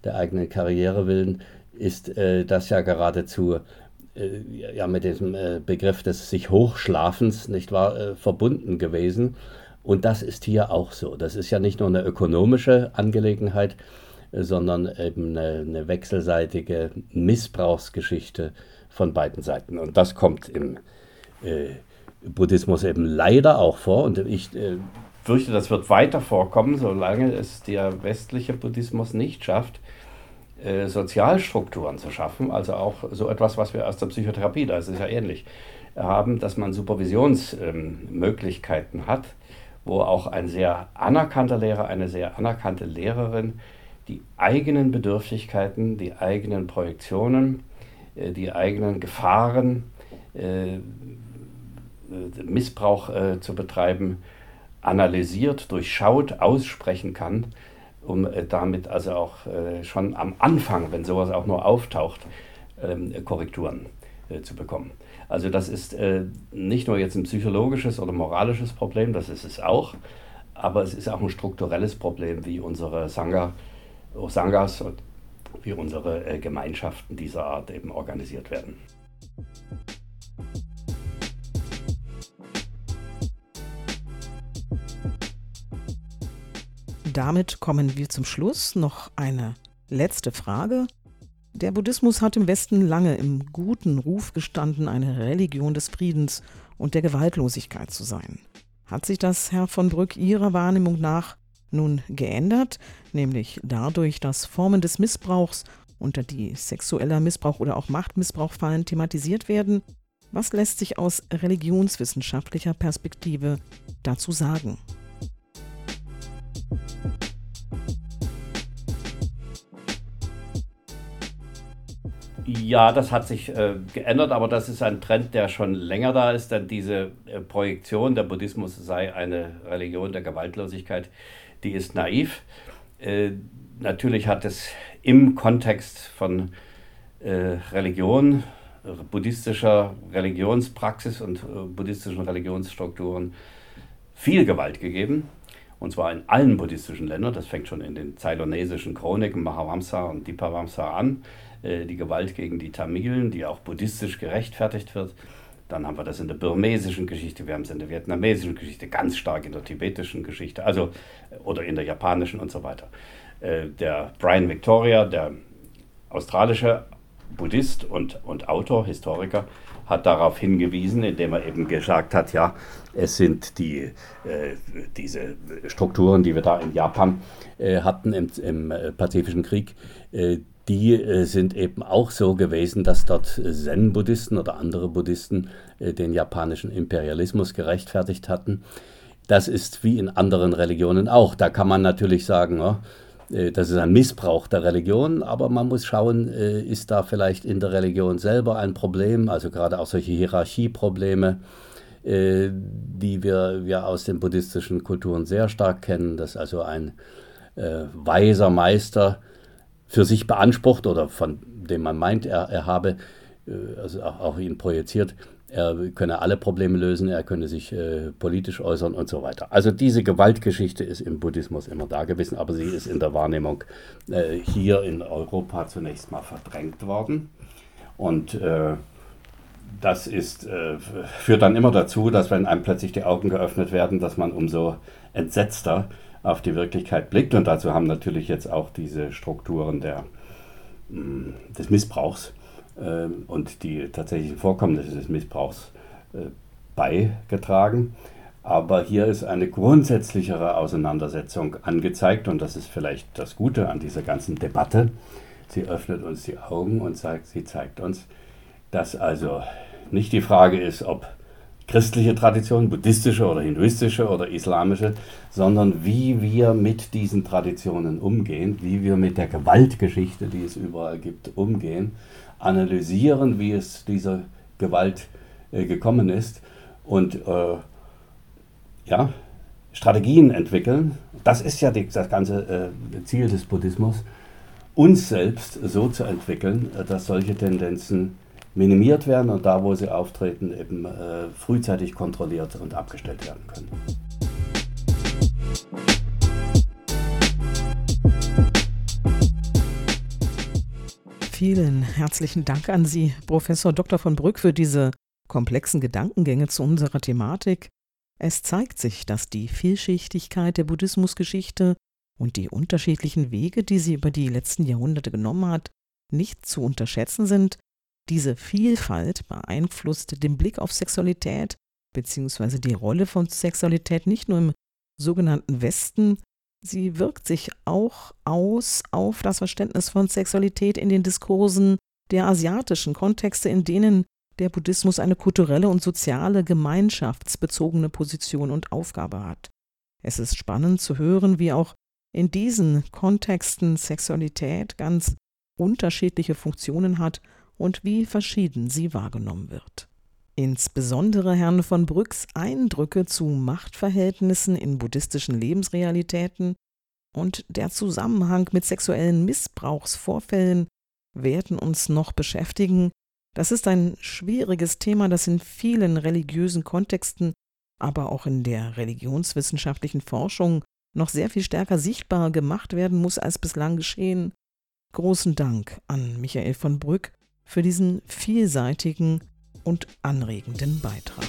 der 0.03 0.15
eigenen 0.15 0.49
Karriere 0.49 1.07
willen, 1.07 1.41
ist 1.77 2.17
äh, 2.17 2.45
das 2.45 2.69
ja 2.69 2.81
geradezu 2.81 3.57
äh, 4.15 4.75
ja, 4.75 4.87
mit 4.87 5.03
diesem 5.03 5.35
Begriff 5.65 6.01
des 6.01 6.29
sich 6.29 6.49
Hochschlafens, 6.49 7.49
nicht 7.49 7.71
wahr, 7.71 8.15
verbunden 8.15 8.79
gewesen. 8.79 9.35
Und 9.83 10.05
das 10.05 10.23
ist 10.23 10.45
hier 10.45 10.71
auch 10.71 10.91
so. 10.91 11.15
Das 11.15 11.35
ist 11.35 11.49
ja 11.49 11.59
nicht 11.59 11.79
nur 11.79 11.89
eine 11.89 12.01
ökonomische 12.01 12.91
Angelegenheit, 12.93 13.75
sondern 14.31 14.89
eben 14.97 15.37
eine, 15.37 15.61
eine 15.61 15.87
wechselseitige 15.87 16.91
Missbrauchsgeschichte 17.11 18.53
von 18.89 19.13
beiden 19.13 19.43
Seiten. 19.43 19.79
Und 19.79 19.97
das 19.97 20.15
kommt 20.15 20.49
im 20.49 20.77
äh, 21.43 21.75
Buddhismus 22.21 22.83
eben 22.83 23.05
leider 23.05 23.59
auch 23.59 23.77
vor. 23.77 24.03
Und 24.03 24.17
ich 24.17 24.55
äh, 24.55 24.77
fürchte, 25.23 25.51
das 25.51 25.69
wird 25.69 25.89
weiter 25.89 26.21
vorkommen, 26.21 26.77
solange 26.77 27.33
es 27.33 27.61
der 27.63 28.03
westliche 28.03 28.53
Buddhismus 28.53 29.13
nicht 29.13 29.43
schafft, 29.43 29.81
äh, 30.63 30.87
Sozialstrukturen 30.87 31.97
zu 31.97 32.11
schaffen. 32.11 32.51
Also 32.51 32.73
auch 32.73 32.95
so 33.11 33.27
etwas, 33.29 33.57
was 33.57 33.73
wir 33.73 33.87
aus 33.87 33.97
der 33.97 34.05
Psychotherapie, 34.07 34.65
da 34.65 34.77
ist 34.77 34.87
es 34.87 34.99
ja 34.99 35.07
ähnlich, 35.07 35.45
haben, 35.95 36.39
dass 36.39 36.57
man 36.57 36.73
Supervisionsmöglichkeiten 36.73 39.01
ähm, 39.01 39.07
hat, 39.07 39.25
wo 39.85 40.01
auch 40.01 40.25
ein 40.27 40.47
sehr 40.47 40.89
anerkannter 40.93 41.57
Lehrer, 41.57 41.87
eine 41.87 42.09
sehr 42.09 42.37
anerkannte 42.37 42.85
Lehrerin 42.85 43.59
die 44.07 44.21
eigenen 44.37 44.91
Bedürftigkeiten, 44.91 45.97
die 45.97 46.13
eigenen 46.13 46.67
Projektionen, 46.67 47.63
äh, 48.15 48.31
die 48.31 48.51
eigenen 48.51 48.99
Gefahren, 48.99 49.83
äh, 50.33 50.77
Missbrauch 52.43 53.09
äh, 53.09 53.39
zu 53.41 53.53
betreiben, 53.53 54.23
analysiert, 54.81 55.71
durchschaut, 55.71 56.39
aussprechen 56.39 57.13
kann, 57.13 57.47
um 58.01 58.25
damit 58.47 58.87
also 58.87 59.11
auch 59.11 59.35
schon 59.81 60.15
am 60.15 60.35
Anfang, 60.39 60.93
wenn 60.93 61.03
sowas 61.03 61.29
auch 61.29 61.45
nur 61.45 61.65
auftaucht, 61.65 62.21
ähm, 62.81 63.13
Korrekturen 63.25 63.87
zu 64.43 64.55
bekommen. 64.55 64.91
Also 65.27 65.49
das 65.49 65.67
ist 65.67 65.93
nicht 66.51 66.87
nur 66.87 66.97
jetzt 66.97 67.15
ein 67.15 67.23
psychologisches 67.23 67.99
oder 67.99 68.13
moralisches 68.13 68.71
Problem, 68.71 69.11
das 69.11 69.27
ist 69.27 69.43
es 69.43 69.59
auch, 69.59 69.95
aber 70.53 70.83
es 70.83 70.93
ist 70.93 71.09
auch 71.09 71.21
ein 71.21 71.29
strukturelles 71.29 71.95
Problem, 71.95 72.45
wie 72.45 72.61
unsere 72.61 73.09
Sangha 73.09 73.53
Sangas, 74.27 74.83
wie 75.61 75.73
unsere 75.73 76.25
äh, 76.25 76.39
Gemeinschaften 76.39 77.15
dieser 77.15 77.45
Art 77.45 77.71
eben 77.71 77.91
organisiert 77.91 78.51
werden. 78.51 78.75
Damit 87.13 87.59
kommen 87.59 87.97
wir 87.97 88.09
zum 88.09 88.25
Schluss. 88.25 88.75
Noch 88.75 89.11
eine 89.15 89.55
letzte 89.89 90.31
Frage. 90.31 90.85
Der 91.53 91.71
Buddhismus 91.71 92.21
hat 92.21 92.37
im 92.37 92.47
Westen 92.47 92.81
lange 92.81 93.15
im 93.15 93.51
guten 93.51 93.97
Ruf 93.97 94.33
gestanden, 94.33 94.87
eine 94.87 95.17
Religion 95.17 95.73
des 95.73 95.87
Friedens 95.87 96.43
und 96.77 96.93
der 96.93 97.01
Gewaltlosigkeit 97.01 97.89
zu 97.89 98.03
sein. 98.03 98.39
Hat 98.85 99.07
sich 99.07 99.17
das, 99.17 99.51
Herr 99.51 99.67
von 99.67 99.89
Brück, 99.89 100.15
Ihrer 100.15 100.53
Wahrnehmung 100.53 100.99
nach 101.01 101.37
nun 101.71 102.01
geändert, 102.09 102.79
nämlich 103.13 103.59
dadurch, 103.63 104.19
dass 104.19 104.45
Formen 104.45 104.81
des 104.81 104.99
Missbrauchs, 104.99 105.63
unter 105.99 106.23
die 106.23 106.53
sexueller 106.55 107.19
Missbrauch 107.19 107.59
oder 107.59 107.75
auch 107.77 107.89
Machtmissbrauch 107.89 108.53
fallen, 108.53 108.85
thematisiert 108.85 109.49
werden. 109.49 109.81
Was 110.31 110.53
lässt 110.53 110.79
sich 110.79 110.97
aus 110.97 111.23
religionswissenschaftlicher 111.31 112.73
Perspektive 112.73 113.59
dazu 114.03 114.31
sagen? 114.31 114.77
Ja, 122.45 122.93
das 122.93 123.11
hat 123.11 123.27
sich 123.27 123.49
äh, 123.49 123.75
geändert, 123.93 124.31
aber 124.31 124.47
das 124.47 124.69
ist 124.69 124.81
ein 124.81 125.01
Trend, 125.01 125.33
der 125.33 125.49
schon 125.49 125.73
länger 125.73 126.13
da 126.13 126.31
ist, 126.31 126.49
denn 126.49 126.69
diese 126.69 127.11
äh, 127.25 127.41
Projektion, 127.41 128.15
der 128.15 128.23
Buddhismus 128.23 128.73
sei 128.77 129.13
eine 129.13 129.59
Religion 129.65 130.13
der 130.13 130.21
Gewaltlosigkeit, 130.21 131.09
die 131.63 131.71
ist 131.71 131.95
naiv. 131.95 132.41
Äh, 132.99 133.31
natürlich 133.79 134.27
hat 134.27 134.45
es 134.45 134.69
im 135.01 135.35
Kontext 135.35 135.99
von 135.99 136.51
äh, 137.19 137.57
Religion, 137.71 138.43
buddhistischer 139.11 139.95
Religionspraxis 140.11 141.21
und 141.21 141.37
äh, 141.37 141.65
buddhistischen 141.67 142.21
Religionsstrukturen 142.21 143.33
viel 144.13 144.45
Gewalt 144.45 144.79
gegeben. 144.79 145.29
Und 145.79 145.91
zwar 145.91 146.11
in 146.11 146.23
allen 146.27 146.57
buddhistischen 146.57 147.07
Ländern. 147.07 147.33
Das 147.33 147.45
fängt 147.45 147.67
schon 147.67 147.81
in 147.81 147.93
den 147.93 148.17
zeylonesischen 148.17 148.95
Chroniken 148.95 149.43
Mahavamsa 149.43 150.03
und 150.03 150.27
Dipavamsa 150.27 150.91
an. 150.91 151.23
Äh, 151.61 151.85
die 151.85 151.97
Gewalt 151.97 152.35
gegen 152.35 152.59
die 152.59 152.71
Tamilen, 152.71 153.31
die 153.31 153.45
auch 153.45 153.59
buddhistisch 153.59 154.19
gerechtfertigt 154.19 154.95
wird. 154.95 155.13
Dann 155.67 155.85
haben 155.85 155.97
wir 155.97 156.03
das 156.03 156.19
in 156.19 156.27
der 156.27 156.35
burmesischen 156.35 157.07
Geschichte, 157.07 157.45
wir 157.45 157.53
haben 157.53 157.63
es 157.63 157.69
in 157.69 157.79
der 157.79 157.89
vietnamesischen 157.89 158.55
Geschichte, 158.55 158.87
ganz 158.87 159.17
stark 159.17 159.45
in 159.45 159.51
der 159.51 159.63
tibetischen 159.63 160.23
Geschichte, 160.23 160.65
also 160.65 160.91
oder 161.43 161.63
in 161.63 161.75
der 161.75 161.83
japanischen 161.83 162.39
und 162.39 162.51
so 162.51 162.63
weiter. 162.63 162.87
Äh, 163.41 163.67
der 163.67 164.13
Brian 164.19 164.47
Victoria, 164.49 165.05
der 165.05 165.31
australische 166.09 166.85
Buddhist 167.35 167.83
und, 167.83 168.23
und 168.23 168.47
Autor, 168.47 168.85
Historiker, 168.85 169.45
hat 169.85 170.05
darauf 170.05 170.37
hingewiesen, 170.37 171.03
indem 171.03 171.33
er 171.33 171.45
eben 171.45 171.67
gesagt 171.67 172.13
hat, 172.13 172.33
ja, 172.33 172.55
es 172.93 173.17
sind 173.17 173.57
die, 173.57 173.79
äh, 174.25 174.55
diese 174.97 175.35
Strukturen, 175.67 176.23
die 176.23 176.35
wir 176.35 176.41
da 176.41 176.59
in 176.59 176.73
Japan 176.73 177.21
äh, 177.57 177.81
hatten 177.81 178.13
im, 178.13 178.27
im 178.41 178.71
äh, 178.71 178.91
Pazifischen 178.91 179.43
Krieg, 179.43 179.75
äh, 180.11 180.37
die 180.67 181.01
äh, 181.01 181.23
sind 181.23 181.55
eben 181.55 181.81
auch 181.81 182.11
so 182.11 182.35
gewesen, 182.35 182.83
dass 182.83 183.05
dort 183.05 183.25
Zen-Buddhisten 183.27 184.37
oder 184.37 184.57
andere 184.57 184.89
Buddhisten 184.89 185.49
äh, 185.79 185.93
den 185.93 186.13
japanischen 186.13 186.71
Imperialismus 186.71 187.53
gerechtfertigt 187.53 188.27
hatten. 188.27 188.63
Das 189.27 189.47
ist 189.47 189.83
wie 189.83 189.97
in 189.97 190.09
anderen 190.09 190.53
Religionen 190.53 191.07
auch. 191.07 191.35
Da 191.35 191.49
kann 191.49 191.67
man 191.67 191.81
natürlich 191.81 192.25
sagen, 192.25 192.61
oh, 192.61 192.77
das 193.29 193.69
ist 193.69 193.75
ein 193.75 193.91
Missbrauch 193.91 194.47
der 194.47 194.63
Religion, 194.63 195.21
aber 195.21 195.49
man 195.49 195.67
muss 195.67 195.85
schauen, 195.85 196.31
äh, 196.31 196.61
ist 196.61 196.91
da 196.91 197.03
vielleicht 197.03 197.43
in 197.43 197.59
der 197.59 197.73
Religion 197.73 198.19
selber 198.19 198.57
ein 198.57 198.73
Problem, 198.73 199.27
also 199.27 199.49
gerade 199.49 199.79
auch 199.79 199.87
solche 199.87 200.11
Hierarchieprobleme, 200.11 201.39
die 202.09 203.21
wir, 203.21 203.65
wir 203.65 203.85
aus 203.85 204.05
den 204.05 204.21
buddhistischen 204.21 204.85
Kulturen 204.85 205.25
sehr 205.25 205.49
stark 205.49 205.81
kennen, 205.81 206.15
dass 206.15 206.37
also 206.37 206.61
ein 206.61 206.93
weiser 207.55 208.49
Meister 208.49 209.19
für 209.87 210.05
sich 210.05 210.27
beansprucht 210.27 210.87
oder 210.87 211.07
von 211.07 211.39
dem 211.45 211.81
man 211.81 211.97
meint, 211.97 212.25
er, 212.25 212.49
er 212.49 212.65
habe, 212.65 212.97
äh, 213.47 213.79
also 213.81 214.03
auch, 214.03 214.37
ihn 214.37 214.57
projiziert, 214.57 215.15
er 215.49 215.75
könne 215.95 216.21
alle 216.21 216.35
Probleme 216.35 216.77
lösen, 216.77 217.07
er 217.07 217.23
könne 217.23 217.47
sich 217.47 217.71
äh, 217.71 218.11
politisch 218.11 218.59
äußern 218.59 218.93
und 218.93 219.07
so 219.07 219.21
weiter. 219.23 219.47
Also 219.51 219.71
diese 219.71 220.03
Gewaltgeschichte 220.03 220.83
ist 220.83 220.99
im 220.99 221.19
Buddhismus 221.19 221.67
immer 221.67 221.87
da 221.87 222.03
gewesen, 222.03 222.37
aber 222.37 222.53
sie 222.53 222.63
ist 222.63 222.85
in 222.85 222.99
der 222.99 223.13
Wahrnehmung 223.13 223.63
äh, 224.11 224.35
hier 224.35 224.83
in 224.83 225.01
Europa 225.01 225.67
zunächst 225.67 226.11
mal 226.11 226.21
verdrängt 226.21 226.85
worden. 226.85 227.29
Und 227.95 228.33
äh, 228.35 228.75
das 229.81 230.07
ist, 230.07 230.45
äh, 230.45 230.77
führt 231.19 231.41
dann 231.41 231.55
immer 231.55 231.71
dazu, 231.71 232.09
dass 232.09 232.29
wenn 232.29 232.45
einem 232.45 232.63
plötzlich 232.63 232.91
die 232.91 233.03
Augen 233.03 233.29
geöffnet 233.29 233.71
werden, 233.71 233.99
dass 233.99 234.17
man 234.17 234.31
umso 234.31 234.75
entsetzter 235.13 235.89
auf 236.27 236.41
die 236.41 236.55
Wirklichkeit 236.55 237.09
blickt. 237.09 237.33
Und 237.33 237.45
dazu 237.47 237.73
haben 237.73 237.87
natürlich 237.87 238.27
jetzt 238.27 238.51
auch 238.51 238.69
diese 238.69 239.11
Strukturen 239.11 239.81
der 239.81 240.03
des 240.89 241.69
Missbrauchs 241.69 242.33
äh, 242.77 243.07
und 243.27 243.63
die 243.63 243.89
tatsächlichen 243.89 244.37
Vorkommnisse 244.37 244.91
des 244.91 245.09
Missbrauchs 245.09 245.71
äh, 246.13 246.29
beigetragen. 246.75 247.95
Aber 248.43 248.83
hier 248.83 249.05
ist 249.07 249.25
eine 249.25 249.49
grundsätzlichere 249.49 250.55
Auseinandersetzung 250.55 251.57
angezeigt 251.63 252.29
und 252.29 252.41
das 252.41 252.55
ist 252.55 252.67
vielleicht 252.67 253.07
das 253.19 253.35
Gute 253.35 253.67
an 253.67 253.79
dieser 253.79 254.01
ganzen 254.01 254.35
Debatte. 254.35 254.91
Sie 255.49 255.63
öffnet 255.63 256.03
uns 256.03 256.23
die 256.23 256.37
Augen 256.37 256.79
und 256.79 256.95
zeigt, 256.95 257.27
sie 257.27 257.43
zeigt 257.43 257.81
uns, 257.81 258.05
dass 258.71 258.95
also 258.95 259.43
nicht 259.91 260.13
die 260.13 260.21
Frage 260.21 260.61
ist, 260.61 260.83
ob 260.83 261.07
christliche 261.67 262.15
Tradition, 262.15 262.69
buddhistische 262.69 263.27
oder 263.27 263.41
hinduistische 263.41 264.07
oder 264.07 264.29
islamische, 264.29 264.93
sondern 265.29 265.83
wie 265.83 266.21
wir 266.21 266.53
mit 266.53 266.93
diesen 266.93 267.25
Traditionen 267.25 267.99
umgehen, 267.99 268.57
wie 268.61 268.81
wir 268.81 268.95
mit 268.95 269.17
der 269.17 269.27
Gewaltgeschichte, 269.27 270.27
die 270.27 270.43
es 270.43 270.55
überall 270.55 270.97
gibt, 270.97 271.31
umgehen, 271.35 271.91
analysieren, 272.39 273.37
wie 273.37 273.51
es 273.51 273.83
dieser 273.83 274.21
Gewalt 274.57 275.07
äh, 275.51 275.65
gekommen 275.65 276.09
ist 276.09 276.41
und 276.85 277.15
äh, 277.27 277.57
ja, 278.85 279.09
Strategien 279.73 280.31
entwickeln. 280.31 280.97
Das 281.23 281.41
ist 281.41 281.59
ja 281.59 281.71
die, 281.71 281.87
das 281.87 282.09
ganze 282.09 282.71
äh, 282.93 283.03
Ziel 283.03 283.27
des 283.29 283.43
Buddhismus, 283.43 284.03
uns 284.73 285.09
selbst 285.09 285.59
so 285.63 285.89
zu 285.89 286.05
entwickeln, 286.05 286.71
äh, 286.79 286.85
dass 286.85 287.07
solche 287.07 287.35
Tendenzen 287.35 288.15
minimiert 288.57 289.05
werden 289.05 289.29
und 289.29 289.45
da, 289.45 289.63
wo 289.63 289.75
sie 289.75 289.87
auftreten, 289.87 290.51
eben 290.51 290.85
äh, 290.85 291.29
frühzeitig 291.29 291.93
kontrolliert 291.93 292.55
und 292.55 292.73
abgestellt 292.73 293.25
werden 293.25 293.45
können. 293.45 293.69
Vielen 301.31 301.83
herzlichen 301.83 302.45
Dank 302.45 302.67
an 302.67 302.85
Sie, 302.85 303.13
Professor 303.27 303.71
Dr. 303.71 303.99
von 303.99 304.15
Brück, 304.15 304.39
für 304.39 304.53
diese 304.53 304.89
komplexen 305.27 305.79
Gedankengänge 305.79 306.47
zu 306.47 306.63
unserer 306.63 306.99
Thematik. 306.99 307.69
Es 308.17 308.41
zeigt 308.41 308.79
sich, 308.79 309.05
dass 309.05 309.29
die 309.29 309.47
Vielschichtigkeit 309.47 310.57
der 310.57 310.63
Buddhismusgeschichte 310.63 311.75
und 312.17 312.37
die 312.37 312.49
unterschiedlichen 312.49 313.29
Wege, 313.29 313.63
die 313.63 313.77
sie 313.77 313.93
über 313.93 314.09
die 314.09 314.29
letzten 314.29 314.65
Jahrhunderte 314.65 315.11
genommen 315.11 315.45
hat, 315.45 315.69
nicht 316.11 316.47
zu 316.47 316.63
unterschätzen 316.63 317.27
sind 317.27 317.59
diese 318.09 318.35
Vielfalt 318.35 319.27
beeinflusst 319.27 320.23
den 320.23 320.37
Blick 320.37 320.59
auf 320.59 320.71
Sexualität 320.71 321.55
bzw. 321.93 322.59
die 322.59 322.73
Rolle 322.73 323.05
von 323.05 323.27
Sexualität 323.27 324.07
nicht 324.07 324.29
nur 324.29 324.37
im 324.37 324.53
sogenannten 324.99 325.61
Westen, 325.61 326.17
sie 326.65 326.99
wirkt 326.99 327.27
sich 327.27 327.49
auch 327.65 328.13
aus 328.25 328.83
auf 328.91 329.21
das 329.21 329.39
Verständnis 329.39 329.89
von 329.89 330.07
Sexualität 330.07 330.77
in 330.77 330.89
den 330.89 331.03
Diskursen 331.03 331.77
der 332.11 332.27
asiatischen 332.27 332.93
Kontexte, 332.93 333.49
in 333.49 333.63
denen 333.63 334.05
der 334.39 334.49
Buddhismus 334.49 334.99
eine 334.99 335.15
kulturelle 335.15 335.67
und 335.67 335.81
soziale 335.81 336.43
gemeinschaftsbezogene 336.43 337.89
Position 337.89 338.51
und 338.51 338.71
Aufgabe 338.71 339.23
hat. 339.23 339.49
Es 340.03 340.19
ist 340.19 340.37
spannend 340.37 340.79
zu 340.79 340.97
hören, 340.97 341.39
wie 341.39 341.51
auch 341.51 341.75
in 342.15 342.31
diesen 342.31 342.83
Kontexten 342.91 343.77
Sexualität 343.77 344.77
ganz 344.77 345.15
unterschiedliche 345.59 346.35
Funktionen 346.35 346.99
hat 346.99 347.21
und 347.57 347.83
wie 347.83 348.05
verschieden 348.05 348.69
sie 348.69 348.93
wahrgenommen 348.93 349.49
wird. 349.49 349.87
Insbesondere 350.35 351.33
Herrn 351.33 351.63
von 351.63 351.87
Brücks 351.87 352.27
Eindrücke 352.35 353.05
zu 353.05 353.25
Machtverhältnissen 353.25 354.55
in 354.55 354.77
buddhistischen 354.77 355.39
Lebensrealitäten 355.39 356.55
und 357.15 357.43
der 357.49 357.71
Zusammenhang 357.71 358.47
mit 358.51 358.63
sexuellen 358.63 359.25
Missbrauchsvorfällen 359.25 360.67
werden 361.15 361.57
uns 361.57 361.89
noch 361.89 362.11
beschäftigen. 362.11 362.91
Das 363.35 363.51
ist 363.51 363.67
ein 363.67 363.97
schwieriges 363.99 364.77
Thema, 364.77 365.09
das 365.09 365.25
in 365.25 365.39
vielen 365.39 365.97
religiösen 365.97 366.63
Kontexten, 366.63 367.33
aber 367.79 368.11
auch 368.11 368.27
in 368.27 368.43
der 368.43 368.77
religionswissenschaftlichen 368.77 370.01
Forschung 370.01 370.63
noch 370.95 371.09
sehr 371.09 371.31
viel 371.31 371.43
stärker 371.43 371.79
sichtbar 371.79 372.31
gemacht 372.31 372.73
werden 372.73 372.99
muss 372.99 373.17
als 373.17 373.39
bislang 373.39 373.77
geschehen. 373.77 374.33
Großen 374.93 375.35
Dank 375.35 375.81
an 375.87 376.21
Michael 376.21 376.53
von 376.53 376.79
Brück 376.79 377.11
für 377.47 377.63
diesen 377.63 378.01
vielseitigen 378.05 379.21
und 379.63 379.87
anregenden 380.01 380.79
Beitrag. 380.81 381.25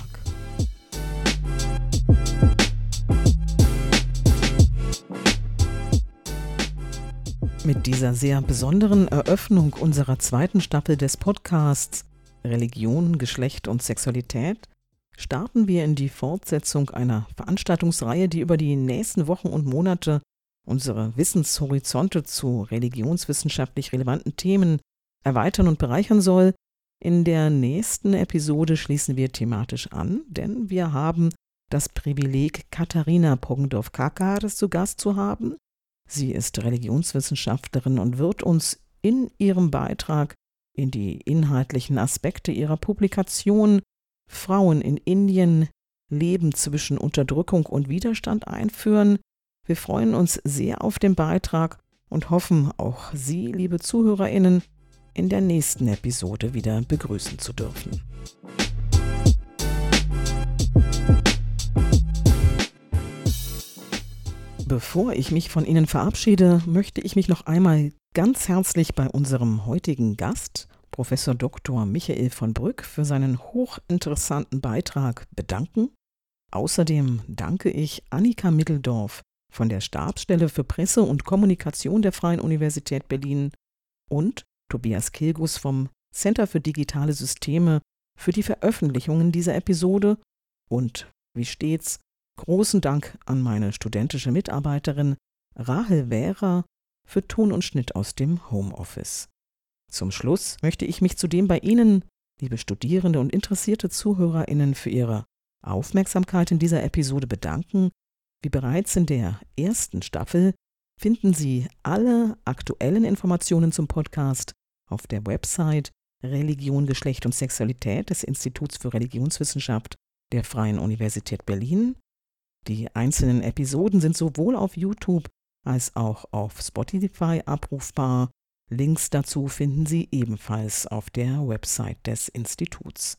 Mit 7.65 7.87
dieser 7.87 8.15
sehr 8.15 8.43
besonderen 8.43 9.09
Eröffnung 9.09 9.75
unserer 9.75 10.19
zweiten 10.19 10.61
Staffel 10.61 10.97
des 10.97 11.17
Podcasts 11.17 12.05
Religion, 12.45 13.19
Geschlecht 13.19 13.69
und 13.69 13.83
Sexualität 13.83 14.69
starten 15.17 15.69
wir 15.69 15.85
in 15.85 15.95
die 15.95 16.09
Fortsetzung 16.09 16.91
einer 16.91 17.27
Veranstaltungsreihe, 17.37 18.29
die 18.29 18.41
über 18.41 18.57
die 18.57 18.77
nächsten 18.77 19.27
Wochen 19.27 19.49
und 19.49 19.67
Monate 19.67 20.21
unsere 20.65 21.17
Wissenshorizonte 21.17 22.25
zu 22.25 22.63
religionswissenschaftlich 22.63 23.93
relevanten 23.93 24.37
Themen 24.37 24.81
erweitern 25.29 25.69
und 25.69 25.79
bereichern 25.79 26.21
soll. 26.21 26.55
In 27.01 27.25
der 27.25 27.51
nächsten 27.51 28.15
Episode 28.15 28.77
schließen 28.77 29.17
wir 29.17 29.31
thematisch 29.31 29.93
an, 29.93 30.23
denn 30.29 30.69
wir 30.71 30.93
haben 30.93 31.31
das 31.71 31.89
Privileg, 31.89 32.71
Katharina 32.71 33.37
Poggendorf-Kakares 33.37 34.57
zu 34.57 34.69
Gast 34.69 35.01
zu 35.01 35.17
haben. 35.17 35.57
Sie 36.09 36.33
ist 36.33 36.65
Religionswissenschaftlerin 36.65 37.99
und 37.99 38.19
wird 38.19 38.43
uns 38.43 38.81
in 39.03 39.31
ihrem 39.39 39.71
Beitrag 39.71 40.35
in 40.75 40.91
die 40.91 41.19
inhaltlichen 41.21 41.99
Aspekte 41.99 42.51
ihrer 42.51 42.79
Publikation 42.79 43.81
Frauen 44.29 44.81
in 44.81 44.97
Indien 44.97 45.69
Leben 46.11 46.55
zwischen 46.55 46.97
Unterdrückung 46.97 47.67
und 47.67 47.89
Widerstand 47.89 48.49
einführen. 48.49 49.19
Wir 49.67 49.77
freuen 49.77 50.15
uns 50.15 50.41
sehr 50.45 50.83
auf 50.83 50.99
den 50.99 51.15
Beitrag 51.15 51.79
und 52.09 52.31
hoffen, 52.31 52.73
auch 52.79 53.13
Sie, 53.13 53.53
liebe 53.53 53.79
Zuhörerinnen, 53.79 54.63
in 55.15 55.29
der 55.29 55.41
nächsten 55.41 55.89
Episode 55.89 56.55
wieder 56.55 56.83
begrüßen 56.83 57.39
zu 57.39 57.53
dürfen. 57.53 58.03
Bevor 64.67 65.15
ich 65.15 65.31
mich 65.31 65.49
von 65.49 65.65
Ihnen 65.65 65.87
verabschiede, 65.87 66.63
möchte 66.67 67.01
ich 67.01 67.17
mich 67.17 67.29
noch 67.29 67.47
einmal 67.47 67.93
ganz 68.15 68.49
herzlich 68.49 68.95
bei 68.95 69.09
unserem 69.09 69.65
heutigen 69.65 70.19
Gast, 70.19 70.69
Professor 70.91 71.35
Dr. 71.35 71.87
Michael 71.87 72.29
von 72.29 72.53
Brück, 72.53 72.83
für 72.85 73.05
seinen 73.05 73.39
hochinteressanten 73.39 74.61
Beitrag 74.61 75.25
bedanken. 75.35 75.91
Außerdem 76.51 77.23
danke 77.29 77.71
ich 77.71 78.03
Annika 78.11 78.51
Mitteldorf 78.51 79.23
von 79.51 79.69
der 79.69 79.81
Stabsstelle 79.81 80.49
für 80.49 80.65
Presse 80.65 81.03
und 81.03 81.25
Kommunikation 81.25 82.03
der 82.03 82.13
Freien 82.13 82.41
Universität 82.41 83.09
Berlin 83.09 83.53
und 84.11 84.45
Tobias 84.69 85.13
Kilgus 85.13 85.57
vom 85.57 85.89
Center 86.15 86.47
für 86.47 86.61
digitale 86.61 87.13
Systeme 87.13 87.81
für 88.19 88.33
die 88.33 88.43
Veröffentlichungen 88.43 89.33
dieser 89.33 89.55
Episode 89.55 90.19
und 90.69 91.11
wie 91.35 91.45
stets 91.45 92.01
großen 92.37 92.81
Dank 92.81 93.19
an 93.27 93.43
meine 93.43 93.73
studentische 93.73 94.33
Mitarbeiterin 94.33 95.17
Rahel 95.57 96.11
Währer 96.11 96.65
für 97.07 97.27
Ton 97.27 97.53
und 97.53 97.63
Schnitt 97.63 97.97
aus 97.97 98.15
dem 98.15 98.51
Homeoffice. 98.51 99.29
Zum 99.91 100.11
Schluss 100.11 100.57
möchte 100.63 100.85
ich 100.85 101.01
mich 101.01 101.17
zudem 101.17 101.49
bei 101.49 101.59
Ihnen, 101.59 102.05
liebe 102.41 102.59
Studierende 102.59 103.21
und 103.21 103.33
interessierte 103.33 103.89
Zuhörerinnen, 103.89 104.75
für 104.75 104.91
Ihre 104.91 105.25
Aufmerksamkeit 105.65 106.51
in 106.51 106.59
dieser 106.59 106.83
Episode 106.83 107.27
bedanken. 107.27 107.91
Wie 108.43 108.51
bereits 108.51 108.95
in 108.97 109.07
der 109.07 109.41
ersten 109.59 110.03
Staffel 110.03 110.55
finden 111.01 111.33
Sie 111.33 111.69
alle 111.83 112.37
aktuellen 112.45 113.05
Informationen 113.05 113.73
zum 113.73 113.89
Podcast 113.89 114.53
auf 114.89 115.07
der 115.07 115.27
Website 115.27 115.91
Religion, 116.23 116.87
Geschlecht 116.87 117.27
und 117.27 117.35
Sexualität 117.35 118.11
des 118.11 118.25
Instituts 118.25 118.77
für 118.77 118.93
Religionswissenschaft 118.93 119.95
der 120.33 120.45
Freien 120.45 120.79
Universität 120.79 121.47
Berlin. 121.47 121.97
Die 122.67 122.95
einzelnen 122.95 123.43
Episoden 123.43 124.01
sind 124.01 124.17
sowohl 124.17 124.57
auf 124.57 124.77
YouTube 124.77 125.29
als 125.65 125.95
auch 125.97 126.25
auf 126.33 126.61
Spotify 126.61 127.43
abrufbar. 127.47 128.31
Links 128.71 129.11
dazu 129.11 129.49
finden 129.49 129.87
Sie 129.87 130.09
ebenfalls 130.11 130.87
auf 130.87 131.09
der 131.11 131.47
Website 131.49 132.07
des 132.07 132.29
Instituts. 132.29 133.17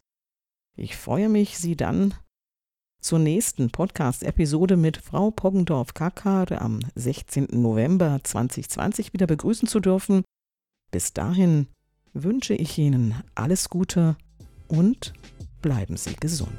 Ich 0.78 0.96
freue 0.96 1.30
mich, 1.30 1.58
Sie 1.58 1.76
dann 1.76 2.14
zur 3.02 3.20
nächsten 3.20 3.72
Podcast-Episode 3.72 4.76
mit 4.76 4.98
Frau 4.98 5.32
Poggendorf-Kackade 5.32 6.62
am 6.62 6.80
16. 6.96 7.48
November 7.52 8.20
2020 8.24 9.14
wieder 9.14 9.26
begrüßen 9.26 9.68
zu 9.68 9.80
dürfen. 9.80 10.24
Bis 10.92 11.14
dahin 11.14 11.68
wünsche 12.14 12.54
ich 12.54 12.78
Ihnen 12.78 13.16
alles 13.36 13.70
Gute 13.70 14.18
und 14.68 15.14
bleiben 15.62 15.98
Sie 15.98 16.16
gesund. 16.16 16.58